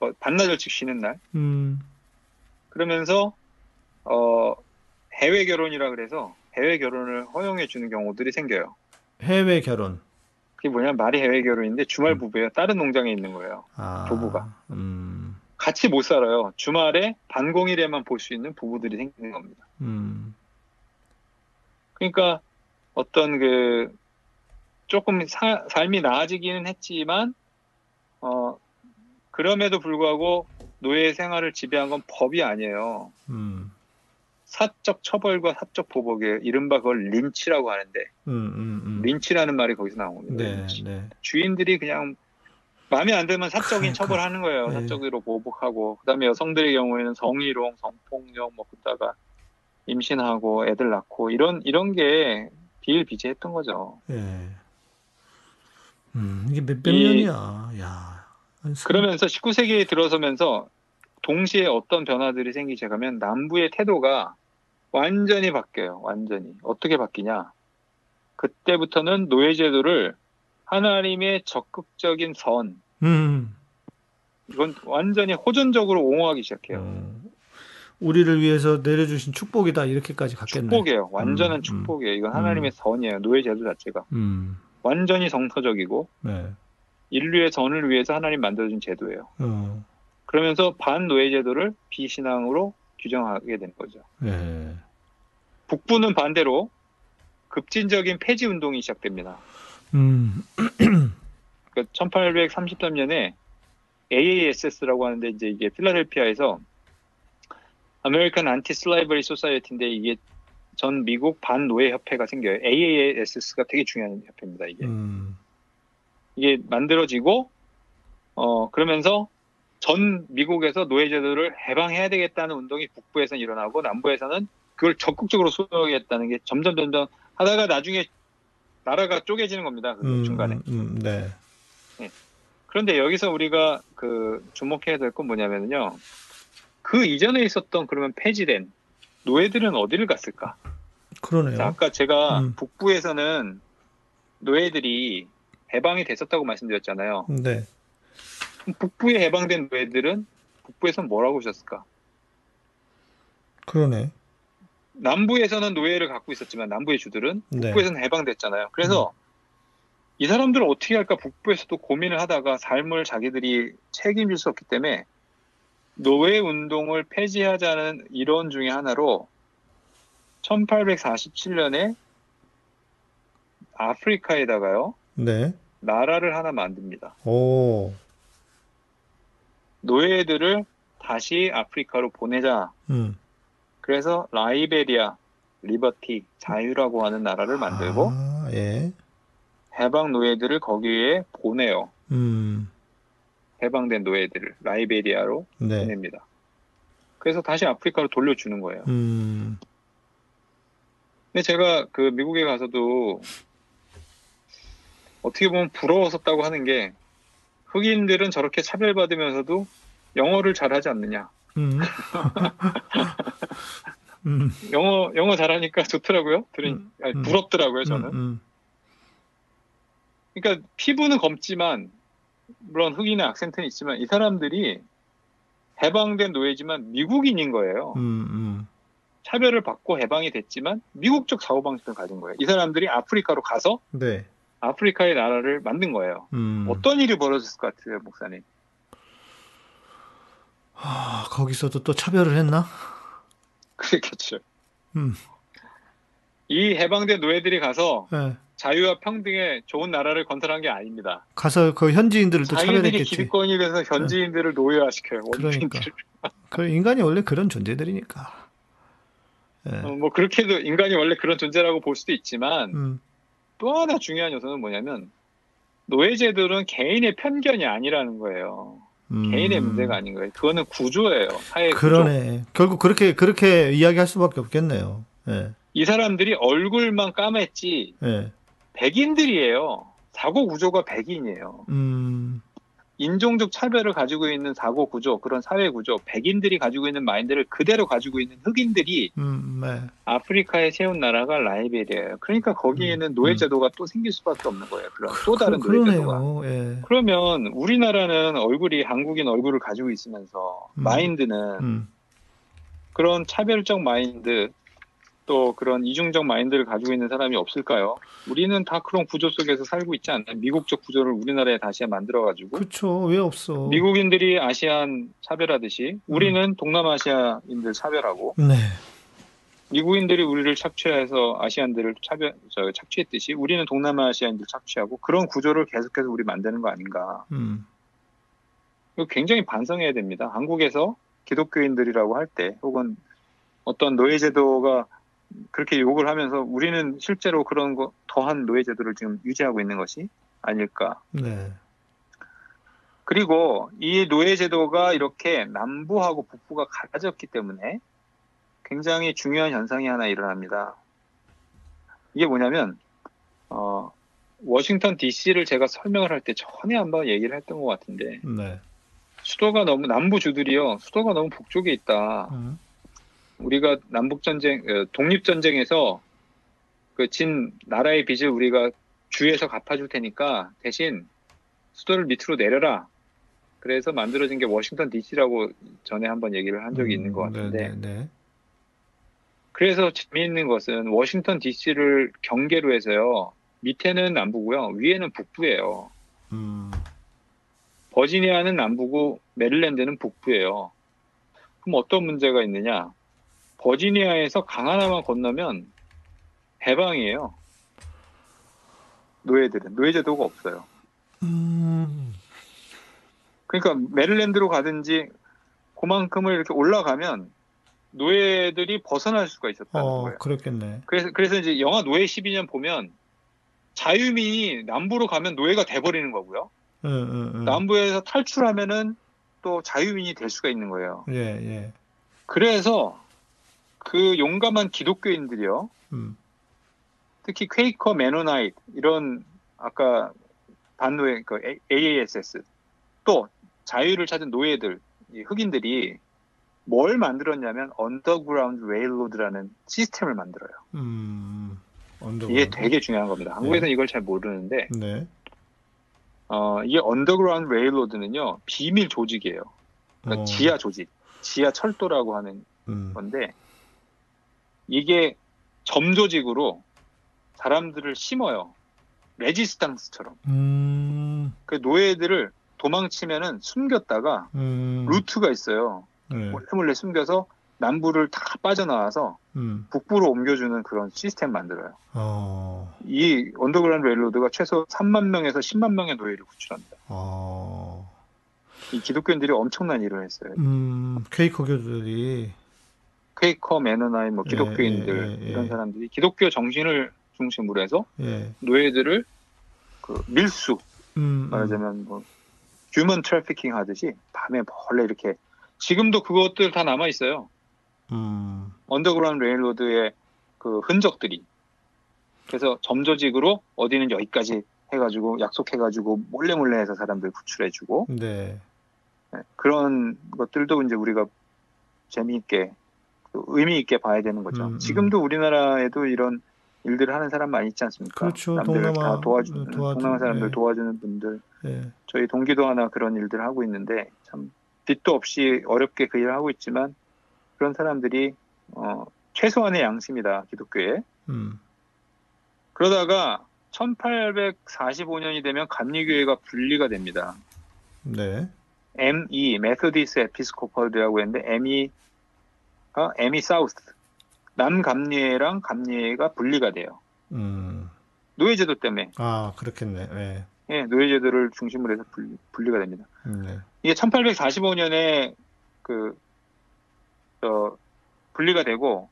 어, 0.00 0.12
반나절씩 0.20 0.70
쉬는 0.70 0.98
날. 0.98 1.18
음. 1.34 1.80
그러면서 2.70 3.34
어, 4.04 4.54
해외 5.20 5.44
결혼이라 5.44 5.90
그래서 5.90 6.34
해외 6.56 6.78
결혼을 6.78 7.26
허용해 7.34 7.66
주는 7.66 7.88
경우들이 7.90 8.32
생겨요. 8.32 8.74
해외 9.22 9.60
결혼. 9.60 10.00
그게 10.56 10.68
뭐냐면 10.68 10.96
말이 10.96 11.20
해외 11.20 11.42
결혼인데 11.42 11.84
주말 11.86 12.12
음. 12.12 12.18
부부예요. 12.18 12.50
다른 12.50 12.76
농장에 12.78 13.10
있는 13.10 13.32
거예요. 13.32 13.64
아. 13.76 14.04
부부가. 14.08 14.54
음. 14.70 15.36
같이 15.56 15.88
못 15.88 16.02
살아요. 16.02 16.52
주말에 16.56 17.14
반공일에만 17.28 18.04
볼 18.04 18.18
수 18.20 18.34
있는 18.34 18.52
부부들이 18.54 18.96
생기는 18.96 19.30
겁니다. 19.32 19.66
음. 19.80 20.34
그러니까 21.94 22.40
어떤 22.94 23.38
그 23.38 23.92
조금 24.86 25.24
사- 25.26 25.64
삶이 25.70 26.00
나아지기는 26.02 26.66
했지만 26.66 27.34
어 28.20 28.58
그럼에도 29.30 29.78
불구하고 29.80 30.46
노예 30.80 31.12
생활을 31.14 31.52
지배한 31.52 31.90
건 31.90 32.02
법이 32.08 32.42
아니에요. 32.42 33.12
음. 33.30 33.71
사적 34.56 35.02
처벌과 35.02 35.54
사적 35.58 35.88
보복이에요. 35.88 36.40
이른바 36.42 36.76
그걸 36.78 37.08
린치라고 37.08 37.70
하는데 37.70 38.00
음, 38.28 38.32
음, 38.54 38.82
음. 38.84 39.02
린치라는 39.02 39.56
말이 39.56 39.74
거기서 39.74 39.96
나온 39.96 40.16
겁니다. 40.16 40.44
네. 40.44 40.66
네. 40.84 41.08
주인들이 41.22 41.78
그냥 41.78 42.16
마음에 42.90 43.14
안 43.14 43.26
들면 43.26 43.48
사적인 43.48 43.78
그러니까. 43.78 43.94
처벌하는 43.94 44.42
거예요. 44.42 44.66
네. 44.68 44.74
사적으로 44.82 45.20
보복하고 45.22 45.96
그다음에 46.00 46.26
여성들의 46.26 46.74
경우에는 46.74 47.14
성희롱, 47.14 47.76
성폭력 47.78 48.52
뭐 48.54 48.66
그다가 48.70 49.14
임신하고 49.86 50.68
애들 50.68 50.90
낳고 50.90 51.30
이런 51.30 51.62
이런 51.64 51.92
게 51.94 52.50
비일비재했던 52.82 53.54
거죠. 53.54 54.00
예. 54.10 54.16
음, 56.14 56.46
이게 56.50 56.60
몇백 56.60 56.92
이- 56.92 57.04
년이야. 57.04 57.70
야. 57.80 58.26
그러면서 58.84 59.24
19세기에 59.24 59.88
들어서면서 59.88 60.68
동시에 61.22 61.64
어떤 61.64 62.04
변화들이 62.04 62.52
시작하면 62.52 63.18
남부의 63.18 63.70
태도가 63.72 64.34
완전히 64.92 65.50
바뀌어요. 65.50 66.00
완전히. 66.02 66.54
어떻게 66.62 66.96
바뀌냐? 66.96 67.52
그때부터는 68.36 69.28
노예제도를 69.28 70.14
하나님의 70.64 71.42
적극적인 71.44 72.34
선, 72.36 72.80
음. 73.02 73.54
이건 74.50 74.74
완전히 74.84 75.32
호전적으로 75.32 76.02
옹호하기 76.02 76.42
시작해요. 76.42 76.78
어. 76.80 77.22
우리를 78.00 78.40
위해서 78.40 78.80
내려주신 78.82 79.32
축복이다 79.32 79.84
이렇게까지 79.84 80.34
갔겠네. 80.36 80.68
축복이에요. 80.68 81.08
완전한 81.12 81.56
음, 81.56 81.58
음. 81.58 81.62
축복이에요. 81.62 82.14
이건 82.14 82.34
하나님의 82.34 82.72
선이에요. 82.72 83.20
노예 83.20 83.42
제도 83.42 83.62
자체가 83.64 84.04
음, 84.12 84.58
완전히 84.82 85.30
정서적이고 85.30 86.08
네. 86.22 86.46
인류의 87.10 87.52
선을 87.52 87.90
위해서 87.90 88.14
하나님 88.14 88.40
만들어준 88.40 88.80
제도예요. 88.80 89.28
어, 89.38 89.84
그러면서 90.26 90.74
반노예 90.78 91.30
제도를 91.30 91.74
비신앙으로 91.90 92.74
규정하게 93.02 93.56
된 93.58 93.72
거죠. 93.76 94.02
예. 94.24 94.74
북부는 95.66 96.14
반대로 96.14 96.70
급진적인 97.48 98.18
폐지 98.18 98.46
운동이 98.46 98.80
시작됩니다. 98.80 99.38
음, 99.94 100.42
그 101.74 101.84
1833년에 101.84 103.34
AASS라고 104.10 105.06
하는데 105.06 105.28
이제 105.28 105.48
이게 105.48 105.68
필라델피아에서 105.68 106.60
American 108.02 108.48
Anti-Slavery 108.48 109.22
Society인데 109.22 109.88
이게 109.88 110.16
전 110.76 111.04
미국 111.04 111.40
반노예 111.40 111.90
협회가 111.90 112.26
생겨요. 112.26 112.58
AASS가 112.64 113.64
되게 113.68 113.84
중요한 113.84 114.22
협회입니다. 114.26 114.66
이게 114.66 114.84
음, 114.84 115.36
이게 116.36 116.58
만들어지고 116.68 117.50
어 118.34 118.70
그러면서 118.70 119.28
전 119.82 120.24
미국에서 120.28 120.84
노예 120.86 121.08
제도를 121.08 121.54
해방해야 121.68 122.08
되겠다는 122.08 122.54
운동이 122.54 122.86
북부에서는 122.94 123.40
일어나고 123.40 123.82
남부에서는 123.82 124.46
그걸 124.76 124.96
적극적으로 124.96 125.50
수용하겠다는 125.50 126.28
게 126.28 126.38
점점 126.44 126.76
점점 126.76 127.08
하다가 127.34 127.66
나중에 127.66 128.04
나라가 128.84 129.20
쪼개지는 129.20 129.64
겁니다. 129.64 129.96
그 129.96 130.06
음, 130.06 130.24
중간에. 130.24 130.54
음, 130.54 130.62
음, 130.68 130.98
네. 131.00 131.28
그런데 132.66 132.96
여기서 132.96 133.30
우리가 133.30 133.82
그 133.96 134.42
주목해야 134.54 134.98
될 134.98 135.10
건 135.10 135.26
뭐냐면요. 135.26 135.96
그 136.80 137.04
이전에 137.04 137.42
있었던 137.42 137.86
그러면 137.86 138.12
폐지된 138.16 138.72
노예들은 139.24 139.74
어디를 139.74 140.06
갔을까? 140.06 140.56
그러네요. 141.20 141.56
자, 141.56 141.66
아까 141.66 141.90
제가 141.90 142.40
음. 142.40 142.54
북부에서는 142.56 143.60
노예들이 144.38 145.26
해방이 145.74 146.04
됐었다고 146.04 146.44
말씀드렸잖아요. 146.44 147.26
네. 147.42 147.64
북부에 148.78 149.20
해방된 149.24 149.68
노예들은 149.70 150.26
북부에서는 150.64 151.08
뭐라고 151.08 151.38
하셨을까? 151.38 151.84
그러네. 153.66 154.10
남부에서는 154.94 155.74
노예를 155.74 156.08
갖고 156.08 156.32
있었지만 156.32 156.68
남부의 156.68 156.98
주들은 156.98 157.42
네. 157.50 157.60
북부에서는 157.60 158.02
해방됐잖아요. 158.02 158.68
그래서 158.72 159.12
이 160.18 160.26
사람들을 160.26 160.66
어떻게 160.68 160.94
할까 160.94 161.16
북부에서도 161.16 161.76
고민을 161.78 162.20
하다가 162.20 162.58
삶을 162.58 163.04
자기들이 163.04 163.72
책임질 163.90 164.36
수 164.36 164.50
없기 164.50 164.64
때문에 164.66 165.04
노예 165.94 166.38
운동을 166.38 167.04
폐지하자는 167.04 168.06
이론 168.10 168.50
중에 168.50 168.68
하나로 168.68 169.28
1847년에 170.42 171.96
아프리카에다가요 173.74 174.94
네. 175.14 175.54
나라를 175.80 176.36
하나 176.36 176.52
만듭니다. 176.52 177.16
오. 177.24 177.92
노예들을 179.82 180.64
다시 180.98 181.50
아프리카로 181.52 182.10
보내자. 182.10 182.70
음. 182.90 183.16
그래서 183.80 184.28
라이베리아, 184.30 185.16
liberty, 185.62 186.24
자유라고 186.38 187.04
하는 187.04 187.22
나라를 187.22 187.58
만들고 187.58 188.10
아, 188.10 188.48
예. 188.52 188.92
해방 189.78 190.12
노예들을 190.12 190.60
거기에 190.60 191.24
보내요. 191.32 191.90
음. 192.10 192.70
해방된 193.62 194.02
노예들을 194.02 194.56
라이베리아로 194.60 195.46
네. 195.58 195.80
보냅니다. 195.80 196.24
그래서 197.18 197.40
다시 197.40 197.64
아프리카로 197.66 198.08
돌려주는 198.08 198.60
거예요. 198.60 198.84
음. 198.88 199.58
근데 201.32 201.42
제가 201.42 201.86
그 201.92 202.00
미국에 202.00 202.44
가서도 202.44 203.22
어떻게 205.22 205.48
보면 205.48 205.70
부러웠었다고 205.70 206.42
하는 206.44 206.64
게 206.64 206.92
흑인들은 207.72 208.30
저렇게 208.30 208.62
차별받으면서도 208.62 209.66
영어를 210.16 210.54
잘하지 210.54 210.88
않느냐. 210.90 211.28
음. 211.56 211.80
음. 214.26 214.50
영어 214.70 215.10
영어 215.16 215.36
잘하니까 215.36 215.82
좋더라고요. 215.82 216.44
들으니 216.52 216.74
음, 216.74 216.92
음. 217.02 217.22
부럽더라고요. 217.22 217.84
저는. 217.84 218.08
음, 218.08 218.14
음. 218.14 218.40
그러니까 220.34 220.66
피부는 220.76 221.18
검지만 221.18 221.90
물론 222.60 222.94
흑인의 222.94 223.26
악센트는 223.26 223.66
있지만 223.68 223.98
이 223.98 224.06
사람들이 224.06 224.80
해방된 225.82 226.32
노예지만 226.32 226.92
미국인인 226.92 227.50
거예요. 227.50 227.94
차별을 229.24 229.62
받고 229.62 229.98
해방이 229.98 230.30
됐지만 230.30 230.80
미국적 230.92 231.42
사고방식을 231.42 231.94
가진 231.94 232.20
거예요. 232.20 232.36
이 232.38 232.44
사람들이 232.44 232.88
아프리카로 232.88 233.42
가서 233.42 233.80
네. 233.90 234.24
아프리카의 234.62 235.14
나라를 235.14 235.60
만든 235.60 235.92
거예요. 235.92 236.28
음. 236.32 236.66
어떤 236.68 237.00
일이 237.00 237.18
벌어졌을 237.18 237.58
것 237.58 237.74
같아요, 237.74 237.98
목사님? 238.04 238.42
아, 240.74 241.26
거기서도 241.30 241.82
또 241.82 241.92
차별을 241.92 242.36
했나? 242.36 242.66
그렇겠죠. 243.76 244.38
음. 244.96 245.14
이 246.48 246.74
해방된 246.76 247.20
노예들이 247.20 247.58
가서 247.60 248.08
예. 248.12 248.36
자유와 248.56 249.00
평등의 249.00 249.62
좋은 249.66 249.90
나라를 249.90 250.24
건설한 250.26 250.60
게 250.60 250.68
아닙니다. 250.68 251.24
가서 251.34 251.74
그 251.74 251.90
현지인들을 251.92 252.46
또 252.46 252.56
차별했겠지. 252.56 253.04
기득권이 253.04 253.58
돼서 253.58 253.82
현지인들을 253.82 254.54
노예화시켜요. 254.54 255.22
그러니까. 255.32 255.80
그 256.50 256.68
인간이 256.68 257.02
원래 257.02 257.22
그런 257.22 257.48
존재들이니까. 257.48 258.48
예. 259.72 259.76
어, 259.78 259.88
뭐 259.96 260.10
그렇게도 260.10 260.60
인간이 260.60 260.94
원래 260.94 261.16
그런 261.16 261.38
존재라고 261.38 261.80
볼 261.80 261.96
수도 261.96 262.12
있지만 262.12 262.70
음. 262.74 263.00
또 263.62 263.78
하나 263.78 263.96
중요한 263.96 264.32
요소는 264.32 264.60
뭐냐면 264.60 265.08
노예제도는 265.86 266.66
개인의 266.66 267.14
편견이 267.14 267.64
아니라는 267.64 268.18
거예요. 268.18 268.78
음. 269.12 269.30
개인의 269.30 269.60
문제가 269.60 269.94
아닌 269.94 270.14
거예요. 270.14 270.32
그거는 270.32 270.64
구조예요. 270.64 271.28
사회 271.42 271.68
구조. 271.70 271.78
그러네. 271.78 272.42
결국 272.54 272.80
그렇게 272.80 273.14
그렇게 273.14 273.70
이야기할 273.72 274.08
수밖에 274.08 274.40
없겠네요. 274.40 275.04
예. 275.28 275.50
이 275.74 275.84
사람들이 275.84 276.34
얼굴만 276.34 277.12
까맸지 277.12 277.94
예. 278.02 278.32
백인들이에요. 278.72 279.86
사고 280.10 280.48
구조가 280.48 280.84
백인이에요. 280.84 281.66
음. 281.68 282.42
인종적 283.02 283.50
차별을 283.50 283.92
가지고 283.92 284.28
있는 284.28 284.54
사고 284.54 284.86
구조, 284.86 285.18
그런 285.18 285.42
사회 285.42 285.68
구조, 285.70 285.98
백인들이 286.04 286.58
가지고 286.58 286.86
있는 286.86 287.04
mind를 287.04 287.44
그대로 287.48 287.86
가지고 287.86 288.20
있는 288.20 288.36
흑인들이 288.44 289.10
음. 289.18 289.60
네. 289.62 289.80
아프리카에 290.04 290.70
세운 290.70 291.00
나라가 291.00 291.38
라이베리아예요. 291.38 292.16
그러니까 292.20 292.54
거기에는 292.54 293.08
음, 293.08 293.14
노예 293.14 293.32
음. 293.32 293.36
제도가 293.36 293.70
또 293.76 293.86
생길 293.86 294.12
수밖에 294.12 294.48
없는 294.48 294.68
거예요. 294.68 294.88
그런 294.94 295.12
또 295.24 295.36
다른 295.36 295.58
그, 295.58 295.70
노예 295.72 295.90
제도가. 295.90 296.20
예. 296.44 296.78
그러면 296.84 297.48
우리나라는 297.48 298.36
얼굴이 298.36 298.82
한국인 298.82 299.28
얼굴을 299.28 299.58
가지고 299.58 299.90
있으면서 299.90 300.68
음. 300.78 300.84
mind는 300.84 301.36
음. 301.60 301.88
그런 302.92 303.26
차별적 303.26 303.80
마인드 303.80 304.50
또 305.26 305.52
그런 305.54 305.84
이중적 305.84 306.24
마인드를 306.24 306.64
가지고 306.64 306.92
있는 306.92 307.08
사람이 307.08 307.36
없을까요? 307.36 307.96
우리는 308.28 308.64
다 308.64 308.80
그런 308.80 309.06
구조 309.06 309.30
속에서 309.30 309.64
살고 309.64 309.94
있지 309.94 310.10
않나요? 310.10 310.36
미국적 310.36 310.82
구조를 310.82 311.12
우리나라에 311.12 311.58
다시 311.58 311.86
만들어가지고 311.86 312.50
그렇죠. 312.50 313.04
왜 313.04 313.18
없어? 313.18 313.68
미국인들이 313.68 314.40
아시안 314.40 315.12
차별하듯이 315.20 315.98
우리는 316.06 316.54
동남아시아인들 316.56 317.72
차별하고 317.72 318.34
네. 318.38 318.54
미국인들이 319.70 320.22
우리를 320.22 320.54
착취해서 320.54 321.38
아시안들을 321.40 321.94
차별 322.02 322.34
저, 322.50 322.70
착취했듯이 322.72 323.32
우리는 323.32 323.64
동남아시아인들 323.64 324.44
착취하고 324.46 324.98
그런 324.98 325.26
구조를 325.26 325.64
계속해서 325.66 326.10
우리 326.10 326.24
만드는 326.24 326.60
거 326.60 326.68
아닌가? 326.68 327.24
음. 327.32 327.64
이거 328.96 329.06
굉장히 329.08 329.44
반성해야 329.46 329.92
됩니다. 329.92 330.30
한국에서 330.34 330.96
기독교인들이라고 331.24 332.16
할 332.16 332.26
때 332.34 332.56
혹은 332.62 332.96
어떤 333.64 333.94
노예제도가 333.96 334.86
그렇게 335.50 335.80
욕을 335.80 336.08
하면서 336.08 336.40
우리는 336.40 336.98
실제로 337.00 337.44
그런 337.44 337.74
거 337.74 337.92
더한 338.06 338.46
노예 338.46 338.62
제도를 338.62 338.94
지금 338.94 339.20
유지하고 339.24 339.60
있는 339.60 339.76
것이 339.76 340.08
아닐까. 340.42 341.00
네. 341.10 341.52
그리고 343.04 343.70
이 343.78 344.06
노예 344.08 344.36
제도가 344.36 344.92
이렇게 344.92 345.44
남부하고 345.44 346.26
북부가 346.26 346.66
갈라졌기 346.70 347.26
때문에 347.26 347.80
굉장히 348.64 349.14
중요한 349.14 349.52
현상이 349.52 349.86
하나 349.86 350.06
일어납니다. 350.06 350.76
이게 352.14 352.26
뭐냐면, 352.26 352.78
어, 353.50 353.92
워싱턴 354.44 354.96
DC를 354.96 355.44
제가 355.44 355.66
설명을 355.66 356.10
할 356.10 356.20
때 356.20 356.34
전에 356.34 356.76
한번 356.76 357.06
얘기를 357.08 357.36
했던 357.36 357.60
것 357.60 357.66
같은데, 357.66 358.20
네. 358.24 358.60
수도가 359.22 359.64
너무, 359.64 359.86
남부 359.86 360.18
주들이요, 360.20 360.78
수도가 360.78 361.12
너무 361.12 361.28
북쪽에 361.30 361.72
있다. 361.72 362.28
음. 362.32 362.58
우리가 363.44 363.78
남북 363.88 364.22
전쟁, 364.22 364.62
어, 364.68 364.84
독립 364.92 365.24
전쟁에서 365.24 366.00
그 366.94 367.08
진 367.08 367.52
나라의 367.66 368.04
빚을 368.04 368.28
우리가 368.28 368.70
주에서 369.08 369.48
갚아줄 369.48 369.88
테니까 369.88 370.50
대신 370.62 371.06
수도를 371.72 372.04
밑으로 372.06 372.36
내려라. 372.36 372.86
그래서 373.60 373.92
만들어진 373.92 374.38
게 374.38 374.44
워싱턴 374.44 374.90
DC라고 374.90 375.50
전에 375.84 376.08
한번 376.08 376.34
얘기를 376.34 376.62
한 376.64 376.74
적이 376.74 376.94
있는 376.94 377.12
것 377.12 377.26
음, 377.28 377.32
같은데 377.32 377.68
네, 377.68 377.74
네, 377.74 377.94
네. 377.98 378.08
그래서 379.52 379.90
재미있는 379.92 380.48
것은 380.48 380.88
워싱턴 380.88 381.38
DC를 381.38 382.12
경계로 382.22 382.74
해서요 382.74 383.32
밑에는 383.60 384.14
남부고요 384.14 384.68
위에는 384.76 385.10
북부예요. 385.12 385.90
음, 386.32 386.70
버지니아는 387.90 388.56
남부고 388.56 389.20
메릴랜드는 389.34 389.98
북부예요. 389.98 390.72
그럼 391.60 391.74
어떤 391.76 392.04
문제가 392.04 392.42
있느냐? 392.42 392.92
버지니아에서 393.62 394.44
강 394.44 394.68
하나만 394.68 395.02
건너면 395.04 395.66
해방이에요. 396.66 397.34
노예들은 399.22 399.76
노예 399.76 399.92
제도가 399.92 400.24
없어요. 400.24 400.64
음, 401.22 402.12
그러니까 403.46 403.86
메릴랜드로 403.94 404.48
가든지 404.48 405.08
그만큼을 405.80 406.34
이렇게 406.34 406.52
올라가면 406.52 407.30
노예들이 407.92 408.82
벗어날 408.82 409.28
수가 409.28 409.50
있었다는 409.50 409.86
어, 409.86 410.02
거예요. 410.02 410.18
그렇겠네. 410.18 410.82
그래서 410.86 411.10
그래서 411.12 411.36
이제 411.36 411.60
영화 411.60 411.82
노예 411.82 412.04
12년 412.04 412.48
보면 412.48 412.90
자유민이 413.74 414.64
남부로 414.64 415.06
가면 415.06 415.36
노예가 415.36 415.64
돼버리는 415.64 416.10
거고요. 416.10 416.50
응, 416.84 416.90
응, 416.90 417.32
응. 417.34 417.44
남부에서 417.44 418.00
탈출하면은 418.00 418.96
또 419.42 419.62
자유민이 419.62 420.14
될 420.14 420.30
수가 420.30 420.48
있는 420.48 420.68
거예요. 420.68 421.04
예, 421.10 421.16
예. 421.16 421.72
그래서 422.26 423.01
그 423.84 424.18
용감한 424.18 424.70
기독교인들이요. 424.70 425.68
음, 425.92 426.16
특히 427.22 427.46
퀘이커 427.50 427.94
메노나이트 427.94 428.54
이런 428.74 429.24
아까 429.56 430.12
반노예 430.76 431.22
그 431.24 431.40
AASS 431.70 432.42
또 433.04 433.28
자유를 433.64 434.06
찾은 434.06 434.30
노예들 434.30 434.80
이 435.12 435.22
흑인들이 435.22 435.98
뭘 436.64 436.96
만들었냐면 436.98 437.72
Underground 437.76 438.64
Railroad라는 438.64 439.50
시스템을 439.66 440.14
만들어요. 440.14 440.50
음. 440.74 441.60
이게 442.28 442.50
되게 442.50 442.80
중요한 442.80 443.08
겁니다. 443.08 443.34
한국에서는 443.36 443.70
이걸 443.70 443.86
잘 443.86 444.00
모르는데 444.00 444.68
네. 444.70 445.06
어, 446.26 446.64
이 446.64 446.78
Underground 446.78 447.52
Railroad는요 447.52 448.38
비밀 448.46 448.88
조직이에요. 448.88 449.42
그러니까 450.00 450.22
어, 450.22 450.24
지하 450.24 450.58
조직, 450.58 450.88
지하 451.20 451.52
철도라고 451.52 452.16
하는 452.16 452.44
음, 452.68 452.92
건데 452.92 453.32
이게 454.68 455.16
점조직으로 455.64 456.62
사람들을 457.36 457.94
심어요. 457.94 458.52
레지스탕스처럼. 459.18 460.14
음, 460.28 461.34
그 461.46 461.56
노예들을 461.62 462.30
도망치면은 462.58 463.38
숨겼다가 463.40 464.28
음, 464.34 464.86
루트가 464.88 465.30
있어요. 465.30 465.84
네. 466.08 466.30
몰래 466.30 466.46
몰래 466.52 466.74
숨겨서 466.74 467.26
남부를 467.58 468.08
다 468.08 468.20
빠져나와서 468.42 469.18
음, 469.36 469.66
북부로 469.70 470.10
옮겨주는 470.10 470.62
그런 470.64 470.90
시스템 470.92 471.32
만들어요. 471.32 471.72
어, 471.94 472.74
이 472.86 473.30
Underground 473.38 473.86
Railroad가 473.86 474.28
최소 474.32 474.64
3만 474.66 475.06
명에서 475.06 475.38
10만 475.38 475.72
명의 475.72 475.96
노예를 475.96 476.24
구출합니다. 476.24 476.76
어, 476.88 477.90
이 478.72 478.80
기독교인들이 478.80 479.32
엄청난 479.32 479.82
일을 479.82 480.04
했어요. 480.04 480.34
음, 480.38 481.04
퀘이커 481.10 481.44
교도들이, 481.44 482.32
퀘이커, 483.20 483.60
메노나이트, 483.60 484.10
뭐 484.10 484.24
기독교인들 484.24 485.18
예, 485.18 485.22
예, 485.22 485.26
예. 485.26 485.30
이런 485.30 485.48
사람들이 485.48 485.88
기독교 485.88 486.30
정신을 486.30 486.90
중심으로 487.16 487.60
해서 487.60 487.84
예, 488.00 488.32
노예들을 488.40 489.04
그 489.80 490.02
밀수 490.06 490.58
음, 490.96 491.28
말하자면 491.30 491.84
뭐 491.84 492.02
human 492.72 493.02
trafficking 493.02 493.54
하듯이 493.56 493.92
밤에 494.12 494.42
몰래 494.42 494.84
이렇게 494.84 495.14
지금도 495.58 496.02
그것들 496.02 496.50
다 496.50 496.64
남아 496.64 496.88
있어요. 496.88 497.28
음, 497.92 498.52
Underground 498.66 499.22
Railroad의 499.22 499.92
그 500.38 500.60
흔적들이. 500.60 501.22
그래서 502.26 502.58
점조직으로 502.62 503.42
어디는 503.56 503.90
여기까지 503.90 504.42
해가지고 504.72 505.20
약속해가지고 505.20 506.00
몰래 506.10 506.34
몰래 506.34 506.58
해서 506.58 506.74
사람들 506.74 507.10
구출해주고 507.10 507.88
네, 507.90 508.40
네, 509.12 509.20
그런 509.36 509.98
것들도 510.10 510.62
이제 510.62 510.74
우리가 510.74 511.04
재미있게 511.90 512.46
그 512.46 512.54
의미 513.14 513.58
있게 513.58 513.78
봐야 513.78 514.02
되는 514.02 514.24
거죠. 514.24 514.44
음, 514.46 514.52
음. 514.54 514.58
지금도 514.58 515.00
우리나라에도 515.02 515.86
이런 515.86 516.20
일들을 516.64 516.94
하는 516.94 517.08
사람 517.08 517.30
많이 517.30 517.48
있지 517.48 517.64
않습니까? 517.64 517.94
그렇죠. 517.98 518.34
남들 518.34 518.62
동남아, 518.62 518.94
다 518.94 519.00
도와주, 519.00 519.32
네, 519.32 519.38
도와주- 519.50 519.74
동남아 519.80 519.98
사람들 519.98 520.28
네. 520.28 520.30
도와주는 520.32 520.80
분들 520.80 521.20
예, 521.46 521.62
저희 521.86 522.06
동기도 522.06 522.46
하나 522.46 522.68
그런 522.68 522.94
일들을 522.96 523.22
하고 523.24 523.42
있는데 523.44 523.90
참 524.04 524.30
빚도 524.66 524.92
없이 524.94 525.42
어렵게 525.46 525.88
그 525.88 525.98
일을 525.98 526.12
하고 526.14 526.30
있지만 526.30 526.74
그런 527.36 527.52
사람들이 527.52 528.12
어, 528.52 528.84
최소한의 529.14 529.60
양심이다 529.62 530.24
기독교에 530.30 530.82
음, 531.08 531.40
그러다가 532.52 533.24
1845년이 533.50 535.22
되면 535.22 535.46
감리교회가 535.48 536.16
분리가 536.24 536.68
됩니다. 536.68 537.14
네, 537.82 538.28
ME 538.78 539.38
메소디스 539.40 539.98
에피스코펄이라고 539.98 541.00
했는데 541.00 541.34
ME 541.34 541.70
가 542.72 542.92
ME 542.98 543.20
사우스 543.20 543.54
남감리회랑 544.34 545.40
감리회가 545.40 546.12
분리가 546.12 546.52
돼요. 546.52 546.80
음, 547.12 547.68
노예제도 548.16 548.54
때문에 548.54 548.90
아, 548.96 549.32
그렇겠네. 549.36 549.88
예, 549.92 550.24
예, 550.50 550.62
노예제도를 550.64 551.30
중심으로 551.36 551.74
해서 551.74 551.84
분리, 551.90 552.16
분리가 552.32 552.58
됩니다. 552.58 552.84
네, 553.04 553.38
이게 553.62 553.74
1845년에 553.74 555.14
그, 555.62 555.96
저, 557.20 557.56
분리가 558.14 558.42
되고, 558.42 558.88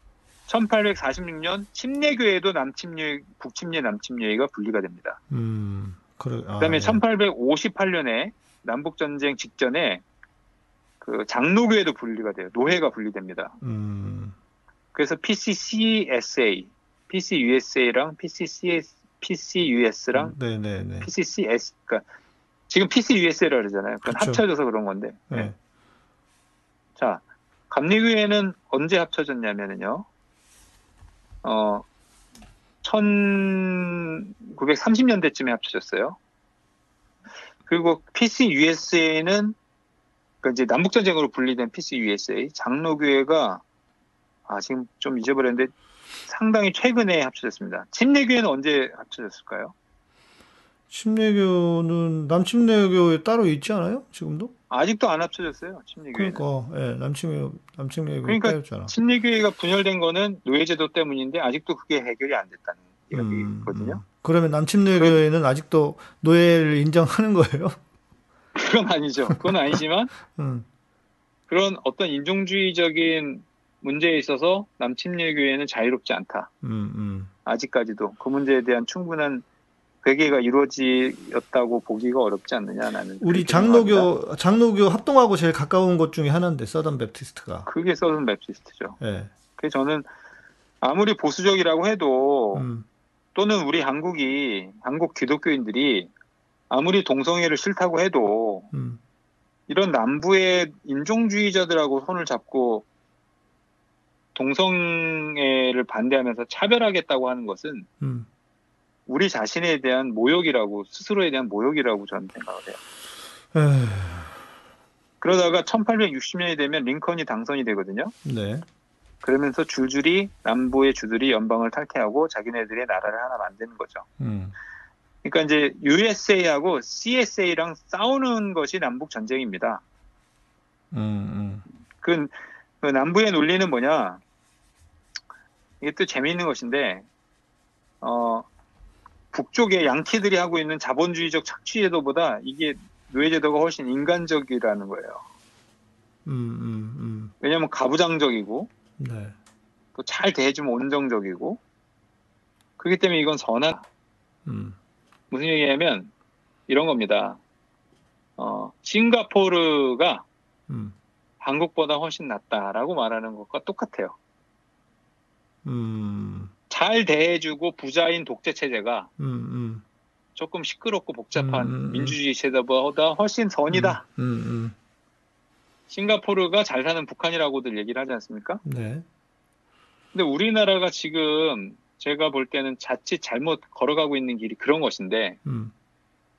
1846년 0.47 1.65
침례교회도 1.73 2.53
남침례, 2.53 3.21
북침례 3.39 3.81
남침례가 3.81 4.49
분리가 4.53 4.81
됩니다. 4.81 5.21
음, 5.33 5.97
그래, 6.19 6.43
아, 6.47 6.55
그 6.55 6.61
다음에 6.61 6.77
예. 6.77 6.81
1858년에 6.81 8.33
남북전쟁 8.63 9.37
직전에 9.37 10.03
그 11.01 11.25
장로교회도 11.27 11.95
분리가 11.95 12.31
돼요. 12.33 12.51
노회가 12.53 12.91
분리됩니다. 12.91 13.53
음, 13.65 14.33
그래서 14.93 15.17
PCCSA, 15.17 16.69
PCUSA랑 17.09 18.15
PCCS, 18.17 18.95
PCUS랑 19.21 20.35
네, 20.39 20.59
네, 20.59 20.85
네, 20.85 21.01
PCCS, 21.01 21.75
그러니까 21.85 22.09
지금 22.69 22.89
PCUSA라 22.89 23.57
그러잖아요. 23.57 23.99
그건 23.99 24.15
그쵸. 24.15 24.29
합쳐져서 24.29 24.65
그런 24.65 24.85
건데. 24.85 25.11
네, 25.29 25.53
자, 26.95 27.21
감리교회는 27.71 28.53
언제 28.69 28.99
합쳐졌냐면요. 28.99 30.05
어, 31.45 31.83
1930년대쯤에 32.83 35.49
합쳐졌어요. 35.49 36.19
그리고 37.65 38.03
PCUSA는 38.13 39.55
그 40.41 40.51
이제 40.51 40.65
남북전쟁으로 40.65 41.29
분리된 41.29 41.71
PCUSA 41.71 42.51
장로교회가 42.55 43.61
아 44.47 44.61
지금 44.61 44.87
좀 44.99 45.19
잊어버렸는데 45.19 45.71
상당히 46.27 46.73
최근에 46.73 47.23
합쳐졌습니다. 47.23 47.87
침례교회는 47.91 48.49
언제 48.49 48.91
합쳐졌을까요? 48.97 49.75
침례교는 50.89 52.27
남침례교 52.27 53.23
따로 53.23 53.47
있지 53.47 53.73
않아요? 53.73 54.03
지금도? 54.11 54.53
아직도 54.69 55.09
안 55.09 55.23
합쳐졌어요. 55.23 55.83
침례교회는. 55.87 56.35
그러니까 56.35 56.69
예, 56.81 56.95
남침례 56.95 57.49
남침례교 57.77 58.23
그러니까 58.23 58.49
따로 58.49 58.61
있잖아. 58.61 58.87
침례교회가 58.87 59.51
분열된 59.51 60.01
거는 60.01 60.41
노예제도 60.45 60.89
때문인데 60.89 61.39
아직도 61.39 61.77
그게 61.77 61.97
해결이 62.01 62.35
안 62.35 62.49
됐다는 62.49 62.81
음, 63.15 63.61
이야기거든요. 63.63 63.95
음. 63.95 64.05
그러면 64.23 64.51
남침례교회는 64.51 65.45
아직도 65.45 65.97
노예를 66.21 66.77
인정하는 66.79 67.35
거예요? 67.35 67.69
그건 68.71 68.93
아니죠. 68.93 69.29
그건 69.29 69.57
아니지만 69.57 70.09
음, 70.39 70.65
그런 71.47 71.77
어떤 71.85 72.09
인종주의적인 72.09 73.43
문제에 73.81 74.17
있어서 74.19 74.67
남침례교회는 74.79 75.67
자유롭지 75.67 76.13
않다. 76.13 76.51
음, 76.65 76.93
음. 76.95 77.29
아직까지도 77.45 78.15
그 78.19 78.29
문제에 78.29 78.63
대한 78.63 78.87
충분한 78.87 79.43
회개가 80.07 80.41
이루어지었다고 80.41 81.81
보기가 81.81 82.21
어렵지 82.21 82.55
않느냐 82.55 82.91
나는 82.91 83.19
우리 83.21 83.45
그렇게 83.45 83.53
생각합니다. 83.53 83.97
장로교 83.97 84.37
장로교 84.37 84.89
합동하고 84.89 85.37
제일 85.37 85.53
가까운 85.53 85.99
곳 85.99 86.13
중에 86.13 86.29
하나인데 86.29 86.65
Southern 86.65 86.99
Baptist가. 86.99 87.65
그게 87.65 87.95
Southern 87.95 88.25
Baptist죠. 88.25 88.97
예. 89.03 89.27
그래서 89.57 89.79
저는 89.79 90.05
아무리 90.81 91.15
보수적이라고 91.15 91.87
해도 91.87 92.57
음, 92.57 92.85
또는 93.35 93.67
우리 93.67 93.81
한국이 93.81 94.69
한국 94.83 95.15
기독교인들이 95.15 96.09
아무리 96.71 97.05
동성애를 97.05 97.59
싫다고 97.59 98.01
해도 98.01 98.65
음, 98.73 98.99
이런 99.67 99.91
남부의 99.91 100.73
인종주의자들하고 100.85 102.05
손을 102.07 102.25
잡고 102.25 102.85
동성애를 104.35 105.85
반대하면서 105.85 106.47
차별하겠다고 106.49 107.29
하는 107.29 107.45
것은 107.45 107.85
음. 108.03 108.27
우리 109.07 109.29
자신에 109.29 109.81
대한 109.81 110.15
모욕이라고 110.15 110.85
스스로에 110.85 111.31
대한 111.31 111.49
모욕이라고 111.49 112.07
저는 112.07 112.29
생각을 112.33 112.61
해요. 112.69 112.77
에휴, 113.57 113.87
그러다가 115.19 115.63
1860년이 115.63 116.57
되면 116.57 116.85
링컨이 116.85 117.25
당선이 117.25 117.65
되거든요. 117.65 118.05
네. 118.23 118.61
그러면서 119.21 119.65
줄줄이 119.65 120.31
남부의 120.45 120.95
주들이 120.95 121.33
연방을 121.33 121.73
탈퇴하고 121.73 122.29
자기네들의 122.29 122.87
나라를 122.87 123.21
하나 123.21 123.37
만드는 123.37 123.77
거죠. 123.77 124.01
음. 124.21 124.53
그러니까 125.23 125.43
이제 125.43 125.75
USA하고 125.83 126.81
CSA랑 126.81 127.75
싸우는 127.87 128.55
것이 128.55 128.79
남북 128.79 129.11
전쟁입니다. 129.11 129.81
음. 130.95 131.63
그, 132.01 132.27
그 132.81 132.87
남부의 132.87 133.33
논리는 133.33 133.69
뭐냐? 133.69 134.19
이게 135.83 135.91
또 135.93 136.07
재미있는 136.07 136.47
것인데, 136.47 137.03
어, 138.01 138.43
북쪽의 139.33 139.85
양키들이 139.85 140.37
하고 140.37 140.59
있는 140.59 140.79
자본주의적 140.79 141.45
착취제도보다 141.45 142.41
이게 142.43 142.75
노예제도가 143.13 143.59
훨씬 143.59 143.89
인간적이라는 143.89 144.89
거예요. 144.89 145.21
음. 146.29 146.33
음. 146.33 146.97
음. 146.99 147.33
왜냐하면 147.41 147.69
가부장적이고, 147.69 148.69
네. 148.99 149.33
또 149.95 150.03
잘 150.03 150.33
대해주면 150.33 150.73
온정적이고, 150.73 151.59
그렇기 152.79 152.99
때문에 152.99 153.21
이건 153.21 153.37
선한, 153.37 153.75
음. 154.49 154.75
무슨 155.31 155.47
얘기냐면, 155.47 156.11
이런 156.67 156.87
겁니다. 156.87 157.37
어, 158.37 158.73
싱가포르가 158.83 160.25
음. 160.71 160.93
한국보다 161.39 161.97
훨씬 161.97 162.29
낫다라고 162.29 162.95
말하는 162.95 163.35
것과 163.35 163.61
똑같아요. 163.65 164.15
음. 165.67 166.49
잘 166.69 167.05
대해주고 167.05 167.73
부자인 167.73 168.25
독재 168.25 168.53
체제가 168.53 169.09
음. 169.21 169.25
음. 169.25 169.83
조금 170.35 170.63
시끄럽고 170.63 171.13
복잡한 171.13 171.67
음, 171.67 171.75
음, 171.75 171.85
음. 171.87 171.93
민주주의 171.93 172.35
체제보다 172.35 173.11
훨씬 173.13 173.49
선이다. 173.49 174.07
싱가포르가 175.89 176.63
잘 176.63 176.83
사는 176.85 177.05
북한이라고들 177.05 177.77
얘기를 177.77 178.01
하지 178.01 178.13
않습니까? 178.13 178.61
네. 178.63 179.03
근데 180.13 180.25
우리나라가 180.25 180.89
지금 180.89 181.77
제가 182.01 182.31
볼 182.31 182.47
때는 182.47 182.77
자칫 182.79 183.21
잘못 183.21 183.61
걸어가고 183.71 184.17
있는 184.17 184.39
길이 184.39 184.55
그런 184.55 184.81
것인데 184.81 185.39
음. 185.47 185.71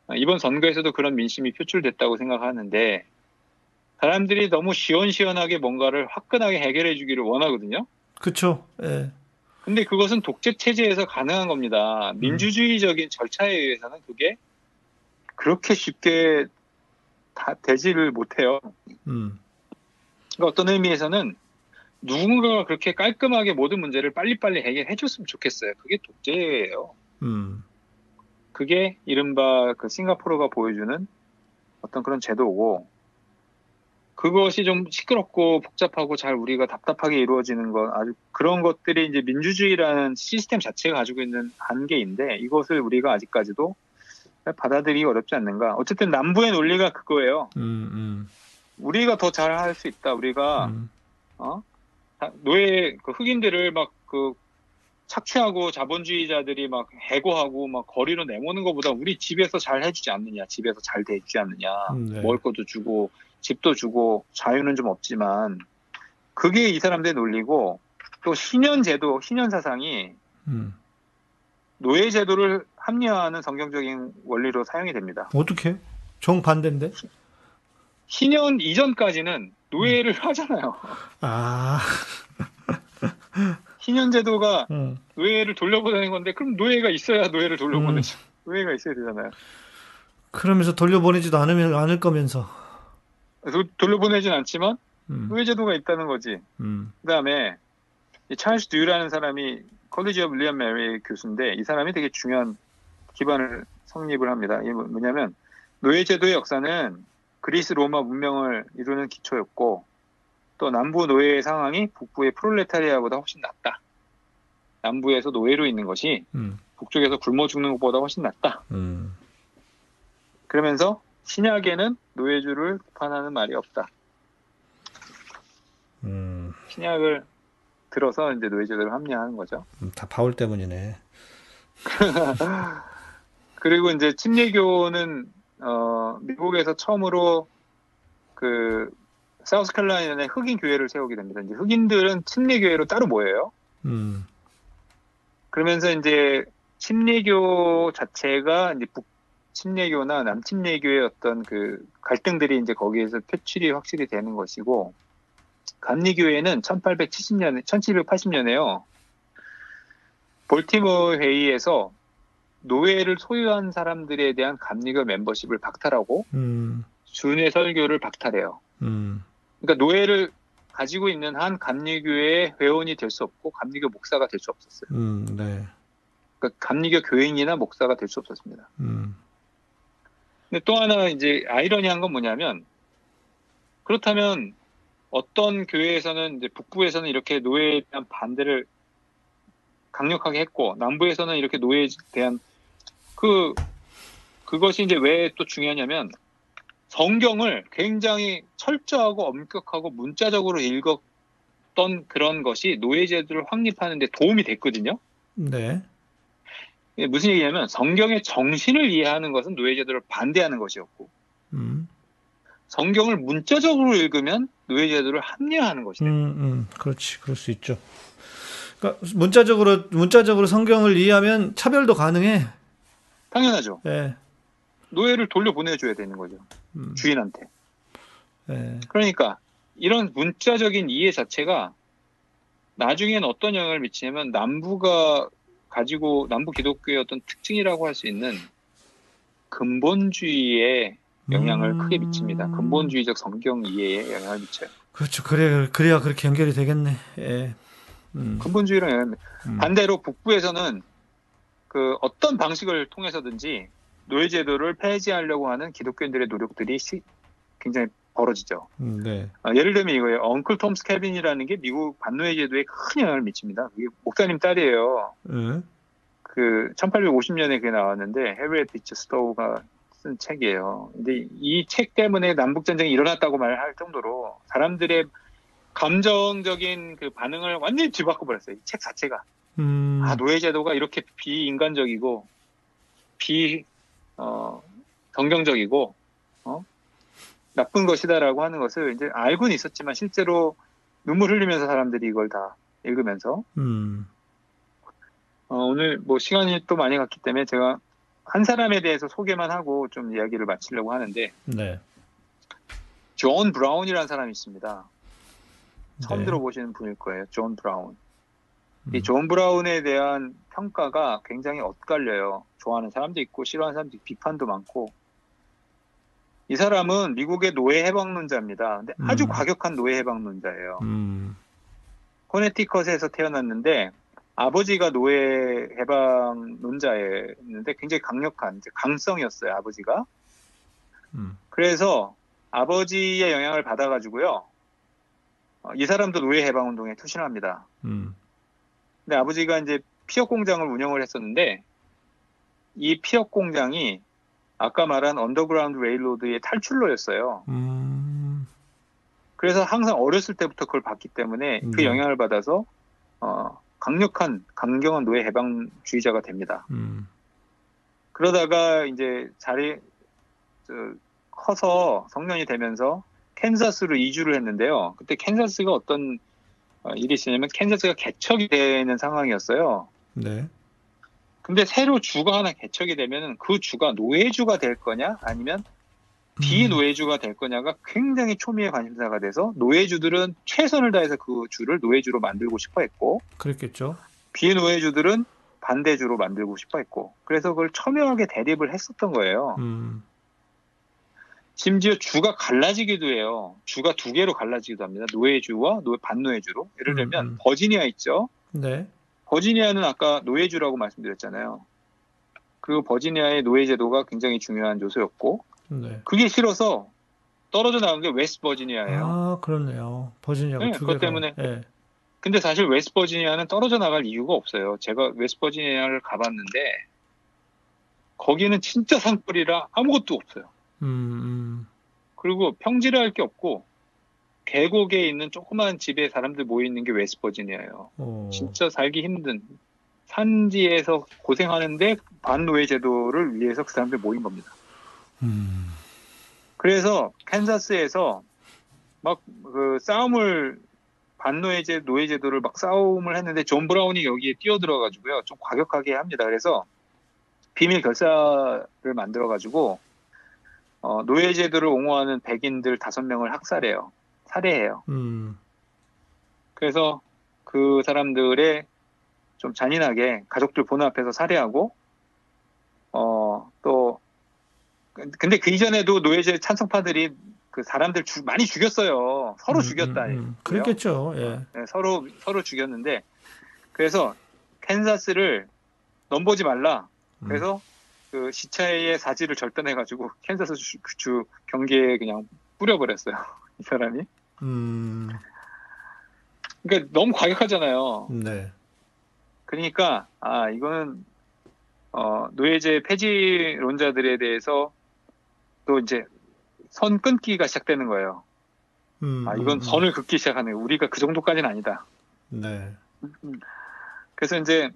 아, 0.08 0.16
이번 0.16 0.40
선거에서도 0.40 0.92
그런 0.92 1.16
민심이 1.16 1.54
표출됐다고 1.54 2.18
생각하는데 2.18 3.06
사람들이 4.00 4.50
너무 4.50 4.74
시원시원하게 4.74 5.60
뭔가를 5.60 6.08
화끈하게 6.08 6.60
해결해 6.60 6.96
주기를 6.96 7.24
원하거든요. 7.24 7.86
그쵸. 8.16 8.66
예. 8.82 9.12
근데 9.64 9.84
그것은 9.84 10.22
독재 10.22 10.54
체제에서 10.54 11.06
가능한 11.06 11.48
겁니다. 11.48 12.12
민주주의적인 12.16 13.10
절차에 13.12 13.52
의해서는 13.52 14.00
그게 14.08 14.38
그렇게 15.36 15.76
쉽게 15.76 16.46
다 17.36 17.54
되지를 17.62 18.12
못해요. 18.12 18.60
음. 19.06 19.40
그러니까 20.36 20.48
어떤 20.48 20.70
의미에서는 20.70 21.36
누군가가 22.02 22.66
그렇게 22.66 22.94
깔끔하게 22.94 23.54
모든 23.54 23.80
문제를 23.80 24.12
빨리빨리 24.12 24.62
해결해 24.64 24.96
줬으면 24.96 25.28
좋겠어요. 25.28 25.74
그게 25.78 25.98
독재예요. 26.02 26.96
음. 27.24 27.64
그게 28.52 28.98
이른바 29.06 29.74
그 29.74 29.90
싱가포르가 29.90 30.50
보여주는 30.50 31.08
어떤 31.82 32.04
그런 32.04 32.20
제도고 32.20 32.88
그것이 34.16 34.64
좀 34.66 34.86
시끄럽고 34.90 35.62
복잡하고 35.62 36.16
잘 36.16 36.36
우리가 36.36 36.68
답답하게 36.68 37.20
이루어지는 37.20 37.72
건 37.72 37.90
아주 37.94 38.14
그런 38.32 38.62
것들이 38.62 39.08
이제 39.08 39.22
민주주의라는 39.26 40.14
시스템 40.16 40.60
자체가 40.60 40.96
가지고 40.96 41.22
있는 41.22 41.52
한계인데 41.58 42.38
이것을 42.38 42.82
우리가 42.82 43.14
아직까지도 43.14 43.76
받아들이기 44.56 45.06
어렵지 45.06 45.34
않는가. 45.34 45.74
어쨌든 45.76 46.12
남부의 46.12 46.52
논리가 46.52 46.92
그거예요. 46.92 47.50
음. 47.58 47.90
음. 47.94 48.30
우리가 48.78 49.18
더 49.18 49.32
잘할 49.32 49.74
수 49.74 49.88
있다. 49.88 50.14
우리가 50.14 50.68
음. 50.68 50.90
어? 51.40 51.64
다- 52.22 52.32
노예 52.44 52.96
그 53.04 53.12
흑인들을 53.12 53.72
막 53.72 53.92
그 54.12 54.34
착취하고 55.08 55.72
자본주의자들이 55.72 56.68
막 56.68 56.90
해고하고 56.94 57.68
막 57.68 57.88
거리로 57.88 58.26
내모는 58.26 58.64
것보다 58.64 58.90
우리 58.90 59.18
집에서 59.18 59.58
잘 59.58 59.84
해주지 59.86 60.12
않느냐, 60.12 60.46
집에서 60.48 60.82
잘 60.82 61.06
대해주지 61.06 61.38
않느냐, 61.40 61.70
음, 61.92 62.10
네. 62.12 62.22
먹을 62.22 62.38
것도 62.40 62.66
주고 62.66 63.10
집도 63.40 63.74
주고 63.74 64.26
자유는 64.34 64.76
좀 64.76 64.88
없지만 64.88 65.60
그게 66.34 66.68
이 66.68 66.78
사람들의 66.82 67.14
논리고 67.14 67.80
또 68.26 68.34
신현 68.34 68.84
제도, 68.84 69.22
신현 69.22 69.50
사상이 69.50 70.12
음. 70.50 70.74
노예 71.78 72.10
제도를 72.10 72.66
합리화하는 72.76 73.42
성경적인 73.42 74.12
원리로 74.26 74.66
사용이 74.66 74.92
됩니다. 74.92 75.30
어떻게? 75.34 75.78
정반대인데? 76.20 76.92
신현 78.16 78.60
이전까지는 78.60 79.54
노예를 79.70 80.12
하잖아요. 80.12 80.76
아. 81.22 81.80
신현 83.80 84.12
제도가 84.12 84.68
음. 84.70 84.98
노예를 85.16 85.56
돌려보내는 85.56 86.12
건데 86.12 86.34
그럼 86.34 86.58
노예가 86.58 86.90
있어야 86.90 87.30
노예를 87.30 87.56
돌려보내죠. 87.56 88.18
노예가 88.44 88.74
있어야 88.74 88.94
되잖아요. 88.96 89.32
그러면서 90.32 90.76
돌려보내지도 90.76 91.38
않으면 91.38 91.74
않을 91.74 92.02
거면서. 92.02 92.50
그래서 93.40 93.64
돌려보내진 93.78 94.34
않지만 94.34 94.78
음. 95.10 95.28
노예 95.30 95.46
제도가 95.46 95.74
있다는 95.74 96.08
거지. 96.08 96.38
음. 96.60 96.92
그다음에 97.04 97.56
이 98.30 98.36
찰스 98.36 98.68
듀라는 98.68 99.08
사람이 99.08 99.62
College 99.90 100.22
of 100.22 100.36
William 100.36 100.58
Mary 100.58 101.00
교수인데 101.00 101.54
이 101.54 101.64
사람이 101.64 101.94
되게 101.94 102.10
중요한 102.12 102.58
기반을 103.14 103.64
성립을 103.86 104.30
합니다. 104.30 104.60
이게 104.62 104.74
뭐- 104.74 104.84
뭐냐면 104.84 105.34
노예 105.80 106.04
제도의 106.04 106.34
역사는 106.34 107.06
그리스 107.42 107.74
로마 107.74 108.02
문명을 108.02 108.66
이루는 108.76 109.10
기초였고 109.10 109.84
또 110.58 110.70
남부 110.70 111.08
노예의 111.08 111.42
상황이 111.42 111.88
북부의 111.88 112.32
프롤레타리아보다 112.32 113.18
훨씬 113.18 113.42
낫다. 113.42 113.82
남부에서 114.84 115.32
노예로 115.32 115.66
있는 115.66 115.86
것이 115.86 116.26
음. 116.36 116.60
북쪽에서 116.78 117.18
굶어 117.18 117.48
죽는 117.48 117.72
것보다 117.74 117.98
훨씬 117.98 118.24
낫다. 118.24 118.64
음. 118.72 119.16
그러면서 120.48 121.02
신약에는 121.24 121.98
노예주를 122.14 122.80
비판하는 122.80 123.34
말이 123.34 123.56
없다. 123.56 123.88
음. 126.04 126.54
신약을 126.70 127.24
들어서 127.90 128.32
이제 128.34 128.48
노예제도를 128.48 128.92
합리화하는 128.92 129.36
거죠. 129.38 129.66
음, 129.82 129.92
다 129.96 130.08
바울 130.10 130.34
때문이네. 130.34 130.98
그리고 133.56 133.92
이제 133.92 134.14
침례교는 134.16 135.32
어, 135.62 136.20
미국에서 136.22 136.74
처음으로 136.76 137.48
그 138.34 138.90
사우스칼라이나의 139.44 140.28
흑인 140.28 140.58
교회를 140.58 140.90
세우게 140.90 141.16
됩니다. 141.16 141.42
이제 141.42 141.54
흑인들은 141.54 142.26
침례교회로 142.26 142.86
따로 142.86 143.08
모여요. 143.08 143.52
음. 143.86 144.26
그러면서 145.50 145.92
이제 145.92 146.44
침례교 146.78 147.92
자체가 147.94 148.74
이제 148.74 148.86
북 148.94 149.06
침례교나 149.54 150.24
남침례교의 150.24 151.06
어떤 151.06 151.44
그 151.44 151.86
갈등들이 152.02 152.58
이제 152.58 152.74
거기에서 152.74 153.20
표출이 153.28 153.72
확실히 153.72 154.08
되는 154.08 154.36
것이고 154.36 154.94
감리교회는 155.82 156.62
1870년, 156.62 157.64
1780년에요. 157.66 158.84
볼티모 160.48 161.16
회의에서 161.16 161.92
노예를 162.62 163.18
소유한 163.20 163.72
사람들에 163.72 164.34
대한 164.34 164.58
감리교 164.58 165.04
멤버십을 165.06 165.58
박탈하고 165.58 166.26
음. 166.34 166.86
준의 167.06 167.52
설교를 167.52 168.00
박탈해요. 168.00 168.60
음. 168.84 169.24
그러니까 169.60 169.84
노예를 169.84 170.32
가지고 170.72 171.10
있는 171.10 171.36
한 171.36 171.60
감리교회의 171.60 172.56
회원이 172.60 172.96
될 172.96 173.10
수 173.12 173.24
없고 173.24 173.52
감리교 173.52 173.90
목사가 173.90 174.28
될 174.28 174.40
수 174.40 174.52
없었어요. 174.52 174.90
음. 174.98 175.26
네. 175.38 175.66
그러니까 176.40 176.58
감리교 176.60 177.02
교인이나 177.02 177.56
목사가 177.56 177.96
될 177.96 178.08
수 178.08 178.20
없었습니다. 178.20 178.70
음. 178.80 179.16
근데 180.50 180.64
또 180.66 180.76
하나 180.76 181.08
이제 181.08 181.44
아이러니한 181.48 182.00
건 182.02 182.12
뭐냐면 182.12 182.66
그렇다면 183.84 184.54
어떤 185.10 185.66
교회에서는 185.66 186.38
이제 186.38 186.48
북부에서는 186.48 187.10
이렇게 187.10 187.40
노예에 187.40 187.82
대한 187.90 188.06
반대를 188.10 188.66
강력하게 189.92 190.40
했고 190.40 190.76
남부에서는 190.80 191.36
이렇게 191.36 191.58
노예에 191.58 191.88
대한 192.12 192.40
그 193.22 193.54
그것이 194.46 194.84
이제 194.84 194.96
왜 194.96 195.30
또 195.38 195.46
중요하냐면 195.46 196.10
성경을 196.90 197.66
굉장히 197.72 198.42
철저하고 198.58 199.26
엄격하고 199.28 199.92
문자적으로 199.92 200.60
읽었던 200.60 202.08
그런 202.08 202.42
것이 202.44 202.78
노예제도를 202.82 203.46
확립하는 203.48 204.00
데 204.00 204.08
도움이 204.12 204.44
됐거든요. 204.44 204.98
네. 205.36 205.82
무슨 207.10 207.30
얘기냐면 207.30 207.68
성경의 207.68 208.24
정신을 208.24 208.90
이해하는 208.92 209.32
것은 209.32 209.56
노예제도를 209.56 210.02
반대하는 210.08 210.58
것이었고 210.58 211.08
음. 211.54 211.88
성경을 212.68 213.18
문자적으로 213.18 213.96
읽으면 213.96 214.50
노예제도를 214.68 215.22
합리화하는 215.22 215.84
것이다. 215.84 216.06
음, 216.06 216.12
음, 216.12 216.68
그렇지, 216.80 217.20
그럴 217.22 217.36
수 217.36 217.52
있죠. 217.52 217.78
그러니까 218.80 219.06
문자적으로 219.16 219.84
문자적으로 219.92 220.48
성경을 220.48 220.98
이해하면 220.98 221.56
차별도 221.56 221.94
가능해. 221.94 222.48
당연하죠. 223.32 223.82
예. 223.88 224.16
노예를 224.90 225.28
돌려 225.28 225.54
보내줘야 225.54 225.94
되는 225.94 226.16
거죠. 226.18 226.38
음, 226.76 226.94
주인한테. 226.96 227.42
예. 228.50 228.80
그러니까 228.90 229.38
이런 229.76 230.12
문자적인 230.14 230.90
이해 230.90 231.12
자체가 231.12 231.74
나중엔 232.76 233.24
어떤 233.24 233.56
영향을 233.56 233.80
미치냐면 233.80 234.32
남부가 234.32 235.30
가지고 235.70 236.28
남부 236.30 236.52
기독교의 236.52 236.98
어떤 236.98 237.22
특징이라고 237.26 237.88
할 237.88 237.96
수 237.96 238.08
있는 238.08 238.34
근본주의에 239.50 240.98
영향을 241.32 241.72
음. 241.72 241.78
크게 241.78 241.98
미칩니다. 242.00 242.48
근본주의적 242.52 243.18
성경 243.18 243.66
이해에 243.66 244.14
영향을 244.14 244.40
미쳐요. 244.40 244.70
그렇죠. 244.92 245.24
그래 245.24 245.70
그래야 245.72 246.00
그렇게 246.02 246.28
연결이 246.28 246.52
되겠네. 246.54 246.96
예. 247.20 247.56
음. 248.16 248.40
근본주의랑 248.42 249.16
음. 249.48 249.58
반대로 249.58 250.02
북부에서는 250.02 250.82
그 251.72 251.96
어떤 252.02 252.36
방식을 252.38 252.88
통해서든지 252.90 253.70
노예 254.06 254.28
제도를 254.28 254.74
폐지하려고 254.74 255.50
하는 255.50 255.72
기독교인들의 255.72 256.28
노력들이 256.28 256.78
시- 256.78 257.02
굉장히 257.60 257.88
벌어지죠. 258.14 258.68
음, 258.82 259.02
네. 259.02 259.30
아, 259.42 259.56
예를 259.56 259.74
들면 259.74 259.96
이거예요. 259.96 260.18
Uncle 260.22 260.58
Tom's 260.58 260.84
Cabin이라는 260.84 261.46
게 261.46 261.56
미국 261.56 261.98
반노예 262.00 262.36
제도에 262.36 262.66
큰 262.68 263.04
영향을 263.04 263.22
미칩니다. 263.22 263.70
목사님 264.04 264.38
딸이에요. 264.40 265.14
예. 265.32 265.62
그 266.24 266.74
1850년에 266.76 267.62
그게 267.62 267.72
나왔는데 267.72 268.36
헤리엣 268.38 268.74
비치 268.74 268.94
스토우가 268.96 269.64
쓴 269.94 270.18
책이에요. 270.18 270.90
근데 270.94 271.26
이 271.40 271.66
책 271.70 271.94
때문에 271.94 272.34
남북 272.34 272.66
전쟁이 272.66 272.92
일어났다고 272.92 273.38
말할 273.38 273.76
정도로 273.80 274.36
사람들의 274.48 275.06
감정적인 275.74 276.98
그 276.98 277.10
반응을 277.12 277.56
완전히 277.62 277.92
뒤바꿔 277.92 278.26
버렸어요. 278.26 278.58
이 278.58 278.60
책 278.66 278.82
자체가. 278.82 279.22
음. 279.60 280.02
아, 280.04 280.16
노예제도가 280.16 280.74
이렇게 280.74 281.02
비인간적이고, 281.18 282.28
비, 283.18 283.66
어, 284.18 284.62
정경적이고, 285.16 285.94
어? 286.46 286.66
나쁜 287.54 287.86
것이다라고 287.86 288.44
하는 288.44 288.60
것을 288.60 288.94
이제 288.94 289.10
알고는 289.14 289.54
있었지만 289.54 289.94
실제로 289.94 290.56
눈물 291.04 291.32
흘리면서 291.32 291.68
사람들이 291.68 292.08
이걸 292.08 292.30
다 292.30 292.56
읽으면서, 292.84 293.44
음. 293.58 294.08
어, 295.50 295.56
오늘 295.56 295.98
뭐 295.98 296.18
시간이 296.18 296.64
또 296.68 296.76
많이 296.76 296.98
갔기 296.98 297.20
때문에 297.20 297.46
제가 297.46 297.80
한 298.24 298.44
사람에 298.46 298.82
대해서 298.82 299.08
소개만 299.10 299.52
하고 299.52 299.88
좀 299.90 300.16
이야기를 300.16 300.46
마치려고 300.46 300.94
하는데, 300.94 301.32
네. 301.46 301.80
존 303.16 303.52
브라운이라는 303.52 304.08
사람이 304.08 304.32
있습니다. 304.32 304.86
처음 306.02 306.20
네. 306.20 306.26
들어보시는 306.26 306.74
분일 306.74 306.96
거예요. 306.96 307.26
존 307.30 307.56
브라운. 307.56 307.96
음. 308.88 308.96
이 308.96 309.04
존 309.04 309.28
브라운에 309.28 309.84
대한 309.84 310.34
평가가 310.54 311.22
굉장히 311.26 311.60
엇갈려요. 311.60 312.46
좋아하는 312.58 312.90
사람도 312.92 313.22
있고 313.22 313.44
싫어하는 313.44 313.74
사람도 313.74 313.98
있고 313.98 314.04
비판도 314.04 314.46
많고. 314.46 314.90
이 316.48 316.56
사람은 316.56 317.16
미국의 317.16 317.54
노예 317.54 317.86
해방론자입니다. 317.86 318.78
근데 318.78 318.94
아주 319.08 319.24
음. 319.24 319.30
과격한 319.30 319.76
노예 319.76 319.98
해방론자예요. 319.98 320.80
음. 320.82 321.38
코네티컷에서 322.28 323.08
태어났는데 323.10 323.92
아버지가 324.36 324.90
노예 324.90 325.70
해방론자였는데 325.80 327.76
굉장히 327.78 328.02
강력한 328.02 328.62
강성이었어요. 328.74 329.54
아버지가. 329.54 330.06
음. 331.16 331.38
그래서 331.50 332.16
아버지의 332.52 333.32
영향을 333.32 333.64
받아가지고요. 333.64 334.44
어, 335.64 335.72
이 335.76 335.86
사람도 335.86 336.20
노예 336.20 336.46
해방 336.46 336.68
운동에 336.70 336.96
투신합니다. 336.96 337.66
음. 337.86 338.16
근데 339.06 339.16
아버지가 339.18 339.60
이제 339.60 339.80
피혁 340.08 340.30
공장을 340.30 340.66
운영을 340.66 341.02
했었는데 341.02 341.64
이 342.76 343.02
피혁 343.02 343.32
공장이 343.32 344.02
아까 344.58 344.86
말한 344.86 345.18
Underground 345.18 345.78
Railroad의 345.78 346.40
탈출로였어요. 346.42 347.44
음. 347.50 348.48
그래서 349.36 349.64
항상 349.64 349.96
어렸을 350.00 350.36
때부터 350.36 350.66
그걸 350.66 350.82
봤기 350.82 351.08
때문에 351.08 351.62
그 351.62 351.78
네. 351.78 351.86
영향을 351.86 352.16
받아서 352.16 352.66
어, 353.22 353.60
강력한 353.80 354.46
강경한 354.54 355.04
노예 355.04 355.24
해방주의자가 355.24 356.22
됩니다. 356.22 356.66
음. 356.70 357.08
그러다가 358.12 358.86
이제 358.86 359.32
자리 359.40 359.78
저, 360.68 360.74
커서 361.32 362.08
성년이 362.12 362.46
되면서 362.46 363.04
캔자스로 363.34 363.96
이주를 363.96 364.36
했는데요. 364.36 364.94
그때 364.98 365.16
캔자스가 365.16 365.72
어떤 365.72 366.20
어, 366.84 366.92
일이 366.96 367.14
있었냐면 367.14 367.50
캔자스가 367.54 367.94
개척이 367.94 368.48
되는 368.48 368.98
상황이었어요. 368.98 369.88
네. 370.14 370.48
근데 371.42 371.66
새로 371.66 372.00
주가 372.00 372.38
하나 372.38 372.52
개척이 372.52 372.96
되면 372.96 373.38
그 373.38 373.60
주가 373.60 373.94
노예주가 373.94 374.58
될 374.58 374.76
거냐 374.76 375.18
아니면 375.22 375.64
비노예주가 376.40 377.18
될 377.18 377.36
거냐가 377.36 377.76
굉장히 377.86 378.36
초미의 378.36 378.72
관심사가 378.72 379.20
돼서 379.20 379.54
노예주들은 379.56 380.36
최선을 380.46 380.92
다해서 380.92 381.18
그 381.18 381.44
주를 381.50 381.80
노예주로 381.82 382.20
만들고 382.20 382.58
싶어 382.58 382.82
했고 382.82 383.22
그랬겠죠. 383.38 383.98
비노예주들은 384.34 385.26
반대주로 385.60 386.18
만들고 386.18 386.58
싶어 386.58 386.80
했고 386.80 387.14
그래서 387.26 387.50
그걸 387.50 387.70
첨예하게 387.74 388.28
대립을 388.30 388.74
했었던 388.74 389.12
거예요. 389.12 389.56
음. 389.60 390.04
심지어 391.62 391.94
주가 391.94 392.34
갈라지기도 392.34 393.06
해요. 393.06 393.56
주가 393.66 393.94
두 393.96 394.14
개로 394.14 394.34
갈라지기도 394.34 394.84
합니다. 394.84 395.06
노예주와 395.14 395.82
노, 395.84 395.96
반노예주로. 396.02 396.68
예를 396.80 396.96
들면 396.96 397.26
음, 397.26 397.30
음. 397.34 397.38
버지니아 397.40 397.84
있죠. 397.84 398.30
네. 398.50 398.88
버지니아는 399.26 399.84
아까 399.84 400.22
노예주라고 400.26 400.76
말씀드렸잖아요. 400.78 401.64
그 402.62 402.82
버지니아의 402.82 403.44
노예 403.44 403.68
제도가 403.68 404.06
굉장히 404.06 404.40
중요한 404.40 404.82
요소였고 404.82 405.46
네. 405.68 406.02
그게 406.04 406.30
싫어서 406.30 406.88
떨어져 407.52 407.80
나간 407.80 408.02
게 408.02 408.10
웨스트 408.10 408.42
버지니아예요. 408.42 409.06
아, 409.06 409.40
그렇네요. 409.42 410.14
버지니아가 410.24 410.66
네, 410.66 410.72
두 410.72 410.80
그것. 410.80 410.98
때문에. 410.98 411.36
예. 411.38 411.62
근데 412.22 412.40
사실 412.40 412.66
웨스트 412.66 412.94
버지니아는 412.94 413.48
떨어져 413.48 413.78
나갈 413.78 414.08
이유가 414.08 414.34
없어요. 414.34 414.78
제가 414.80 415.12
웨스트 415.16 415.40
버지니아를 415.40 416.02
가봤는데 416.02 416.86
거기는 418.18 418.60
진짜 418.62 418.98
산뿐이라 418.98 419.68
아무것도 419.74 420.16
없어요. 420.16 420.46
음, 420.82 420.88
음. 420.88 421.68
그리고 422.16 422.54
평지랄 422.60 423.14
게 423.14 423.22
없고 423.22 423.64
계곡에 424.46 425.08
있는 425.08 425.32
조그마한 425.32 425.80
집에 425.80 426.10
사람들 426.10 426.46
모여 426.46 426.66
있는 426.66 426.84
게 426.84 426.92
웨스트 426.92 427.22
버지니아예요. 427.22 427.92
오. 427.98 428.30
진짜 428.32 428.70
살기 428.70 429.04
힘든 429.04 429.42
산지에서 430.08 431.06
고생하는데 431.24 431.98
반노예 432.22 432.66
제도를 432.66 433.40
위해서 433.40 433.64
그 433.64 433.72
사람들 433.74 434.00
모인 434.00 434.24
겁니다. 434.24 434.52
음. 435.24 435.68
그래서 436.58 437.12
캔자스에서 437.26 438.24
막 439.02 439.22
그 439.52 439.78
싸움을 439.82 440.60
반노예제 441.18 441.82
노예 441.82 442.08
제도를 442.08 442.42
막 442.42 442.58
싸움을 442.58 443.16
했는데 443.16 443.44
존 443.44 443.68
브라운이 443.68 444.06
여기에 444.06 444.36
뛰어들어 444.40 444.80
가지고요 444.80 445.22
좀 445.26 445.38
과격하게 445.40 445.94
합니다. 445.94 446.26
그래서 446.26 446.66
비밀 447.54 447.82
결사를 447.82 448.66
만들어 448.96 449.28
가지고 449.28 449.80
어, 450.82 451.04
노예 451.04 451.34
제도를 451.34 451.68
옹호하는 451.68 452.20
백인들 452.22 452.80
다섯 452.80 453.02
명을 453.04 453.32
학살해요. 453.34 453.92
살해해요. 454.26 454.84
음. 454.90 455.38
그래서 456.54 457.02
그 457.44 457.82
사람들의 457.86 458.66
좀 459.38 459.54
잔인하게 459.54 460.24
가족들 460.30 460.64
보는 460.64 460.86
앞에서 460.88 461.12
살해하고 461.12 461.74
어 462.94 463.50
또 463.64 464.00
근데 465.20 465.38
그 465.38 465.52
이전에도 465.52 466.00
노예제 466.00 466.40
찬성파들이 466.40 467.16
그 467.52 467.64
사람들 467.64 468.04
주- 468.06 468.24
많이 468.24 468.46
죽였어요. 468.46 469.36
서로 469.40 469.60
음, 469.60 469.62
죽였다. 469.62 470.06
음, 470.06 470.12
음. 470.18 470.38
그랬겠죠. 470.44 471.14
예. 471.16 471.40
네, 471.54 471.66
서로 471.68 472.08
서로 472.20 472.42
죽였는데 472.42 473.02
그래서 473.72 474.16
캔자스를 474.62 475.48
넘보지 476.10 476.44
말라. 476.44 476.88
음. 477.20 477.28
그래서 477.28 477.62
그 478.12 478.30
시차의 478.32 479.00
사지를 479.00 479.36
절단해가지고 479.36 480.12
캔자스 480.24 480.54
주, 480.56 480.78
주 480.98 481.24
경기에 481.48 481.98
그냥 481.98 482.28
뿌려버렸어요. 482.58 483.16
이 483.58 483.64
사람이. 483.64 484.02
음. 484.44 485.10
그러니까 486.62 486.90
너무 486.92 487.14
과격하잖아요. 487.14 488.10
네. 488.12 488.52
그러니까 489.46 490.08
아 490.20 490.50
이거는 490.50 491.06
어, 491.94 492.28
노예제 492.34 492.84
폐지론자들에 492.84 494.18
대해서 494.18 494.74
또 495.66 495.80
이제 495.80 496.04
선 496.70 497.00
끊기가 497.00 497.48
시작되는 497.48 497.88
거예요. 497.88 498.24
음. 499.04 499.26
아 499.28 499.34
음, 499.34 499.42
이건 499.42 499.58
음. 499.58 499.62
선을 499.62 499.94
긋기 499.94 500.18
시작하네요. 500.18 500.58
우리가 500.58 500.88
그 500.88 501.00
정도까지는 501.00 501.50
아니다. 501.50 501.86
네. 502.30 502.74
그래서 504.16 504.38
이제 504.38 504.70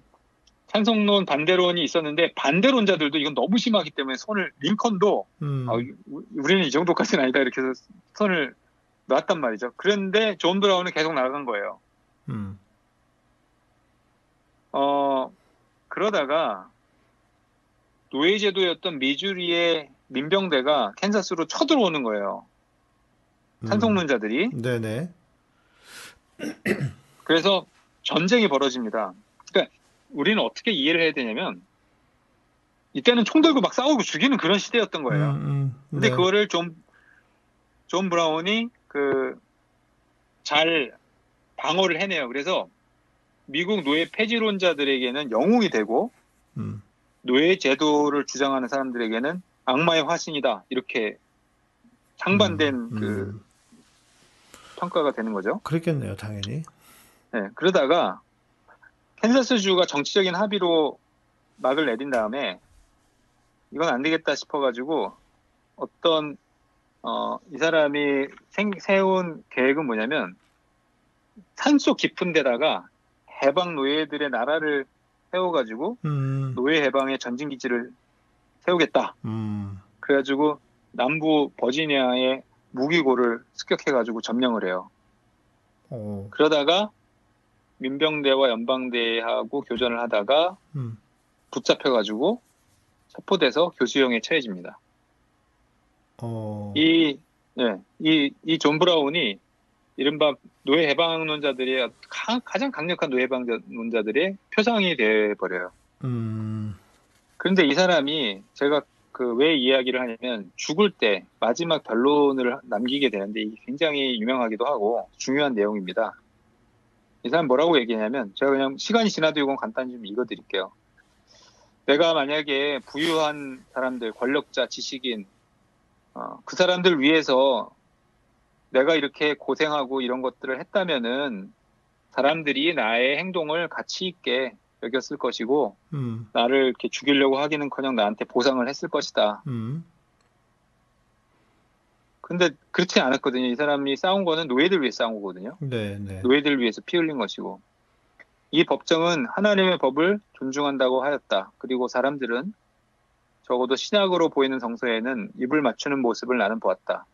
찬성론 0.68 1.26
반대론이 1.26 1.82
있었는데 1.84 2.32
반대론자들도 2.34 3.18
이건 3.18 3.34
너무 3.34 3.56
심하기 3.58 3.90
때문에 3.92 4.16
선을 4.16 4.52
링컨도 4.60 5.26
음. 5.42 5.66
아, 5.68 5.74
우- 5.74 6.22
우리는 6.36 6.64
이 6.64 6.70
정도까지는 6.70 7.22
아니다 7.24 7.38
이렇게 7.40 7.60
해서 7.60 7.80
선을 8.14 8.54
놨단 9.06 9.40
말이죠. 9.40 9.72
그런데 9.76 10.36
존 10.38 10.58
브라운은 10.60 10.92
계속 10.92 11.14
나간 11.14 11.44
거예요. 11.44 11.78
음. 12.28 12.58
어 14.72 15.32
그러다가 15.88 16.68
노예 18.10 18.36
제도였던 18.38 18.98
미주리의 18.98 19.88
민병대가 20.08 20.92
캔자스로 20.96 21.46
쳐들어오는 21.46 22.02
거예요. 22.02 22.44
찬성론자들이 23.66 24.50
네네. 24.60 25.10
그래서 27.24 27.66
전쟁이 28.02 28.48
벌어집니다. 28.48 29.12
그러니까 29.50 29.72
우리는 30.16 30.42
어떻게 30.42 30.72
이해를 30.72 31.02
해야 31.02 31.12
되냐면 31.12 31.62
이때는 32.94 33.26
총 33.26 33.42
들고 33.42 33.60
막 33.60 33.74
싸우고 33.74 34.02
죽이는 34.02 34.38
그런 34.38 34.58
시대였던 34.58 35.02
거예요. 35.02 35.30
음, 35.32 35.36
음, 35.36 35.74
근데 35.90 36.08
네. 36.08 36.16
그거를 36.16 36.48
좀, 36.48 36.74
존 37.86 38.08
브라운이 38.08 38.70
그, 38.88 39.38
잘 40.42 40.96
방어를 41.56 42.00
해내요. 42.00 42.28
그래서 42.28 42.68
미국 43.44 43.82
노예 43.82 44.06
폐지론자들에게는 44.10 45.30
영웅이 45.30 45.68
되고 45.68 46.10
음, 46.56 46.82
노예 47.20 47.58
제도를 47.58 48.24
주장하는 48.26 48.68
사람들에게는 48.68 49.42
악마의 49.66 50.04
화신이다. 50.04 50.64
이렇게 50.70 51.18
상반된 52.16 52.74
음, 52.74 52.90
그 52.90 53.06
음. 53.06 53.40
평가가 54.76 55.12
되는 55.12 55.32
거죠. 55.34 55.60
그랬겠네요, 55.60 56.16
당연히. 56.16 56.62
네, 57.32 57.48
그러다가 57.54 58.20
캔자스주가 59.22 59.86
정치적인 59.86 60.34
합의로 60.34 60.98
막을 61.56 61.86
내린 61.86 62.10
다음에 62.10 62.60
이건 63.70 63.88
안 63.88 64.02
되겠다 64.02 64.34
싶어가지고 64.34 65.12
어떤 65.76 66.36
어, 67.02 67.38
이 67.52 67.58
사람이 67.58 68.28
생, 68.50 68.72
세운 68.80 69.44
계획은 69.50 69.86
뭐냐면 69.86 70.34
산속 71.54 71.98
깊은 71.98 72.32
데다가 72.32 72.86
해방 73.42 73.74
노예들의 73.74 74.30
나라를 74.30 74.86
세워가지고 75.30 75.98
음, 76.04 76.52
노예 76.54 76.82
해방의 76.82 77.18
전진 77.18 77.48
기지를 77.48 77.92
세우겠다. 78.60 79.14
음, 79.24 79.80
그래가지고 80.00 80.58
남부 80.92 81.50
버지니아의 81.56 82.42
무기고를 82.70 83.42
습격해가지고 83.54 84.22
점령을 84.22 84.66
해요. 84.66 84.90
어, 85.90 86.28
그러다가 86.30 86.90
민병대와 87.78 88.48
연방대하고 88.50 89.62
교전을 89.62 90.00
하다가 90.00 90.56
음, 90.76 90.98
붙잡혀가지고 91.50 92.40
체포돼서 93.08 93.70
교수형에 93.78 94.20
처해집니다. 94.20 94.78
어, 96.22 96.72
이, 96.76 97.18
예, 97.58 97.76
이, 97.98 98.30
이 98.44 98.58
존 98.58 98.78
브라운이 98.78 99.38
이른바 99.98 100.34
노예 100.62 100.88
해방론자들의 100.88 101.90
가, 102.08 102.38
가장 102.44 102.70
강력한 102.70 103.10
노예 103.10 103.22
해방론자들의 103.22 104.36
표상이 104.54 104.96
돼 104.96 105.34
버려요. 105.34 105.70
음, 106.04 106.74
그런데 107.38 107.64
이 107.66 107.72
사람이 107.74 108.42
제가 108.54 108.82
그 109.12 109.34
왜 109.36 109.54
이야기를 109.54 109.98
하냐면 109.98 110.52
죽을 110.56 110.90
때 110.90 111.24
마지막 111.40 111.82
변론을 111.84 112.58
남기게 112.64 113.08
되는데 113.08 113.46
굉장히 113.64 114.20
유명하기도 114.20 114.66
하고 114.66 115.08
중요한 115.16 115.54
내용입니다. 115.54 116.12
이 117.26 117.28
사람 117.28 117.48
뭐라고 117.48 117.78
얘기하냐면 117.80 118.32
제가 118.36 118.52
그냥 118.52 118.76
시간이 118.78 119.10
지나도 119.10 119.40
이건 119.40 119.56
간단히 119.56 119.92
좀 119.92 120.06
읽어드릴게요. 120.06 120.72
내가 121.86 122.14
만약에 122.14 122.80
부유한 122.86 123.64
사람들, 123.72 124.12
권력자, 124.12 124.68
지식인 124.68 125.26
어, 126.14 126.38
그 126.44 126.56
사람들 126.56 127.00
위해서 127.00 127.70
내가 128.70 128.94
이렇게 128.94 129.34
고생하고 129.34 130.00
이런 130.00 130.22
것들을 130.22 130.58
했다면은 130.60 131.52
사람들이 132.10 132.74
나의 132.74 133.18
행동을 133.18 133.68
가치 133.68 134.06
있게 134.06 134.54
여겼을 134.82 135.16
것이고 135.16 135.76
음, 135.94 136.28
나를 136.32 136.66
이렇게 136.66 136.88
죽이려고 136.88 137.38
하기는커녕 137.38 137.94
나한테 137.94 138.24
보상을 138.24 138.66
했을 138.68 138.88
것이다. 138.88 139.42
음, 139.46 139.84
근데 142.26 142.50
그렇지 142.72 142.98
않았거든요. 142.98 143.46
이 143.46 143.54
사람이 143.54 143.94
싸운 143.94 144.24
거는 144.24 144.48
노예들 144.48 144.82
위해 144.82 144.90
싸운 144.90 145.14
거거든요. 145.14 145.56
네, 145.60 145.96
네. 146.00 146.20
노예들 146.22 146.58
위해서 146.58 146.82
피 146.84 146.96
흘린 146.96 147.18
것이고 147.18 147.60
이 148.50 148.64
법정은 148.64 149.26
하나님의 149.30 149.78
법을 149.78 150.18
존중한다고 150.32 151.04
하였다. 151.04 151.52
그리고 151.58 151.86
사람들은 151.86 152.52
적어도 153.42 153.76
신약으로 153.76 154.30
보이는 154.30 154.58
성서에는 154.58 155.30
입을 155.38 155.62
맞추는 155.62 156.00
모습을 156.00 156.36
나는 156.36 156.58
보았다. 156.58 157.06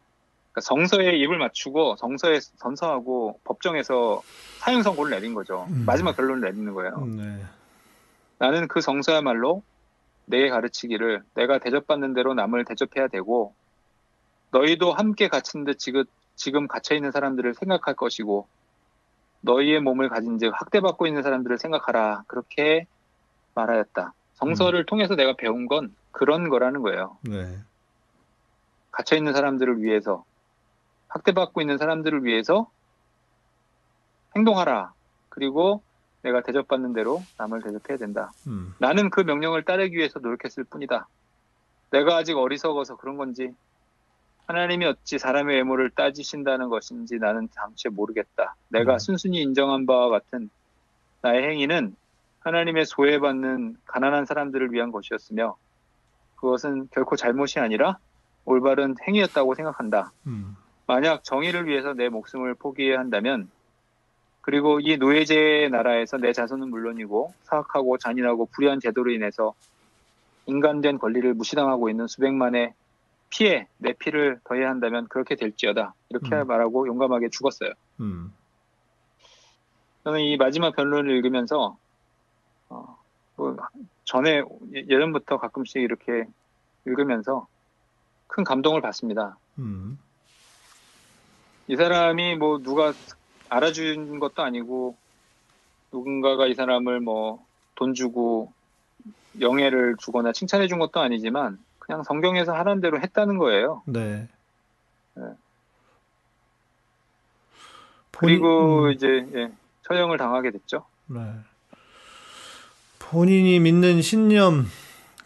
그러니까 0.51 0.61
성서에 0.63 1.15
입을 1.19 1.37
맞추고 1.37 1.97
성서에 1.97 2.41
선서하고 2.41 3.39
법정에서 3.45 4.23
사형 4.61 4.83
선고를 4.83 5.11
내린 5.11 5.35
거죠. 5.35 5.67
음. 5.69 5.85
마지막 5.85 6.17
결론을 6.17 6.41
내리는 6.41 6.73
거예요. 6.73 7.05
네. 7.05 7.45
나는 8.39 8.67
그 8.67 8.81
성서야말로 8.81 9.63
내게 10.25 10.49
가르치기를 10.49 11.23
내가 11.35 11.59
대접받는 11.59 12.15
대로 12.15 12.33
남을 12.33 12.65
대접해야 12.65 13.09
되고 13.09 13.55
너희도 14.53 14.93
함께 14.93 15.29
갇힌 15.29 15.65
듯 15.65 15.79
지금, 15.79 16.05
지금 16.37 16.69
갇혀 16.69 16.95
있는 16.95 17.11
사람들을 17.11 17.55
생각할 17.55 17.95
것이고 17.95 18.47
너희의 19.41 19.81
몸을 19.81 20.09
가진 20.09 20.39
즉 20.39 20.53
학대받고 20.55 21.07
있는 21.07 21.23
사람들을 21.23 21.59
생각하라 21.59 22.25
그렇게 22.29 22.87
말하였다. 23.55 24.15
성서를 24.35 24.87
통해서 24.87 25.15
내가 25.17 25.35
배운 25.35 25.67
건 25.67 25.95
그런 26.11 26.49
거라는 26.49 26.83
거예요. 26.83 27.17
네. 27.23 27.59
갇혀 28.91 29.17
있는 29.17 29.33
사람들을 29.33 29.83
위해서 29.83 30.25
학대받고 31.09 31.61
있는 31.61 31.79
사람들을 31.79 32.25
위해서 32.25 32.71
행동하라. 34.37 34.93
그리고 35.29 35.83
내가 36.23 36.43
대접받는 36.43 36.93
대로 36.93 37.23
남을 37.39 37.63
대접해야 37.63 37.99
된다. 37.99 38.33
음, 38.47 38.75
나는 38.79 39.11
그 39.11 39.21
명령을 39.21 39.65
따르기 39.65 39.97
위해서 39.97 40.21
노력했을 40.21 40.65
뿐이다. 40.65 41.09
내가 41.91 42.17
아직 42.17 42.37
어리석어서 42.37 42.97
그런 42.97 43.17
건지 43.17 43.55
하나님이 44.47 44.87
어찌 44.87 45.19
사람의 45.19 45.57
외모를 45.57 45.91
따지신다는 45.91 46.69
것인지 46.69 47.19
나는 47.19 47.49
잠시 47.53 47.89
모르겠다. 47.89 48.55
내가 48.69 48.95
음. 48.95 48.99
순순히 48.99 49.41
인정한 49.41 49.87
바와 49.87 50.09
같은 50.09 50.51
나의 51.23 51.43
행위는 51.45 51.95
하나님의 52.41 52.87
소외받는 52.87 53.77
가난한 53.87 54.27
사람들을 54.27 54.73
위한 54.73 54.91
것이었으며 54.91 55.57
그것은 56.37 56.89
결코 56.91 57.15
잘못이 57.15 57.61
아니라 57.61 57.99
올바른 58.45 58.97
행위였다고 59.07 59.55
생각한다. 59.55 60.13
음, 60.27 60.57
만약 60.87 61.23
정의를 61.23 61.67
위해서 61.67 61.95
내 61.95 62.09
목숨을 62.09 62.55
포기해야 62.55 62.99
한다면 62.99 63.49
그리고 64.41 64.81
이 64.81 64.97
노예제의 64.97 65.71
나라에서 65.71 66.17
내 66.17 66.33
자손은 66.33 66.69
물론이고 66.69 67.33
사악하고 67.45 67.99
잔인하고 67.99 68.47
불의한 68.47 68.81
제도로 68.81 69.13
인해서 69.13 69.55
인간된 70.47 70.99
권리를 70.99 71.33
무시당하고 71.35 71.89
있는 71.89 72.09
수백만의 72.09 72.75
피해 73.33 73.67
내 73.79 73.93
피를 73.93 74.41
더해야 74.45 74.69
한다면 74.69 75.07
그렇게 75.09 75.35
될지어다 75.37 75.95
이렇게 76.11 76.35
음. 76.35 76.47
말하고 76.47 76.87
용감하게 76.87 77.31
죽었어요. 77.31 77.73
음, 78.01 78.33
저는 80.05 80.21
이 80.21 80.37
마지막 80.37 80.75
변론을 80.77 81.11
읽으면서 81.17 81.77
어, 82.69 82.99
뭐 83.37 83.57
전에 84.05 84.43
예- 84.75 84.87
예전부터 84.89 85.39
가끔씩 85.39 85.81
이렇게 85.81 86.27
읽으면서 86.87 87.47
큰 88.27 88.45
감동을 88.45 88.81
받습니다. 88.81 89.39
음, 89.59 89.99
이 91.69 91.77
사람이 91.77 92.37
뭐 92.37 92.59
누가 92.63 92.93
알아준 93.49 94.19
것도 94.19 94.43
아니고 94.43 94.97
누군가가 95.93 96.47
이 96.47 96.55
사람을 96.55 97.01
뭐 97.01 97.53
돈 97.75 97.95
주고 97.95 98.53
영예를 99.41 99.97
주거나 99.99 100.33
칭찬해 100.33 100.69
준 100.69 100.79
것도 100.79 101.01
아니지만 101.01 101.59
그냥 101.83 102.05
성경에서 102.05 102.53
하라는 102.53 102.81
대로 102.81 103.01
했다는 103.01 103.39
거예요. 103.39 103.83
네. 103.87 104.29
네. 105.15 105.25
그리고 108.13 108.85
음, 108.85 108.93
이제 108.93 109.27
예, 109.35 109.51
처형을 109.83 110.17
당하게 110.17 110.53
됐죠. 110.53 110.85
네. 111.07 111.21
본인이 113.01 113.59
믿는 113.59 114.01
신념, 114.01 114.67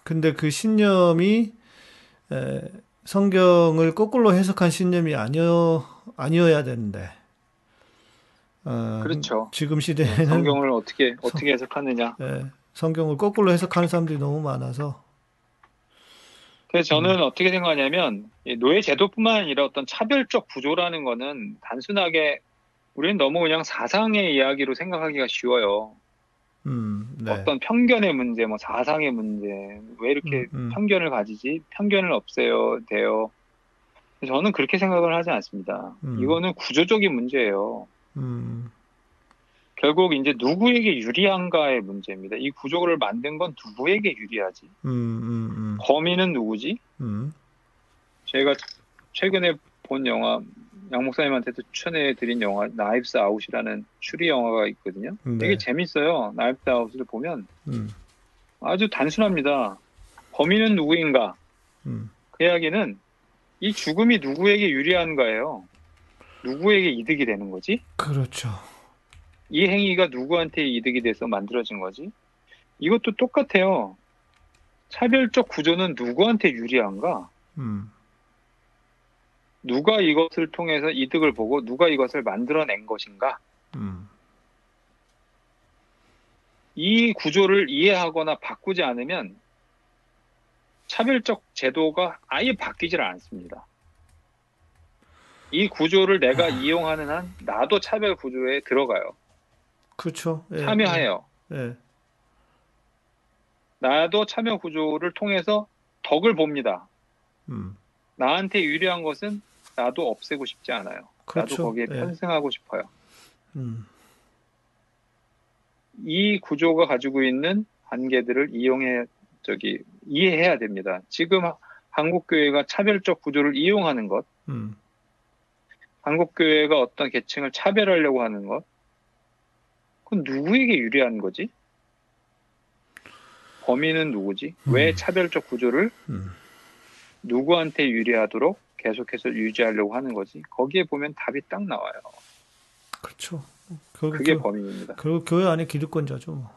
근데 0.02 0.32
그 0.32 0.48
신념이 0.48 1.52
에, 2.32 2.62
성경을 3.04 3.94
거꾸로 3.94 4.32
해석한 4.32 4.70
신념이 4.70 5.14
아니어 5.14 5.86
아니어야 6.16 6.64
되는데. 6.64 7.10
어, 8.64 9.00
그렇죠. 9.02 9.50
지금 9.52 9.78
시대에는 9.80 10.24
성경을 10.24 10.70
어떻게 10.70 11.14
어떻게 11.20 11.52
해석하느냐. 11.52 12.16
예, 12.22 12.46
성경을 12.72 13.18
거꾸로 13.18 13.52
해석하는 13.52 13.88
사람들이 13.88 14.18
너무 14.18 14.40
많아서. 14.40 15.05
그래서 16.76 16.88
저는 16.88 17.22
어떻게 17.22 17.48
생각하냐면 17.48 18.26
이 18.44 18.54
노예 18.56 18.82
제도뿐만 18.82 19.36
아니라 19.36 19.64
어떤 19.64 19.86
차별적 19.86 20.46
구조라는 20.48 21.04
거는 21.04 21.56
단순하게 21.62 22.40
우리는 22.94 23.16
너무 23.16 23.40
그냥 23.40 23.62
사상의 23.62 24.34
이야기로 24.34 24.74
생각하기가 24.74 25.26
쉬워요. 25.26 25.92
음, 26.66 27.16
네. 27.18 27.30
어떤 27.30 27.58
편견의 27.60 28.12
문제, 28.12 28.44
뭐 28.44 28.58
사상의 28.58 29.10
문제, 29.10 29.46
왜 30.00 30.10
이렇게 30.10 30.40
음, 30.52 30.66
음. 30.66 30.70
편견을 30.74 31.08
가지지? 31.08 31.60
편견을 31.70 32.12
없애야 32.12 32.50
돼요. 32.90 33.30
저는 34.26 34.52
그렇게 34.52 34.76
생각을 34.76 35.14
하지 35.14 35.30
않습니다. 35.30 35.94
음. 36.04 36.18
이거는 36.20 36.52
구조적인 36.54 37.14
문제예요. 37.14 37.86
음, 38.18 38.70
결국 39.76 40.14
이제 40.14 40.34
누구에게 40.36 40.98
유리한가의 40.98 41.82
문제입니다. 41.82 42.36
이 42.38 42.50
구조를 42.50 42.96
만든 42.96 43.36
건 43.38 43.54
누구에게 43.64 44.14
유리하지? 44.16 44.68
음, 44.86 44.90
음, 44.90 45.50
음, 45.56 45.78
범인은 45.82 46.32
누구지? 46.32 46.78
음, 47.02 47.32
제가 48.24 48.54
최근에 49.12 49.52
본 49.82 50.06
영화 50.06 50.40
양 50.92 51.04
목사님한테도 51.04 51.62
추천해 51.72 52.14
드린 52.14 52.40
영화 52.40 52.68
Knives 52.72 53.18
Out이라는 53.18 53.84
추리 54.00 54.28
영화가 54.28 54.66
있거든요. 54.68 55.16
네. 55.24 55.38
되게 55.38 55.58
재밌어요. 55.58 56.32
Knives 56.36 56.70
Out을 56.70 57.04
보면 57.04 57.46
음, 57.68 57.90
아주 58.60 58.88
단순합니다. 58.88 59.78
범인은 60.32 60.74
누구인가? 60.74 61.34
음, 61.86 62.10
그 62.30 62.44
이야기는 62.44 62.98
이 63.60 63.72
죽음이 63.72 64.18
누구에게 64.18 64.70
유리한가예요. 64.70 65.64
누구에게 66.44 66.90
이득이 66.90 67.26
되는 67.26 67.50
거지? 67.50 67.80
그렇죠. 67.96 68.48
이 69.48 69.66
행위가 69.66 70.08
누구한테 70.08 70.66
이득이 70.66 71.02
돼서 71.02 71.26
만들어진 71.26 71.80
거지? 71.80 72.10
이것도 72.78 73.12
똑같아요. 73.16 73.96
차별적 74.88 75.48
구조는 75.48 75.94
누구한테 75.98 76.50
유리한가? 76.50 77.28
음, 77.58 77.90
누가 79.62 80.00
이것을 80.00 80.50
통해서 80.52 80.90
이득을 80.90 81.32
보고 81.32 81.64
누가 81.64 81.88
이것을 81.88 82.22
만들어낸 82.22 82.86
것인가? 82.86 83.38
음, 83.76 84.08
이 86.74 87.12
구조를 87.14 87.68
이해하거나 87.70 88.36
바꾸지 88.38 88.82
않으면 88.82 89.36
차별적 90.86 91.42
제도가 91.54 92.18
아예 92.28 92.52
바뀌질 92.52 93.00
않습니다. 93.00 93.66
이 95.50 95.68
구조를 95.68 96.20
내가 96.20 96.48
이용하는 96.48 97.08
한 97.08 97.34
나도 97.44 97.80
차별 97.80 98.14
구조에 98.14 98.60
들어가요. 98.60 99.16
그렇죠. 99.96 100.44
예, 100.52 100.58
참여해요. 100.58 101.24
예, 101.52 101.76
나도 103.78 104.26
참여 104.26 104.58
구조를 104.58 105.12
통해서 105.12 105.66
덕을 106.02 106.34
봅니다. 106.34 106.86
음, 107.48 107.76
나한테 108.16 108.62
유리한 108.62 109.02
것은 109.02 109.42
나도 109.76 110.10
없애고 110.10 110.44
싶지 110.46 110.72
않아요. 110.72 111.08
그렇죠. 111.24 111.54
나도 111.54 111.62
거기에 111.64 111.86
예, 111.90 112.00
편승하고 112.00 112.50
싶어요. 112.50 112.82
음, 113.56 113.86
이 116.04 116.38
구조가 116.40 116.86
가지고 116.86 117.22
있는 117.22 117.64
한계들을 117.84 118.50
이용해 118.52 119.04
저기 119.42 119.78
이해해야 120.06 120.58
됩니다. 120.58 121.00
지금 121.08 121.44
하- 121.44 121.56
한국 121.90 122.26
교회가 122.26 122.64
차별적 122.66 123.22
구조를 123.22 123.56
이용하는 123.56 124.08
것, 124.08 124.26
음, 124.48 124.76
한국 126.02 126.34
교회가 126.34 126.78
어떤 126.80 127.10
계층을 127.10 127.52
차별하려고 127.52 128.22
하는 128.22 128.46
것, 128.46 128.64
그건 130.06 130.22
누구에게 130.24 130.78
유리한 130.78 131.18
거지? 131.18 131.48
범인은 133.62 134.12
누구지? 134.12 134.54
왜 134.66 134.90
음. 134.90 134.94
차별적 134.94 135.48
구조를 135.48 135.90
음, 136.08 136.30
누구한테 137.24 137.88
유리하도록 137.90 138.56
계속해서 138.76 139.30
유지하려고 139.30 139.96
하는 139.96 140.14
거지? 140.14 140.42
거기에 140.50 140.84
보면 140.84 141.14
답이 141.16 141.40
딱 141.48 141.64
나와요. 141.64 141.92
그렇죠. 143.02 143.44
결국 143.94 144.18
그게 144.18 144.34
교- 144.36 144.42
범인입니다. 144.42 144.94
결국 144.94 145.24
교회 145.26 145.44
안에 145.46 145.66
기득권자죠. 145.66 146.32
뭐. 146.32 146.50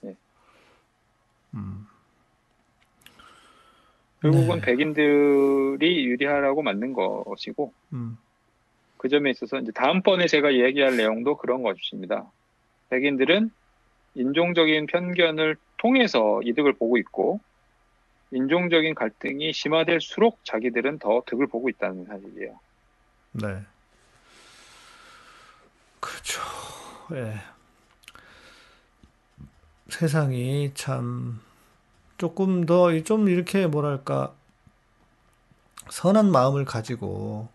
네. 0.00 0.16
음, 1.54 1.86
결국은 4.20 4.56
네. 4.56 4.60
백인들이 4.62 6.06
유리하라고 6.06 6.62
만든 6.62 6.92
것이고 6.92 7.72
음, 7.92 8.18
그 8.96 9.08
점에 9.08 9.30
있어서 9.30 9.60
이제 9.60 9.70
다음번에 9.70 10.26
제가 10.26 10.54
얘기할 10.54 10.96
내용도 10.96 11.36
그런 11.36 11.62
것입니다. 11.62 12.28
백인들은 12.90 13.50
인종적인 14.14 14.86
편견을 14.86 15.56
통해서 15.76 16.40
이득을 16.44 16.74
보고 16.74 16.98
있고 16.98 17.40
인종적인 18.30 18.94
갈등이 18.94 19.52
심화될수록 19.52 20.44
자기들은 20.44 20.98
더 20.98 21.22
득을 21.26 21.46
보고 21.46 21.68
있다는 21.68 22.04
사실이에요. 22.06 22.58
네. 23.32 23.62
그렇죠. 26.00 26.40
예. 27.12 27.34
세상이 29.88 30.72
참 30.74 31.40
조금 32.18 32.66
더 32.66 32.90
좀 33.04 33.28
이렇게 33.28 33.66
뭐랄까 33.66 34.34
선한 35.90 36.30
마음을 36.30 36.64
가지고 36.64 37.48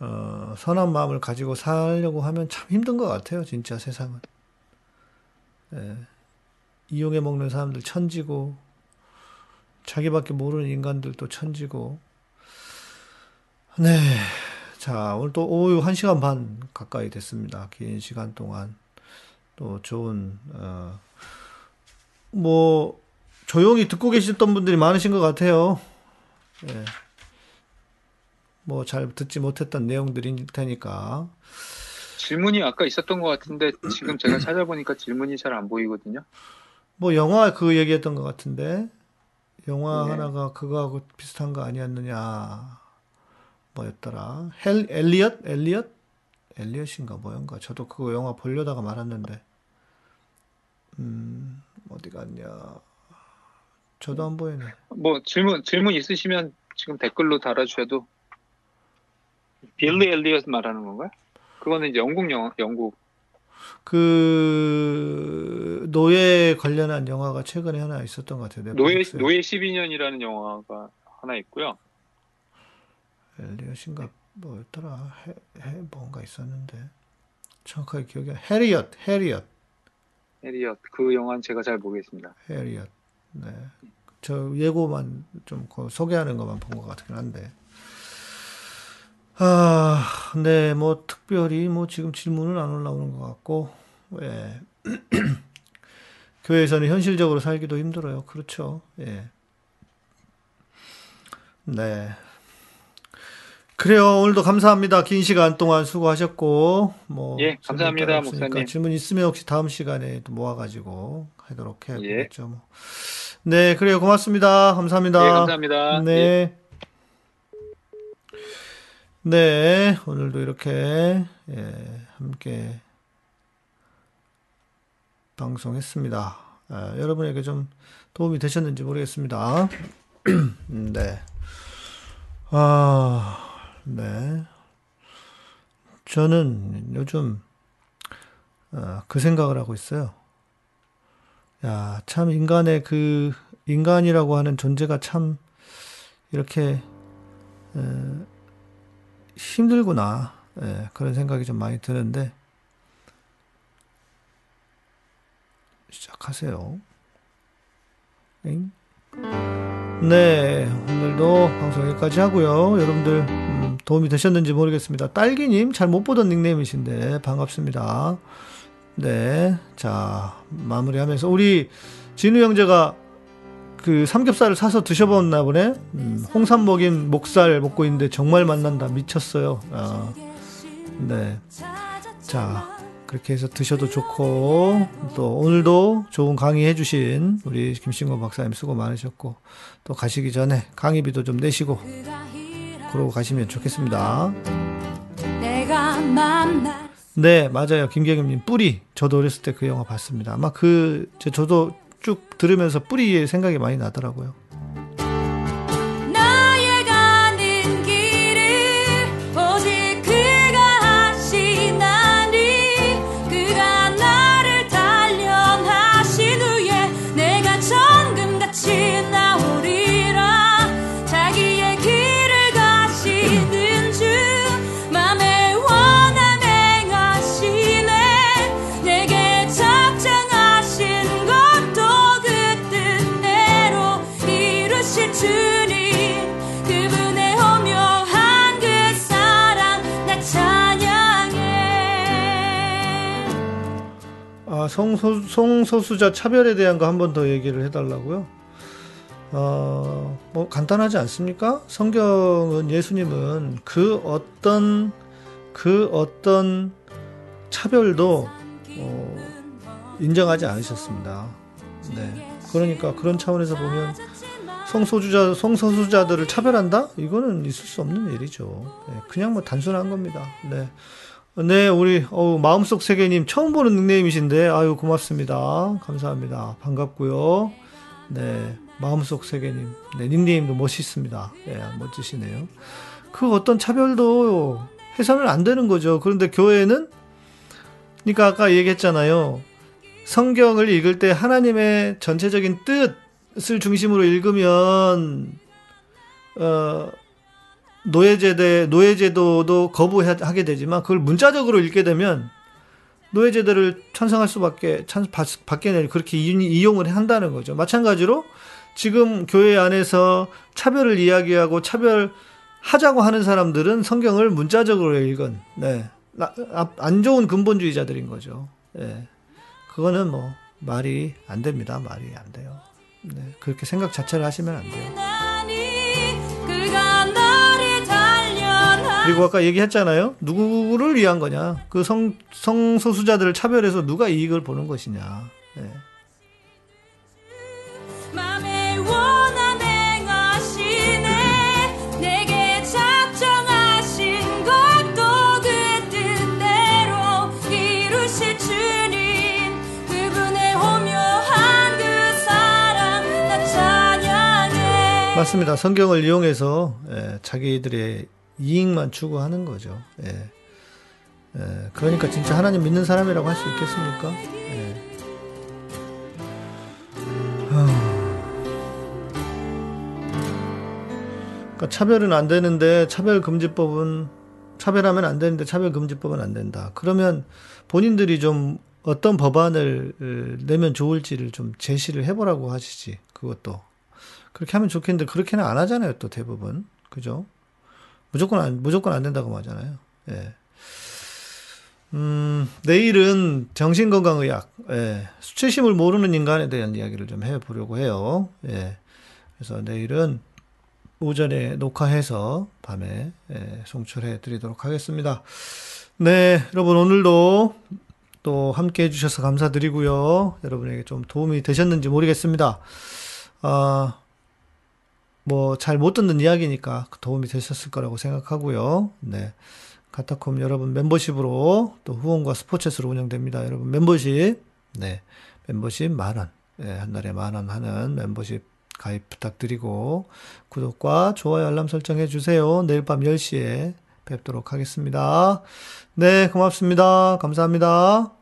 어, 0.00 0.54
선한 0.58 0.92
마음을 0.92 1.20
가지고 1.20 1.54
살려고 1.54 2.20
하면 2.22 2.48
참 2.48 2.68
힘든 2.68 2.96
것 2.96 3.06
같아요, 3.06 3.44
진짜 3.44 3.78
세상은. 3.78 4.20
예. 5.74 5.96
이용해 6.90 7.20
먹는 7.20 7.48
사람들 7.48 7.82
천지고 7.82 8.56
자기밖에 9.86 10.34
모르는 10.34 10.68
인간들도 10.68 11.28
천지고. 11.28 11.98
네. 13.78 13.98
자, 14.78 15.14
오늘 15.16 15.32
또 15.32 15.46
오후 15.46 15.80
1시간 15.82 16.20
반 16.20 16.60
가까이 16.74 17.10
됐습니다. 17.10 17.68
긴 17.70 18.00
시간 18.00 18.34
동안 18.34 18.76
또 19.56 19.80
좋은 19.82 20.38
어, 20.52 20.98
뭐 22.30 23.00
조용히 23.46 23.88
듣고 23.88 24.10
계셨던 24.10 24.54
분들이 24.54 24.76
많으신 24.76 25.10
것 25.12 25.20
같아요. 25.20 25.80
예. 26.68 26.84
뭐 28.64 28.84
잘 28.84 29.14
듣지 29.14 29.40
못했던 29.40 29.86
내용들일 29.86 30.46
테니까. 30.52 31.28
질문이 32.16 32.62
아까 32.62 32.86
있었던 32.86 33.20
것 33.20 33.28
같은데 33.28 33.72
지금 33.92 34.16
제가 34.18 34.38
찾아보니까 34.38 34.94
질문이 34.96 35.36
잘 35.36 35.52
안 35.52 35.68
보이거든요. 35.68 36.24
뭐 36.96 37.14
영화 37.14 37.52
그 37.52 37.76
얘기했던 37.76 38.14
것 38.14 38.22
같은데. 38.22 38.88
영화 39.68 40.04
네. 40.04 40.10
하나가 40.12 40.52
그거하고 40.52 41.02
비슷한 41.16 41.52
거 41.52 41.62
아니었느냐. 41.62 42.78
뭐였더라. 43.74 44.50
헬 44.64 44.86
엘리엇? 44.88 45.40
엘리엇? 45.46 45.90
엘리엇인가 46.56 47.16
뭐였가. 47.16 47.58
저도 47.58 47.88
그거 47.88 48.12
영화 48.12 48.34
보려다가 48.34 48.80
말았는데. 48.82 49.42
음 51.00 51.62
어디 51.90 52.10
갔냐. 52.10 52.80
저도 54.00 54.24
안 54.24 54.36
보이네. 54.36 54.64
뭐 54.90 55.20
질문 55.24 55.62
질문 55.64 55.94
있으시면 55.94 56.54
지금 56.76 56.98
댓글로 56.98 57.38
달아주셔도 57.40 58.06
빌리 59.76 60.08
엘리엇 60.08 60.44
말하는 60.48 60.84
건가요? 60.84 61.10
그거는 61.60 61.88
이제 61.88 61.98
영국 61.98 62.30
영화 62.30 62.52
영국 62.58 62.96
그 63.84 65.86
노예 65.90 66.56
관련한 66.58 67.08
영화가 67.08 67.42
최근에 67.44 67.78
하나 67.80 68.02
있었던 68.02 68.38
것 68.38 68.48
같아요 68.50 68.74
노예 68.74 68.94
넷플릭스에. 68.94 69.18
노예 69.20 69.40
12년이라는 69.40 70.20
영화가 70.20 70.90
하나 71.20 71.36
있고요. 71.36 71.78
엘리엇인가 73.38 74.08
뭐였더라 74.34 75.12
해, 75.26 75.34
해 75.62 75.82
뭔가 75.90 76.22
있었는데 76.22 76.78
정확하게 77.64 78.06
기억이 78.06 78.30
안 78.30 78.36
해리엇 78.36 78.90
해리엇 79.08 79.44
에리엇 80.42 80.78
그 80.92 81.14
영화는 81.14 81.40
제가 81.42 81.62
잘 81.62 81.78
모르겠습니다. 81.78 82.34
해리엇 82.50 82.88
네 83.32 83.48
저 84.24 84.56
예고만 84.56 85.22
좀그 85.44 85.88
소개하는 85.90 86.38
것만 86.38 86.58
본 86.58 86.80
것 86.80 86.86
같긴 86.86 87.14
한데 87.14 87.52
아 89.38 90.32
네 90.36 90.74
뭐 90.74 91.04
특별히 91.06 91.68
뭐 91.68 91.86
지금 91.86 92.12
질문은 92.12 92.58
안 92.60 92.70
올라오는 92.70 93.18
것 93.18 93.26
같고 93.26 93.70
예 94.22 94.60
교회에서는 96.44 96.88
현실적으로 96.88 97.40
살기도 97.40 97.78
힘들어요 97.78 98.24
그렇죠 98.24 98.80
예 99.00 99.28
네. 101.64 102.10
그래요. 103.76 104.20
오늘도 104.20 104.42
감사합니다. 104.42 105.02
긴 105.02 105.22
시간 105.22 105.56
동안 105.58 105.84
수고하셨고, 105.84 106.94
뭐. 107.08 107.36
예, 107.40 107.56
감사합니다, 107.66 108.20
목사님. 108.20 108.66
질문 108.66 108.92
있으면 108.92 109.24
혹시 109.24 109.44
다음 109.44 109.68
시간에 109.68 110.20
또 110.22 110.32
모아가지고 110.32 111.26
하도록 111.38 111.80
예. 111.88 111.92
해야겠죠. 111.94 112.46
뭐. 112.48 112.60
네, 113.42 113.74
그래요. 113.76 113.98
고맙습니다. 113.98 114.74
감사합니다. 114.74 115.26
예, 115.26 115.30
감사합니다. 115.30 116.04
예. 116.06 116.56
네. 119.26 119.94
네, 119.94 119.98
오늘도 120.04 120.38
이렇게, 120.38 121.24
예, 121.48 122.06
함께 122.18 122.78
방송했습니다. 125.36 126.36
아, 126.68 126.94
여러분에게 126.98 127.40
좀 127.40 127.70
도움이 128.12 128.38
되셨는지 128.38 128.82
모르겠습니다. 128.82 129.70
네. 130.68 131.22
아, 132.50 133.38
네. 133.84 134.44
저는 136.04 136.94
요즘 136.94 137.40
어, 138.72 139.04
그 139.08 139.20
생각을 139.20 139.56
하고 139.56 139.72
있어요. 139.72 140.12
야, 141.64 142.02
참 142.04 142.30
인간의 142.30 142.84
그 142.84 143.32
인간이라고 143.64 144.36
하는 144.36 144.58
존재가 144.58 145.00
참 145.00 145.38
이렇게 146.30 146.82
에, 147.74 148.33
힘들구나. 149.36 150.32
예, 150.62 150.88
그런 150.92 151.14
생각이 151.14 151.44
좀 151.44 151.56
많이 151.58 151.78
드는데 151.80 152.32
시작하세요. 155.90 156.78
엥? 158.46 158.70
네, 160.02 160.66
오늘도 160.88 161.48
방송 161.60 161.88
여기까지 161.88 162.20
하고요. 162.20 162.80
여러분들 162.80 163.26
음, 163.28 163.78
도움이 163.84 164.08
되셨는지 164.08 164.52
모르겠습니다. 164.52 165.12
딸기님, 165.12 165.72
잘 165.72 165.88
못 165.88 166.02
보던 166.04 166.28
닉네임이신데, 166.28 167.22
반갑습니다. 167.22 168.18
네. 168.96 169.56
자, 169.76 170.36
마무리하면서, 170.50 171.28
우리 171.28 171.70
진우 172.16 172.42
형제가 172.42 172.94
그 173.84 174.06
삼겹살을 174.06 174.56
사서 174.56 174.82
드셔봤나 174.82 175.42
보네? 175.42 175.74
음, 175.96 176.24
홍삼 176.32 176.64
먹인 176.64 177.10
목살 177.10 177.60
먹고 177.60 177.84
있는데 177.84 178.08
정말 178.08 178.46
맛난다. 178.46 178.88
미쳤어요. 178.88 179.60
아, 179.72 180.10
네. 181.00 181.36
자, 182.22 182.66
그렇게 183.06 183.34
해서 183.34 183.46
드셔도 183.46 183.90
좋고, 183.90 184.88
또 185.14 185.34
오늘도 185.36 186.06
좋은 186.08 186.34
강의 186.34 186.64
해 186.66 186.74
주신 186.74 187.40
우리 187.44 187.74
김신권 187.74 188.20
박사님 188.22 188.54
수고 188.54 188.74
많으셨고, 188.74 189.36
또 189.84 189.92
가시기 189.92 190.32
전에 190.32 190.62
강의비도 190.76 191.22
좀 191.24 191.36
내시고, 191.36 191.78
그러고 192.90 193.10
가시면 193.10 193.50
좋겠습니다. 193.50 194.32
네, 197.16 197.48
맞아요. 197.50 197.90
김경임님, 197.90 198.40
뿌리. 198.46 198.80
저도 198.94 199.18
어렸을 199.18 199.42
때 199.42 199.52
그 199.52 199.66
영화 199.68 199.82
봤습니다. 199.84 200.32
아마 200.32 200.50
그, 200.52 201.10
저- 201.18 201.28
저도 201.28 201.72
쭉 202.04 202.36
들으면서 202.36 202.80
뿌리의 202.80 203.26
생각이 203.26 203.58
많이 203.58 203.78
나더라고요. 203.78 204.34
아, 244.64 244.68
성소, 244.68 245.20
성소수자 245.22 246.12
차별에 246.12 246.54
대한 246.54 246.78
거 246.78 246.86
한 246.86 246.96
번 246.96 247.12
더 247.12 247.28
얘기를 247.28 247.62
해달라고요? 247.64 248.26
어, 249.32 250.18
뭐, 250.32 250.48
간단하지 250.48 250.96
않습니까? 250.98 251.60
성경은 251.66 252.70
예수님은 252.70 253.58
그 253.64 253.96
어떤, 254.04 254.90
그 255.52 255.90
어떤 255.92 256.72
차별도, 257.50 258.28
어, 258.78 259.16
인정하지 260.00 260.46
않으셨습니다. 260.46 261.26
네. 261.94 262.38
그러니까 262.52 262.94
그런 262.94 263.18
차원에서 263.18 263.56
보면 263.56 263.94
성소주자, 264.68 265.34
성소수자들을 265.34 266.26
차별한다? 266.26 266.88
이거는 266.96 267.44
있을 267.44 267.66
수 267.66 267.82
없는 267.82 268.12
일이죠. 268.14 268.64
네, 268.88 268.94
그냥 269.08 269.34
뭐 269.34 269.42
단순한 269.42 269.90
겁니다. 269.90 270.22
네. 270.48 270.68
네, 271.36 271.66
우리, 271.66 272.06
어우, 272.12 272.38
마음속 272.38 272.80
세계님 272.80 273.26
처음 273.26 273.52
보는 273.52 273.74
닉네임이신데, 273.74 274.46
아유, 274.50 274.76
고맙습니다. 274.76 275.80
감사합니다. 275.82 276.54
반갑고요. 276.60 277.50
네, 278.10 278.56
마음속 278.78 279.24
세계님. 279.24 279.68
네, 279.98 280.06
닉네임도 280.06 280.54
멋있습니다. 280.54 281.32
예, 281.48 281.60
멋지시네요. 281.80 282.46
그 283.10 283.32
어떤 283.32 283.58
차별도 283.58 284.60
해서는 284.96 285.26
안 285.26 285.42
되는 285.42 285.66
거죠. 285.66 285.98
그런데 285.98 286.30
교회는, 286.30 286.88
그러니까 288.04 288.26
아까 288.26 288.52
얘기했잖아요. 288.52 289.40
성경을 290.04 290.68
읽을 290.68 291.00
때 291.00 291.10
하나님의 291.10 291.96
전체적인 291.98 292.60
뜻을 293.34 293.58
중심으로 293.58 294.04
읽으면, 294.04 295.32
어, 296.38 296.90
노예제대, 297.86 298.66
노예제도도 298.70 299.70
거부하게 299.72 300.44
되지만 300.44 300.82
그걸 300.82 300.98
문자적으로 300.98 301.58
읽게 301.60 301.82
되면 301.82 302.30
노예제도를 303.10 303.82
찬성할 303.92 304.26
수밖에, 304.26 304.84
찬, 304.86 305.06
받, 305.10 305.26
받게 305.46 305.72
되는 305.72 305.88
그렇게 305.88 306.18
이- 306.18 306.30
이용을 306.60 306.94
한다는 306.96 307.32
거죠. 307.32 307.54
마찬가지로 307.54 308.24
지금 308.74 309.26
교회 309.26 309.56
안에서 309.56 310.26
차별을 310.54 310.98
이야기하고 310.98 311.62
차별하자고 311.62 313.02
하는 313.02 313.22
사람들은 313.22 313.82
성경을 313.84 314.30
문자적으로 314.30 314.98
읽은, 314.98 315.38
네. 315.56 315.88
나- 316.12 316.34
아- 316.52 316.68
안 316.78 317.02
좋은 317.04 317.28
근본주의자들인 317.28 318.08
거죠. 318.08 318.48
예. 318.78 319.06
그거는 319.74 320.10
뭐 320.10 320.32
말이 320.58 321.14
안 321.28 321.42
됩니다. 321.42 321.80
말이 321.84 322.04
안 322.16 322.32
돼요. 322.32 322.56
네. 323.02 323.34
그렇게 323.38 323.66
생각 323.66 323.92
자체를 323.92 324.24
하시면 324.24 324.56
안 324.56 324.62
돼요. 324.62 324.94
그리고 329.04 329.24
아까 329.24 329.42
얘기했잖아요. 329.42 330.16
누구를 330.20 330.94
위한 330.94 331.18
거냐? 331.18 331.56
그 331.68 331.84
성, 331.84 332.14
성소수자들을 332.32 333.34
차별해서 333.34 333.86
누가 333.86 334.08
이익을 334.08 334.42
보는 334.42 334.66
것이냐. 334.66 335.30
네. 335.56 335.70
맞습니다. 355.24 355.56
성경을 355.56 356.04
이용해서 356.04 356.76
예, 356.90 357.18
자기들의 357.22 358.06
이익만 358.38 358.90
추구하는 358.90 359.44
거죠. 359.44 359.78
예. 360.02 360.30
예, 361.36 361.70
그러니까 361.72 362.08
진짜 362.10 362.36
하나님 362.38 362.62
믿는 362.62 362.84
사람이라고 362.84 363.28
할 363.28 363.34
수 363.36 363.48
있겠습니까? 363.48 364.12
예. 364.12 364.74
하. 367.50 367.66
그러니까 371.56 371.68
차별은 371.68 372.12
안 372.12 372.28
되는데 372.28 372.86
차별금지법은 372.88 374.08
차별하면 374.58 375.04
안 375.04 375.18
되는데 375.18 375.44
차별금지법은 375.44 376.20
안 376.20 376.32
된다. 376.34 376.70
그러면 376.74 377.24
본인들이 377.68 378.20
좀 378.20 378.58
어떤 378.82 379.16
법안을 379.16 379.92
어, 380.00 380.36
내면 380.46 380.74
좋을지를 380.74 381.30
좀 381.30 381.52
제시를 381.58 382.04
해보라고 382.04 382.50
하시지. 382.52 382.98
그것도 383.12 383.60
그렇게 384.32 384.52
하면 384.52 384.68
좋겠는데 384.68 385.06
그렇게는 385.10 385.44
안 385.44 385.56
하잖아요. 385.58 385.94
또 385.98 386.08
대부분 386.08 386.66
그죠? 386.90 387.26
무조건 388.14 388.40
안 388.40 388.62
무조건 388.62 388.92
안 388.92 389.02
된다고 389.02 389.36
하잖아요. 389.38 389.74
예. 390.10 390.34
음, 391.94 392.48
내일은 392.64 393.48
정신건강의학, 393.54 394.52
예, 394.70 395.08
수치심을 395.18 395.74
모르는 395.74 396.14
인간에 396.14 396.48
대한 396.48 396.76
이야기를 396.76 397.08
좀 397.08 397.24
해보려고 397.24 397.76
해요. 397.76 398.28
예. 398.48 398.76
그래서 399.36 399.60
내일은 399.62 400.20
오전에 401.00 401.56
녹화해서 401.56 402.46
밤에 402.62 403.10
예, 403.32 403.62
송출해 403.66 404.20
드리도록 404.20 404.64
하겠습니다. 404.64 405.24
네, 405.96 406.40
여러분 406.54 406.76
오늘도 406.76 407.56
또 408.22 408.52
함께 408.52 408.84
해주셔서 408.84 409.22
감사드리고요. 409.22 410.38
여러분에게 410.44 410.84
좀 410.84 411.02
도움이 411.02 411.42
되셨는지 411.42 411.88
모르겠습니다. 411.88 412.60
아, 413.42 413.98
뭐 415.24 415.56
잘 415.56 415.78
못 415.78 415.94
듣는 415.94 416.20
이야기니까 416.20 416.86
도움이 417.00 417.28
되셨을 417.28 417.70
거라고 417.70 417.96
생각하고요. 417.96 418.90
네. 419.00 419.32
카타콤 419.92 420.40
여러분 420.40 420.72
멤버십으로 420.72 421.76
또 421.84 421.94
후원과 421.94 422.34
스포츠로 422.34 422.88
운영됩니다. 422.88 423.44
여러분 423.44 423.70
멤버십 423.70 424.42
네 424.78 425.02
멤버십 425.46 425.92
만 425.92 426.16
원, 426.16 426.30
네, 426.56 426.76
한 426.78 426.92
달에 426.92 427.12
만원 427.12 427.48
하는 427.48 427.94
멤버십 427.94 428.42
가입 428.78 429.08
부탁드리고 429.08 430.06
구독과 430.48 431.14
좋아요 431.14 431.46
알람 431.46 431.68
설정해 431.68 432.08
주세요. 432.08 432.64
내일 432.66 432.84
밤 432.84 433.00
10시에 433.00 433.74
뵙도록 434.04 434.52
하겠습니다. 434.52 435.42
네 435.94 436.28
고맙습니다. 436.28 437.18
감사합니다. 437.20 438.13